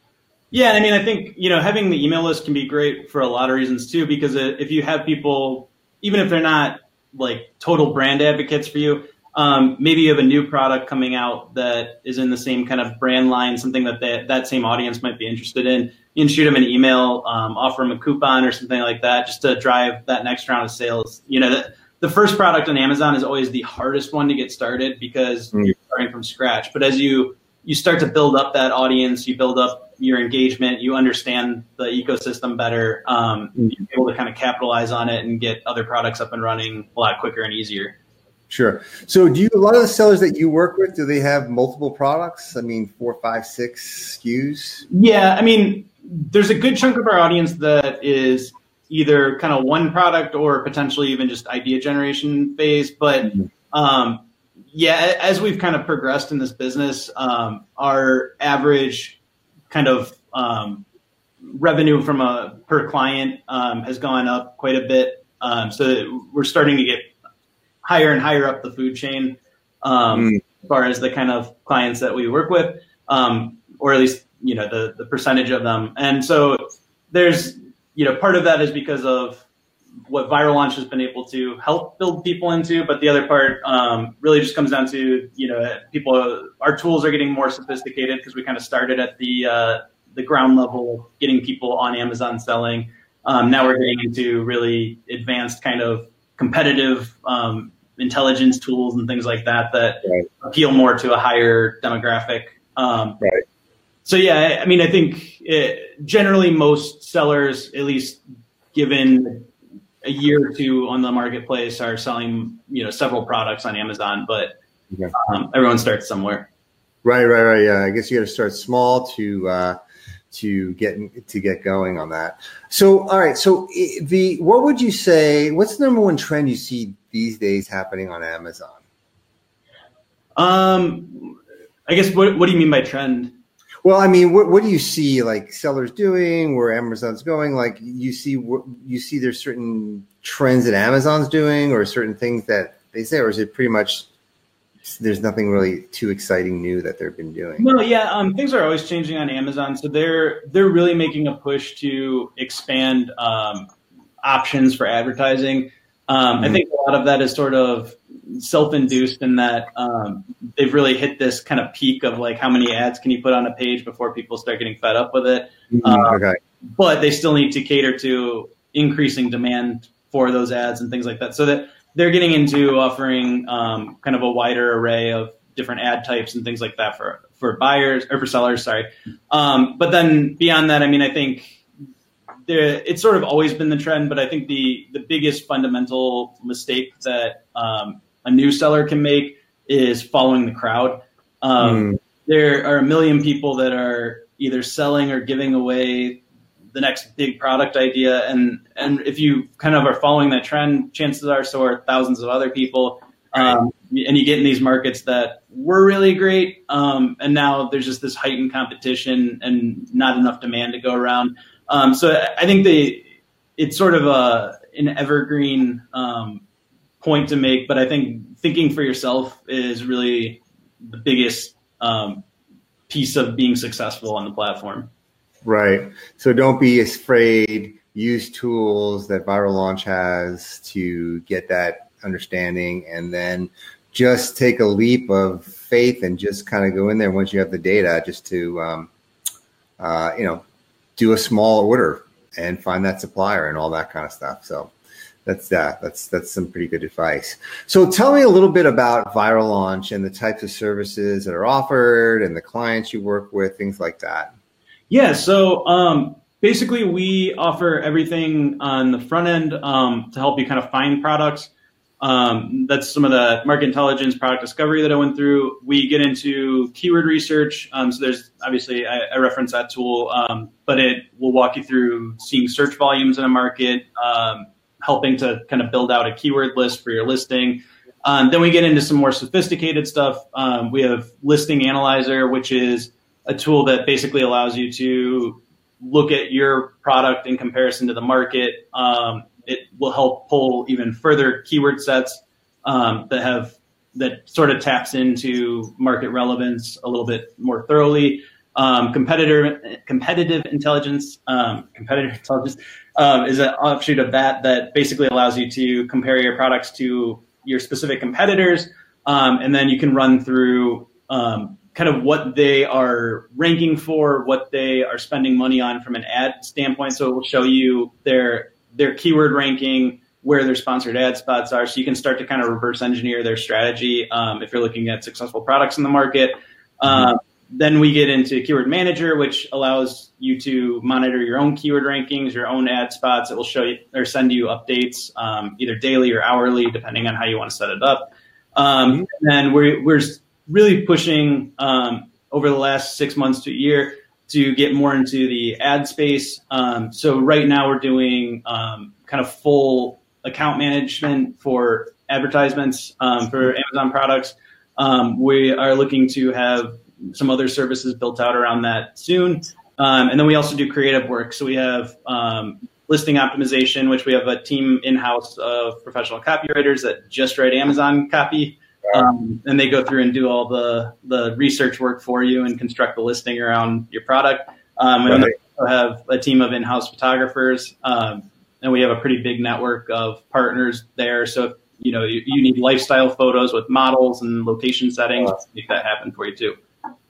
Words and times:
yeah. 0.53 0.73
I 0.73 0.81
mean, 0.81 0.93
I 0.93 1.05
think 1.05 1.35
you 1.37 1.49
know 1.49 1.61
having 1.61 1.91
the 1.91 2.03
email 2.03 2.23
list 2.23 2.45
can 2.45 2.55
be 2.55 2.67
great 2.67 3.11
for 3.11 3.21
a 3.21 3.27
lot 3.27 3.51
of 3.51 3.57
reasons 3.57 3.91
too, 3.91 4.07
because 4.07 4.37
if 4.37 4.71
you 4.71 4.83
have 4.83 5.05
people, 5.05 5.71
even 6.03 6.21
if 6.21 6.31
they're 6.31 6.41
not 6.41 6.81
like 7.15 7.53
total 7.59 7.93
brand 7.93 8.23
advocates 8.23 8.69
for 8.69 8.79
you, 8.79 9.05
um, 9.35 9.77
maybe 9.81 10.03
you 10.03 10.11
have 10.11 10.19
a 10.19 10.27
new 10.27 10.47
product 10.47 10.89
coming 10.89 11.15
out 11.15 11.55
that 11.55 12.03
is 12.05 12.19
in 12.19 12.31
the 12.31 12.37
same 12.37 12.67
kind 12.67 12.81
of 12.81 12.99
brand 12.99 13.31
line, 13.31 13.57
something 13.57 13.85
that 13.85 14.01
they, 14.01 14.25
that 14.29 14.47
same 14.47 14.65
audience 14.65 15.03
might 15.03 15.19
be 15.19 15.27
interested 15.27 15.67
in. 15.67 15.93
You 16.15 16.25
can 16.25 16.29
shoot 16.29 16.45
them 16.45 16.57
an 16.57 16.65
email, 16.65 17.25
um, 17.27 17.57
offer 17.57 17.83
them 17.83 17.93
a 17.93 17.99
coupon 17.99 18.45
or 18.45 18.53
something 18.53 18.81
like 18.81 19.01
that, 19.03 19.27
just 19.27 19.41
to 19.43 19.59
drive 19.59 20.05
that 20.07 20.25
next 20.25 20.49
round 20.49 20.65
of 20.65 20.71
sales. 20.71 21.23
You 21.27 21.41
know, 21.41 21.51
the, 21.51 21.75
the 22.01 22.11
first 22.11 22.37
product 22.37 22.69
on 22.69 22.77
Amazon 22.77 23.15
is 23.15 23.25
always 23.25 23.51
the 23.51 23.63
hardest 23.63 24.13
one 24.13 24.29
to 24.29 24.35
get 24.35 24.53
started 24.53 25.01
because 25.01 25.51
mm. 25.53 25.65
you're 25.65 25.77
starting 25.87 26.11
from 26.13 26.23
scratch. 26.23 26.73
But 26.73 26.83
as 26.83 27.01
you 27.01 27.37
you 27.65 27.77
start 27.77 28.01
to 28.01 28.07
build 28.07 28.35
up 28.35 28.53
that 28.55 28.73
audience, 28.73 29.29
you 29.29 29.37
build 29.37 29.57
up 29.57 29.92
your 30.03 30.21
engagement, 30.21 30.81
you 30.81 30.97
understand 30.97 31.65
the 31.77 31.85
ecosystem 31.85 32.57
better, 32.57 33.05
um, 33.07 33.53
you're 33.55 33.87
able 33.95 34.09
to 34.09 34.15
kind 34.17 34.29
of 34.29 34.35
capitalize 34.35 34.91
on 34.91 35.09
it 35.09 35.25
and 35.25 35.41
get 35.41 35.63
other 35.65 35.85
products 35.85 36.21
up 36.21 36.33
and 36.33 36.43
running 36.43 36.89
a 36.97 37.01
lot 37.01 37.21
quicker 37.21 37.43
and 37.43 37.55
easier. 37.55 37.97
Sure. 38.49 38.83
So, 39.07 39.29
do 39.29 39.41
you 39.41 39.49
a 39.55 39.59
lot 39.59 39.77
of 39.77 39.81
the 39.81 39.89
sellers 39.89 40.21
that 40.21 40.37
you 40.37 40.51
work 40.51 40.77
with 40.77 40.95
do 40.97 41.07
they 41.07 41.21
have 41.21 41.49
multiple 41.49 41.91
products? 41.91 42.57
I 42.57 42.63
mean, 42.63 42.89
four, 42.99 43.15
five, 43.23 43.47
six 43.47 44.19
SKUs. 44.19 44.87
Yeah, 44.91 45.37
I 45.37 45.43
mean, 45.43 45.89
there's 46.05 46.51
a 46.51 46.55
good 46.55 46.77
chunk 46.77 46.97
of 46.97 47.07
our 47.07 47.19
audience 47.19 47.55
that 47.55 48.05
is 48.05 48.53
either 48.91 49.39
kind 49.39 49.55
of 49.55 49.65
one 49.65 49.93
product 49.93 50.35
or 50.35 50.63
potentially 50.65 51.09
even 51.09 51.29
just 51.29 51.47
idea 51.47 51.81
generation 51.81 52.55
phase. 52.57 52.91
But 52.91 53.27
mm-hmm. 53.27 53.47
um, 53.73 54.27
yeah, 54.67 55.15
as 55.21 55.41
we've 55.41 55.59
kind 55.59 55.77
of 55.77 55.87
progressed 55.87 56.33
in 56.33 56.39
this 56.39 56.53
business, 56.53 57.09
um, 57.17 57.65
our 57.79 58.33
average 58.41 59.22
kind 59.73 59.89
of 59.89 60.13
um, 60.35 60.85
revenue 61.43 62.03
from 62.03 62.21
a 62.21 62.61
per 62.69 62.89
client 62.89 63.41
um, 63.49 63.83
has 63.83 63.99
gone 63.99 64.29
up 64.29 64.57
quite 64.59 64.77
a 64.77 64.87
bit. 64.87 65.27
Um, 65.41 65.73
so 65.73 66.25
we're 66.33 66.45
starting 66.45 66.77
to 66.77 66.85
get 66.85 67.01
higher 67.81 68.13
and 68.13 68.21
higher 68.21 68.47
up 68.47 68.63
the 68.63 68.71
food 68.71 68.95
chain 68.95 69.37
um, 69.83 70.31
mm. 70.31 70.43
as 70.63 70.69
far 70.69 70.85
as 70.85 71.01
the 71.01 71.11
kind 71.11 71.31
of 71.31 71.57
clients 71.65 71.99
that 72.01 72.15
we 72.15 72.29
work 72.29 72.51
with, 72.51 72.81
um, 73.09 73.59
or 73.81 73.93
at 73.93 73.99
least 73.99 74.27
you 74.43 74.55
know 74.55 74.69
the 74.69 74.95
the 74.97 75.07
percentage 75.07 75.51
of 75.51 75.65
them. 75.65 75.95
And 75.97 76.25
so 76.25 76.69
there's 77.11 77.57
you 77.95 78.05
know 78.05 78.15
part 78.17 78.37
of 78.37 78.45
that 78.45 78.61
is 78.61 78.71
because 78.71 79.05
of 79.05 79.45
what 80.09 80.29
Viral 80.29 80.55
Launch 80.55 80.77
has 80.77 80.85
been 80.85 81.01
able 81.01 81.25
to 81.27 81.57
help 81.59 81.99
build 81.99 82.25
people 82.25 82.53
into, 82.53 82.85
but 82.85 83.01
the 83.01 83.09
other 83.09 83.27
part 83.27 83.63
um, 83.65 84.17
really 84.21 84.41
just 84.41 84.55
comes 84.55 84.71
down 84.71 84.87
to 84.91 85.31
you 85.35 85.49
know 85.49 85.79
people. 85.93 86.49
Our 86.61 86.77
tools 86.77 87.05
are 87.05 87.11
getting 87.11 87.31
more 87.31 87.51
sophisticated 87.51 88.19
because 88.19 88.35
we 88.35 88.43
kind 88.43 88.57
of 88.57 88.63
started 88.63 89.01
at 89.01 89.19
the 89.19 89.47
uh, 89.47 89.79
the 90.15 90.23
ground 90.23 90.57
level, 90.57 91.11
getting 91.21 91.41
people 91.41 91.77
on 91.79 91.97
Amazon 91.97 92.39
selling. 92.39 92.91
Um, 93.25 93.51
now 93.51 93.65
we're 93.65 93.79
getting 93.79 94.01
into 94.05 94.43
really 94.45 94.99
advanced 95.09 95.63
kind 95.63 95.81
of 95.81 96.09
competitive 96.37 97.17
um, 97.25 97.73
intelligence 97.99 98.59
tools 98.59 98.97
and 98.97 99.07
things 99.07 99.25
like 99.25 99.45
that 99.45 99.73
that 99.73 100.03
right. 100.09 100.25
appeal 100.43 100.73
more 100.73 100.95
to 100.99 101.15
a 101.15 101.19
higher 101.19 101.81
demographic. 101.83 102.45
Um, 102.77 103.19
right. 103.21 103.45
So 104.05 104.17
yeah, 104.17 104.59
I 104.61 104.67
mean, 104.67 104.81
I 104.81 104.91
think 104.91 105.41
it, 105.41 106.05
generally 106.05 106.51
most 106.51 107.05
sellers, 107.05 107.73
at 107.73 107.85
least 107.85 108.21
given 108.75 109.45
a 110.05 110.11
year 110.11 110.49
or 110.49 110.53
two 110.53 110.89
on 110.89 111.03
the 111.03 111.13
marketplace, 111.13 111.81
are 111.81 111.97
selling 111.97 112.59
you 112.71 112.85
know 112.85 112.91
several 112.91 113.25
products 113.25 113.65
on 113.65 113.77
Amazon, 113.77 114.25
but 114.27 114.61
okay. 114.95 115.13
um, 115.35 115.51
everyone 115.55 115.79
starts 115.79 116.09
somewhere. 116.09 116.51
Right, 117.05 117.25
right, 117.25 117.43
right. 117.43 117.65
Yeah, 117.65 117.85
I 117.85 117.91
guess 117.91 118.11
you 118.11 118.19
got 118.19 118.27
to 118.27 118.33
start 118.33 118.53
small 118.55 119.07
to 119.09 119.49
uh, 119.49 119.79
to 120.33 120.73
get 120.75 121.29
to 121.29 121.41
get 121.41 121.63
going 121.63 121.99
on 121.99 122.09
that. 122.11 122.41
So, 122.69 123.09
all 123.09 123.19
right. 123.19 123.37
So, 123.37 123.69
the 124.03 124.39
what 124.41 124.63
would 124.63 124.81
you 124.81 124.93
say? 124.93 125.51
What's 125.51 125.77
the 125.77 125.85
number 125.85 126.01
one 126.01 126.17
trend 126.17 126.49
you 126.49 126.57
see 126.57 126.95
these 127.11 127.39
days 127.39 127.69
happening 127.69 128.11
on 128.11 128.23
Amazon? 128.23 128.71
Um, 130.37 131.41
I 131.89 131.95
guess 131.95 132.15
what 132.15 132.39
what 132.39 132.47
do 132.47 132.53
you 132.53 132.59
mean 132.59 132.71
by 132.71 132.83
trend? 132.83 133.33
Well, 133.85 134.01
I 134.01 134.07
mean, 134.07 134.33
what, 134.33 134.49
what 134.49 134.63
do 134.63 134.69
you 134.69 134.79
see 134.79 135.23
like 135.23 135.53
sellers 135.53 135.91
doing? 135.91 136.57
Where 136.57 136.73
Amazon's 136.73 137.23
going? 137.23 137.55
Like 137.55 137.79
you 137.81 138.13
see, 138.13 138.33
you 138.87 139.01
see 139.01 139.19
there's 139.19 139.41
certain 139.41 140.07
trends 140.23 140.65
that 140.67 140.75
Amazon's 140.75 141.29
doing, 141.29 141.73
or 141.73 141.85
certain 141.85 142.15
things 142.15 142.47
that 142.47 142.79
they 142.93 143.03
say, 143.03 143.19
or 143.19 143.29
is 143.29 143.39
it 143.39 143.55
pretty 143.55 143.71
much 143.71 144.07
there's 145.01 145.21
nothing 145.21 145.51
really 145.51 145.83
too 145.93 146.11
exciting 146.11 146.61
new 146.61 146.83
that 146.83 146.99
they've 146.99 147.17
been 147.17 147.33
doing. 147.33 147.63
No, 147.63 147.81
yeah, 147.81 148.11
um, 148.11 148.35
things 148.35 148.53
are 148.53 148.65
always 148.65 148.89
changing 148.89 149.17
on 149.17 149.31
Amazon, 149.31 149.77
so 149.77 149.89
they're 149.89 150.43
they're 150.49 150.71
really 150.71 150.95
making 150.95 151.29
a 151.29 151.35
push 151.35 151.75
to 151.77 152.33
expand 152.37 153.13
um, 153.19 153.69
options 154.25 154.75
for 154.75 154.87
advertising. 154.87 155.71
Um, 156.13 156.37
mm-hmm. 156.37 156.45
I 156.45 156.49
think 156.51 156.69
a 156.71 156.91
lot 156.91 156.99
of 156.99 157.07
that 157.07 157.23
is 157.23 157.33
sort 157.33 157.55
of 157.55 157.95
self-induced 158.39 159.23
in 159.23 159.37
that 159.37 159.69
um, 159.77 160.25
they've 160.59 160.73
really 160.73 160.97
hit 160.97 161.19
this 161.19 161.41
kind 161.41 161.61
of 161.61 161.73
peak 161.73 162.03
of 162.05 162.19
like 162.19 162.39
how 162.39 162.51
many 162.51 162.75
ads 162.75 162.99
can 162.99 163.11
you 163.11 163.23
put 163.23 163.33
on 163.33 163.47
a 163.47 163.53
page 163.55 163.85
before 163.85 164.13
people 164.13 164.37
start 164.37 164.59
getting 164.59 164.77
fed 164.77 164.97
up 164.97 165.15
with 165.15 165.27
it. 165.27 165.51
Mm-hmm. 165.73 165.87
Um, 165.87 166.15
okay. 166.15 166.35
But 166.63 167.01
they 167.01 167.11
still 167.11 167.33
need 167.33 167.53
to 167.53 167.63
cater 167.63 167.97
to 167.99 168.51
increasing 168.75 169.31
demand 169.31 169.89
for 170.11 170.31
those 170.31 170.53
ads 170.53 170.83
and 170.83 170.91
things 170.91 171.07
like 171.07 171.19
that. 171.21 171.35
So 171.35 171.47
that 171.47 171.69
they're 171.95 172.11
getting 172.11 172.33
into 172.33 172.79
offering 172.79 173.49
um, 173.49 173.97
kind 174.03 174.15
of 174.15 174.23
a 174.23 174.31
wider 174.31 174.79
array 174.79 175.13
of 175.13 175.31
different 175.57 175.81
ad 175.81 176.05
types 176.05 176.35
and 176.35 176.45
things 176.45 176.61
like 176.61 176.77
that 176.77 176.99
for 176.99 177.21
for 177.39 177.57
buyers 177.57 178.05
or 178.11 178.19
for 178.19 178.27
sellers. 178.27 178.63
Sorry, 178.63 178.85
um, 179.31 179.79
but 179.79 179.91
then 179.91 180.35
beyond 180.35 180.69
that, 180.71 180.83
I 180.83 180.89
mean, 180.89 181.03
I 181.03 181.13
think 181.13 181.62
there, 182.47 182.83
it's 182.87 183.03
sort 183.03 183.17
of 183.17 183.25
always 183.25 183.55
been 183.55 183.69
the 183.69 183.77
trend, 183.77 184.09
but 184.09 184.19
I 184.19 184.29
think 184.29 184.49
the 184.49 184.87
the 184.93 185.01
biggest 185.01 185.47
fundamental 185.47 186.39
mistake 186.43 186.93
that 187.01 187.47
um, 187.55 188.01
a 188.25 188.31
new 188.31 188.53
seller 188.53 188.87
can 188.87 189.03
make 189.03 189.39
is 189.69 190.03
following 190.03 190.47
the 190.47 190.53
crowd. 190.53 191.03
Um, 191.43 191.93
mm. 191.93 191.99
There 192.27 192.67
are 192.67 192.79
a 192.79 192.83
million 192.83 193.23
people 193.23 193.57
that 193.57 193.73
are 193.73 194.27
either 194.39 194.63
selling 194.63 195.11
or 195.11 195.21
giving 195.21 195.55
away 195.55 196.23
the 196.73 196.81
next 196.81 197.17
big 197.17 197.39
product 197.39 197.77
idea. 197.77 198.29
And 198.29 198.67
and 198.77 199.01
if 199.03 199.19
you 199.19 199.49
kind 199.59 199.75
of 199.75 199.85
are 199.85 199.95
following 199.95 200.31
that 200.31 200.45
trend, 200.45 200.93
chances 200.93 201.25
are 201.29 201.45
so 201.45 201.63
are 201.65 201.85
thousands 201.87 202.21
of 202.21 202.29
other 202.29 202.51
people. 202.51 203.01
Um, 203.35 203.71
and 203.91 204.17
you 204.17 204.27
get 204.27 204.39
in 204.39 204.45
these 204.45 204.61
markets 204.61 205.03
that 205.03 205.45
were 205.49 205.85
really 205.87 206.15
great, 206.15 206.65
um, 206.69 207.17
and 207.19 207.33
now 207.33 207.69
there's 207.71 207.87
just 207.87 208.03
this 208.03 208.15
heightened 208.15 208.53
competition 208.53 209.39
and 209.43 209.89
not 209.95 210.19
enough 210.19 210.41
demand 210.41 210.75
to 210.75 210.81
go 210.81 210.95
around. 210.95 211.39
Um, 211.73 211.95
so 211.95 212.23
I 212.39 212.45
think 212.45 212.65
the 212.65 213.05
it's 213.57 213.77
sort 213.77 213.95
of 213.95 214.07
a 214.07 214.59
an 214.77 214.89
evergreen 214.89 215.83
um, 215.95 216.43
point 217.01 217.31
to 217.31 217.37
make, 217.37 217.67
but 217.67 217.79
I 217.79 217.89
think 217.89 218.39
thinking 218.39 218.73
for 218.73 218.83
yourself 218.83 219.41
is 219.49 219.85
really 219.85 220.43
the 220.91 220.99
biggest 220.99 221.57
um, 221.81 222.23
piece 222.89 223.17
of 223.17 223.37
being 223.37 223.57
successful 223.57 224.15
on 224.15 224.27
the 224.27 224.33
platform. 224.33 224.91
Right. 225.45 225.91
So 226.19 226.33
don't 226.33 226.61
be 226.61 226.81
afraid. 226.81 227.79
Use 227.95 228.31
tools 228.31 229.09
that 229.09 229.25
Viral 229.25 229.55
Launch 229.55 229.85
has 229.85 230.61
to 230.61 231.21
get 231.21 231.49
that 231.49 231.91
understanding 232.05 232.87
and 232.89 233.13
then 233.13 233.49
just 233.93 234.37
take 234.37 234.61
a 234.61 234.65
leap 234.65 235.11
of 235.11 235.45
faith 235.45 236.03
and 236.03 236.19
just 236.19 236.47
kind 236.47 236.67
of 236.67 236.75
go 236.75 236.91
in 236.91 236.99
there 236.99 237.11
once 237.11 237.33
you 237.33 237.39
have 237.39 237.51
the 237.51 237.59
data 237.59 238.03
just 238.05 238.27
to, 238.27 238.61
um, 238.61 238.91
uh, 239.79 240.13
you 240.17 240.25
know, 240.25 240.43
do 240.97 241.13
a 241.13 241.19
small 241.19 241.65
order 241.65 242.07
and 242.37 242.63
find 242.63 242.85
that 242.85 243.01
supplier 243.01 243.49
and 243.49 243.59
all 243.59 243.71
that 243.71 243.91
kind 243.91 244.07
of 244.07 244.13
stuff. 244.13 244.45
So 244.45 244.71
that's 245.25 245.49
that. 245.49 245.81
That's 245.81 246.09
that's 246.09 246.31
some 246.31 246.51
pretty 246.51 246.67
good 246.67 246.83
advice. 246.83 247.37
So 247.67 247.91
tell 247.91 248.13
me 248.13 248.23
a 248.23 248.29
little 248.29 248.49
bit 248.49 248.67
about 248.67 249.13
Viral 249.15 249.49
Launch 249.49 249.93
and 249.93 250.05
the 250.05 250.11
types 250.11 250.43
of 250.43 250.51
services 250.51 251.25
that 251.25 251.35
are 251.35 251.47
offered 251.47 252.23
and 252.23 252.37
the 252.37 252.41
clients 252.41 252.93
you 252.93 253.01
work 253.01 253.33
with, 253.33 253.57
things 253.57 253.79
like 253.79 253.99
that. 254.01 254.35
Yeah, 254.89 255.13
so 255.13 255.67
um, 255.67 256.17
basically, 256.41 256.85
we 256.85 257.35
offer 257.35 257.81
everything 257.81 258.57
on 258.61 258.91
the 258.91 259.01
front 259.01 259.29
end 259.29 259.55
um, 259.55 260.11
to 260.13 260.19
help 260.19 260.39
you 260.39 260.47
kind 260.47 260.63
of 260.63 260.71
find 260.71 261.01
products. 261.01 261.51
Um, 262.03 262.67
that's 262.69 262.93
some 262.93 263.05
of 263.05 263.13
the 263.13 263.43
market 263.47 263.67
intelligence, 263.67 264.19
product 264.19 264.41
discovery 264.43 264.83
that 264.83 264.91
I 264.91 264.97
went 264.97 265.17
through. 265.17 265.59
We 265.65 265.87
get 265.87 266.01
into 266.01 266.73
keyword 266.73 267.07
research. 267.07 267.69
Um, 267.73 267.93
so 267.93 268.05
there's 268.05 268.33
obviously 268.43 268.87
I, 268.87 269.03
I 269.15 269.19
reference 269.19 269.53
that 269.53 269.71
tool, 269.71 270.11
um, 270.11 270.51
but 270.67 270.81
it 270.81 271.05
will 271.19 271.33
walk 271.33 271.57
you 271.57 271.63
through 271.63 272.17
seeing 272.19 272.49
search 272.49 272.77
volumes 272.77 273.19
in 273.19 273.25
a 273.25 273.29
market, 273.29 273.87
um, 274.05 274.47
helping 274.83 275.17
to 275.19 275.43
kind 275.49 275.63
of 275.63 275.71
build 275.71 275.93
out 275.93 276.09
a 276.09 276.15
keyword 276.15 276.57
list 276.57 276.83
for 276.83 276.91
your 276.91 277.07
listing. 277.07 277.63
Um, 278.05 278.33
then 278.33 278.41
we 278.41 278.51
get 278.51 278.65
into 278.65 278.83
some 278.83 278.97
more 278.97 279.13
sophisticated 279.13 279.87
stuff. 279.87 280.19
Um, 280.35 280.73
we 280.73 280.83
have 280.83 281.09
listing 281.23 281.69
analyzer, 281.69 282.27
which 282.27 282.51
is 282.51 282.91
a 283.27 283.35
tool 283.35 283.65
that 283.67 283.87
basically 283.87 284.23
allows 284.23 284.57
you 284.57 284.73
to 284.73 285.41
look 285.81 286.11
at 286.11 286.33
your 286.33 286.75
product 286.83 287.27
in 287.27 287.37
comparison 287.37 287.87
to 287.89 287.95
the 287.95 288.01
market. 288.01 288.69
Um, 288.75 289.25
it 289.47 289.61
will 289.79 289.93
help 289.93 290.29
pull 290.29 290.65
even 290.69 290.93
further 290.93 291.43
keyword 291.43 291.81
sets 291.81 292.23
um, 292.65 293.07
that 293.11 293.23
have 293.23 293.55
that 293.95 294.23
sort 294.25 294.51
of 294.51 294.61
taps 294.61 294.95
into 294.95 295.75
market 295.79 296.11
relevance 296.11 296.79
a 296.83 296.89
little 296.89 297.07
bit 297.07 297.35
more 297.39 297.67
thoroughly. 297.67 298.23
Um, 298.55 298.93
competitor 298.93 299.79
competitive 299.87 300.43
intelligence, 300.51 301.19
um, 301.27 301.69
intelligence 301.77 302.57
um, 302.97 303.25
is 303.25 303.39
an 303.39 303.49
offshoot 303.49 303.99
of 303.99 304.13
that 304.13 304.43
that 304.43 304.75
basically 304.75 305.07
allows 305.07 305.39
you 305.39 305.51
to 305.51 305.87
compare 305.87 306.19
your 306.19 306.37
products 306.37 306.71
to 306.73 307.23
your 307.45 307.59
specific 307.59 307.99
competitors, 307.99 308.69
um, 309.07 309.39
and 309.39 309.55
then 309.55 309.69
you 309.69 309.79
can 309.79 309.95
run 309.95 310.23
through 310.23 310.89
um, 311.09 311.59
kind 311.75 311.89
of 311.89 312.03
what 312.03 312.37
they 312.37 312.65
are 312.65 313.29
ranking 313.35 313.77
for, 313.77 314.25
what 314.25 314.51
they 314.53 314.85
are 314.85 314.99
spending 314.99 315.37
money 315.37 315.61
on 315.61 315.83
from 315.83 315.95
an 315.95 316.05
ad 316.05 316.35
standpoint. 316.43 316.93
So 316.93 317.09
it 317.09 317.15
will 317.15 317.25
show 317.25 317.43
you 317.43 317.93
their 318.05 318.52
their 318.75 318.95
keyword 318.95 319.33
ranking, 319.33 320.01
where 320.23 320.45
their 320.45 320.55
sponsored 320.55 320.97
ad 320.97 321.17
spots 321.17 321.53
are, 321.53 321.67
so 321.67 321.79
you 321.79 321.85
can 321.85 321.95
start 321.95 322.19
to 322.19 322.27
kind 322.27 322.43
of 322.43 322.49
reverse 322.49 322.83
engineer 322.83 323.23
their 323.23 323.37
strategy 323.37 324.09
um, 324.11 324.43
if 324.43 324.53
you're 324.53 324.63
looking 324.63 324.89
at 324.89 325.03
successful 325.03 325.41
products 325.41 325.77
in 325.77 325.83
the 325.83 325.89
market. 325.89 326.31
Um, 326.81 327.19
then 327.55 327.81
we 327.81 327.93
get 327.93 328.09
into 328.09 328.43
Keyword 328.43 328.67
Manager, 328.67 329.17
which 329.17 329.47
allows 329.53 330.11
you 330.19 330.41
to 330.41 330.81
monitor 330.83 331.19
your 331.19 331.39
own 331.39 331.55
keyword 331.55 331.85
rankings, 331.85 332.33
your 332.33 332.47
own 332.47 332.67
ad 332.67 332.93
spots. 332.93 333.31
It 333.31 333.37
will 333.37 333.45
show 333.45 333.63
you 333.63 333.79
or 333.95 334.07
send 334.07 334.33
you 334.33 334.47
updates 334.47 335.11
um, 335.17 335.57
either 335.59 335.75
daily 335.75 336.13
or 336.13 336.23
hourly, 336.23 336.71
depending 336.71 337.07
on 337.07 337.15
how 337.15 337.25
you 337.25 337.37
want 337.37 337.51
to 337.51 337.57
set 337.57 337.69
it 337.69 337.83
up. 337.83 338.13
Um, 338.57 338.93
mm-hmm. 338.93 339.05
and 339.21 339.31
then 339.31 339.53
we're, 339.53 339.83
we're 339.83 340.01
really 340.49 340.83
pushing 340.83 341.53
um, 341.59 342.11
over 342.31 342.49
the 342.49 342.57
last 342.57 342.97
six 342.97 343.17
months 343.17 343.41
to 343.41 343.51
a 343.51 343.55
year 343.55 343.97
to 344.33 344.55
get 344.55 344.75
more 344.75 344.95
into 344.95 345.29
the 345.29 345.57
ad 345.61 345.89
space. 345.89 346.41
Um, 346.51 346.93
so 346.93 347.19
right 347.19 347.47
now 347.47 347.69
we're 347.69 347.79
doing 347.79 348.43
um, 348.47 348.95
kind 349.07 349.21
of 349.25 349.33
full 349.33 350.03
account 350.25 350.59
management 350.59 351.41
for 351.41 351.95
advertisements 352.09 352.95
um, 353.01 353.31
for 353.31 353.55
Amazon 353.55 353.91
products. 353.91 354.35
we 355.19 355.53
are 355.53 355.75
looking 355.75 356.09
to 356.09 356.33
have 356.33 356.79
some 357.13 357.31
other 357.31 357.49
services 357.49 357.95
built 357.95 358.21
out 358.21 358.37
around 358.37 358.63
that 358.63 358.99
soon. 358.99 359.43
Um, 359.79 360.09
and 360.11 360.19
then 360.19 360.27
we 360.27 360.35
also 360.35 360.57
do 360.57 360.71
creative 360.71 361.09
work. 361.09 361.33
So 361.33 361.45
we 361.45 361.57
have 361.57 361.97
um, 362.07 362.69
listing 362.89 363.17
optimization, 363.17 363.91
which 363.91 364.05
we 364.07 364.13
have 364.13 364.27
a 364.29 364.41
team 364.41 364.81
in 364.83 364.97
house 364.97 365.37
of 365.39 365.83
professional 365.83 366.21
copywriters 366.21 366.83
that 366.83 367.09
just 367.09 367.39
write 367.39 367.55
Amazon 367.55 368.09
copy. 368.09 368.59
Um, 368.95 369.43
and 369.47 369.59
they 369.59 369.69
go 369.69 369.85
through 369.85 370.03
and 370.03 370.13
do 370.13 370.29
all 370.29 370.49
the, 370.49 370.95
the 371.05 371.35
research 371.37 371.81
work 371.81 372.03
for 372.03 372.23
you 372.23 372.45
and 372.45 372.59
construct 372.59 372.97
the 372.97 373.03
listing 373.03 373.41
around 373.41 373.89
your 373.91 374.03
product. 374.03 374.51
Um, 374.79 375.11
and 375.11 375.23
right. 375.23 375.33
we 375.61 375.71
have 375.71 376.03
a 376.09 376.19
team 376.19 376.41
of 376.41 376.53
in 376.53 376.63
house 376.63 376.91
photographers. 376.91 377.75
Um, 377.85 378.31
and 378.63 378.73
we 378.73 378.81
have 378.81 378.91
a 378.91 378.97
pretty 379.01 379.23
big 379.23 379.41
network 379.41 379.89
of 379.91 380.29
partners 380.31 380.85
there. 380.97 381.27
So 381.27 381.45
if 381.45 381.53
you 381.79 381.93
know 381.93 382.05
you, 382.05 382.23
you 382.25 382.43
need 382.43 382.59
lifestyle 382.59 383.11
photos 383.11 383.53
with 383.53 383.69
models 383.69 384.23
and 384.23 384.45
location 384.45 384.91
settings, 384.91 385.31
make 385.55 385.69
that 385.69 385.85
happen 385.85 386.13
for 386.13 386.27
you 386.27 386.37
too. 386.37 386.57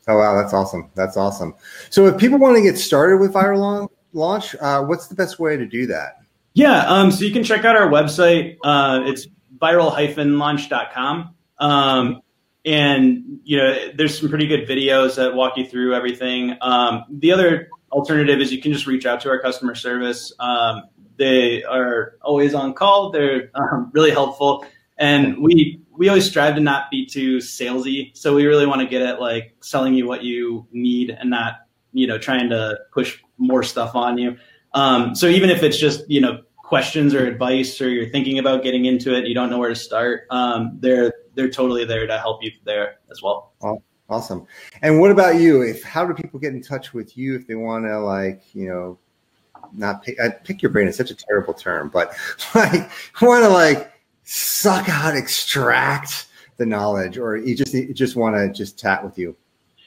Oh 0.09 0.17
wow, 0.17 0.35
that's 0.41 0.53
awesome. 0.53 0.91
That's 0.95 1.17
awesome. 1.17 1.55
So 1.91 2.07
if 2.07 2.19
people 2.19 2.39
want 2.39 2.57
to 2.57 2.63
get 2.63 2.79
started 2.79 3.21
with 3.21 3.33
Viral 3.33 3.89
Launch, 4.13 4.57
uh, 4.61 4.83
what's 4.83 5.07
the 5.07 5.15
best 5.15 5.39
way 5.39 5.57
to 5.57 5.67
do 5.67 5.87
that? 5.87 6.23
Yeah, 6.55 6.85
um, 6.87 7.11
so 7.11 7.25
you 7.25 7.33
can 7.33 7.45
check 7.45 7.65
out 7.65 7.77
our 7.77 7.89
website. 7.89 8.59
Uh, 8.63 9.03
it's 9.07 9.27
viral-launch.com. 9.59 11.35
Um, 11.63 12.21
and 12.65 13.41
you 13.45 13.57
know, 13.57 13.93
there's 13.97 14.19
some 14.19 14.29
pretty 14.29 14.47
good 14.47 14.69
videos 14.69 15.17
that 15.17 15.35
walk 15.35 15.57
you 15.57 15.67
through 15.67 15.95
everything. 15.95 16.57
Um, 16.61 17.05
the 17.09 17.33
other 17.33 17.69
alternative 17.91 18.41
is 18.41 18.53
you 18.53 18.61
can 18.61 18.73
just 18.73 18.87
reach 18.87 19.07
out 19.07 19.21
to 19.23 19.29
our 19.31 19.41
customer 19.41 19.75
service. 19.75 20.33
Um, 20.39 20.83
they 21.17 21.63
are 21.65 22.19
always 22.23 22.55
on 22.55 22.75
call. 22.75 23.11
They're 23.11 23.51
um, 23.55 23.91
really 23.93 24.11
helpful, 24.11 24.65
and 24.99 25.43
we 25.43 25.81
we 25.97 26.09
always 26.09 26.29
strive 26.29 26.55
to 26.55 26.61
not 26.61 26.91
be 26.91 27.07
too 27.07 27.39
salesy. 27.39 28.17
So 28.17 28.35
we 28.35 28.47
really 28.47 28.67
want 28.67 28.81
to 28.81 28.87
get 28.87 29.03
at 29.03 29.21
like 29.21 29.55
selling 29.61 29.95
you 29.95 30.07
what 30.07 30.25
you 30.25 30.67
need 30.73 31.11
and 31.11 31.31
not, 31.31 31.55
you 31.93 32.07
know, 32.07 32.19
trying 32.19 32.49
to 32.51 32.79
push 32.93 33.19
more 33.39 33.63
stuff 33.63 33.95
on 33.95 34.19
you. 34.19 34.37
Um, 34.75 35.15
so 35.15 35.27
even 35.27 35.51
if 35.51 35.63
it's 35.63 35.79
just, 35.79 36.09
you 36.09 36.21
know, 36.21 36.43
questions 36.57 37.15
or 37.15 37.27
advice 37.27 37.81
or 37.81 37.91
you're 37.91 38.09
thinking 38.09 38.39
about 38.39 38.63
getting 38.63 38.87
into 38.87 39.15
it, 39.15 39.27
you 39.27 39.35
don't 39.35 39.51
know 39.51 39.59
where 39.59 39.69
to 39.69 39.77
start, 39.77 40.23
um, 40.31 40.79
they're, 40.81 41.13
they're 41.35 41.51
totally 41.51 41.85
there 41.85 42.07
to 42.07 42.19
help 42.19 42.43
you 42.43 42.51
there 42.65 42.97
as 43.11 43.23
well. 43.23 43.53
Awesome. 44.09 44.47
And 44.83 45.01
what 45.01 45.11
about 45.11 45.37
you? 45.37 45.63
If, 45.63 45.83
how 45.83 46.07
do 46.07 46.13
people 46.13 46.39
get 46.39 46.53
in 46.53 46.63
touch 46.63 46.93
with 46.93 47.17
you 47.17 47.35
if 47.35 47.47
they 47.47 47.55
want 47.55 47.87
to 47.87 47.99
like, 47.99 48.43
you 48.55 48.69
know, 48.69 48.99
not 49.73 50.03
pick, 50.03 50.21
I 50.21 50.29
pick 50.29 50.61
your 50.61 50.71
brain 50.71 50.87
is 50.87 50.97
such 50.97 51.11
a 51.11 51.15
terrible 51.15 51.55
term, 51.55 51.89
but 51.89 52.15
like 52.55 52.91
want 53.23 53.45
to 53.45 53.49
like 53.49 53.93
suck 54.25 54.89
out, 54.89 55.17
extract 55.17 56.27
the 56.59 56.67
knowledge, 56.67 57.17
or 57.17 57.37
you 57.37 57.57
just 57.57 57.73
you 57.73 57.95
just 57.95 58.17
want 58.17 58.37
to 58.37 58.53
just 58.53 58.79
chat 58.79 59.03
with 59.03 59.19
you? 59.19 59.35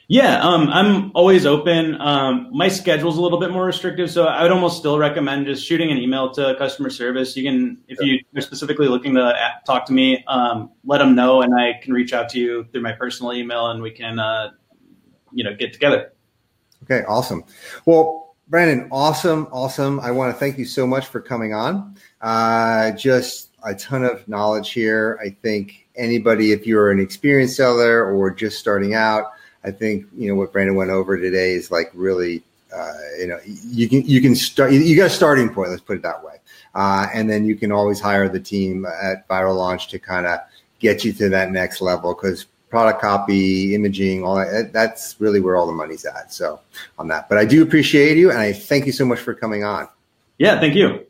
Yeah, 0.08 0.40
um, 0.40 0.68
I'm 0.68 1.10
always 1.14 1.46
open. 1.46 2.00
Um, 2.00 2.48
my 2.52 2.68
schedule's 2.68 3.18
a 3.18 3.20
little 3.20 3.40
bit 3.40 3.50
more 3.50 3.64
restrictive, 3.64 4.08
so 4.08 4.26
I 4.26 4.42
would 4.42 4.52
almost 4.52 4.78
still 4.78 4.98
recommend 4.98 5.46
just 5.46 5.66
shooting 5.66 5.90
an 5.90 5.98
email 5.98 6.30
to 6.34 6.54
customer 6.58 6.90
service. 6.90 7.36
You 7.36 7.42
can, 7.42 7.78
if 7.88 7.98
you 8.00 8.20
are 8.36 8.40
specifically 8.40 8.86
looking 8.86 9.14
to 9.16 9.34
talk 9.66 9.84
to 9.86 9.92
me, 9.92 10.22
um, 10.28 10.70
let 10.84 10.98
them 10.98 11.16
know, 11.16 11.42
and 11.42 11.58
I 11.58 11.80
can 11.82 11.92
reach 11.92 12.12
out 12.12 12.28
to 12.30 12.38
you 12.38 12.64
through 12.70 12.82
my 12.82 12.92
personal 12.92 13.32
email, 13.32 13.70
and 13.70 13.82
we 13.82 13.90
can, 13.90 14.20
uh, 14.20 14.50
you 15.32 15.42
know, 15.42 15.54
get 15.56 15.72
together. 15.72 16.12
Okay, 16.84 17.04
awesome. 17.08 17.42
Well, 17.84 18.36
Brandon, 18.46 18.86
awesome, 18.92 19.48
awesome. 19.50 19.98
I 19.98 20.12
want 20.12 20.32
to 20.32 20.38
thank 20.38 20.56
you 20.56 20.66
so 20.66 20.86
much 20.86 21.08
for 21.08 21.20
coming 21.20 21.52
on. 21.52 21.96
Uh, 22.20 22.92
just 22.92 23.50
a 23.64 23.74
ton 23.74 24.04
of 24.04 24.28
knowledge 24.28 24.70
here. 24.70 25.18
I 25.20 25.30
think 25.30 25.88
anybody, 25.96 26.52
if 26.52 26.64
you're 26.64 26.92
an 26.92 27.00
experienced 27.00 27.56
seller 27.56 28.08
or 28.08 28.30
just 28.30 28.60
starting 28.60 28.94
out, 28.94 29.32
I 29.66 29.72
think 29.72 30.06
you 30.16 30.28
know 30.28 30.36
what 30.36 30.52
Brandon 30.52 30.76
went 30.76 30.90
over 30.90 31.18
today 31.18 31.54
is 31.54 31.70
like 31.70 31.90
really, 31.92 32.42
uh, 32.74 32.92
you 33.18 33.26
know, 33.26 33.38
you 33.44 33.88
can 33.88 34.02
you 34.02 34.20
can 34.20 34.34
start. 34.36 34.72
You 34.72 34.96
got 34.96 35.06
a 35.06 35.10
starting 35.10 35.52
point. 35.52 35.70
Let's 35.70 35.82
put 35.82 35.96
it 35.96 36.02
that 36.02 36.24
way, 36.24 36.36
uh, 36.74 37.08
and 37.12 37.28
then 37.28 37.44
you 37.44 37.56
can 37.56 37.72
always 37.72 38.00
hire 38.00 38.28
the 38.28 38.40
team 38.40 38.86
at 38.86 39.26
Viral 39.28 39.56
Launch 39.56 39.88
to 39.88 39.98
kind 39.98 40.26
of 40.26 40.38
get 40.78 41.04
you 41.04 41.12
to 41.14 41.28
that 41.30 41.50
next 41.50 41.80
level 41.80 42.14
because 42.14 42.46
product 42.68 43.00
copy, 43.00 43.74
imaging, 43.74 44.22
all 44.22 44.36
that, 44.36 44.72
that's 44.72 45.16
really 45.18 45.40
where 45.40 45.56
all 45.56 45.66
the 45.66 45.72
money's 45.72 46.04
at. 46.04 46.32
So 46.32 46.60
on 46.98 47.08
that, 47.08 47.28
but 47.28 47.38
I 47.38 47.44
do 47.44 47.62
appreciate 47.62 48.16
you 48.16 48.30
and 48.30 48.38
I 48.38 48.52
thank 48.52 48.86
you 48.86 48.92
so 48.92 49.04
much 49.04 49.20
for 49.20 49.34
coming 49.34 49.64
on. 49.64 49.88
Yeah, 50.38 50.60
thank 50.60 50.74
you. 50.74 51.06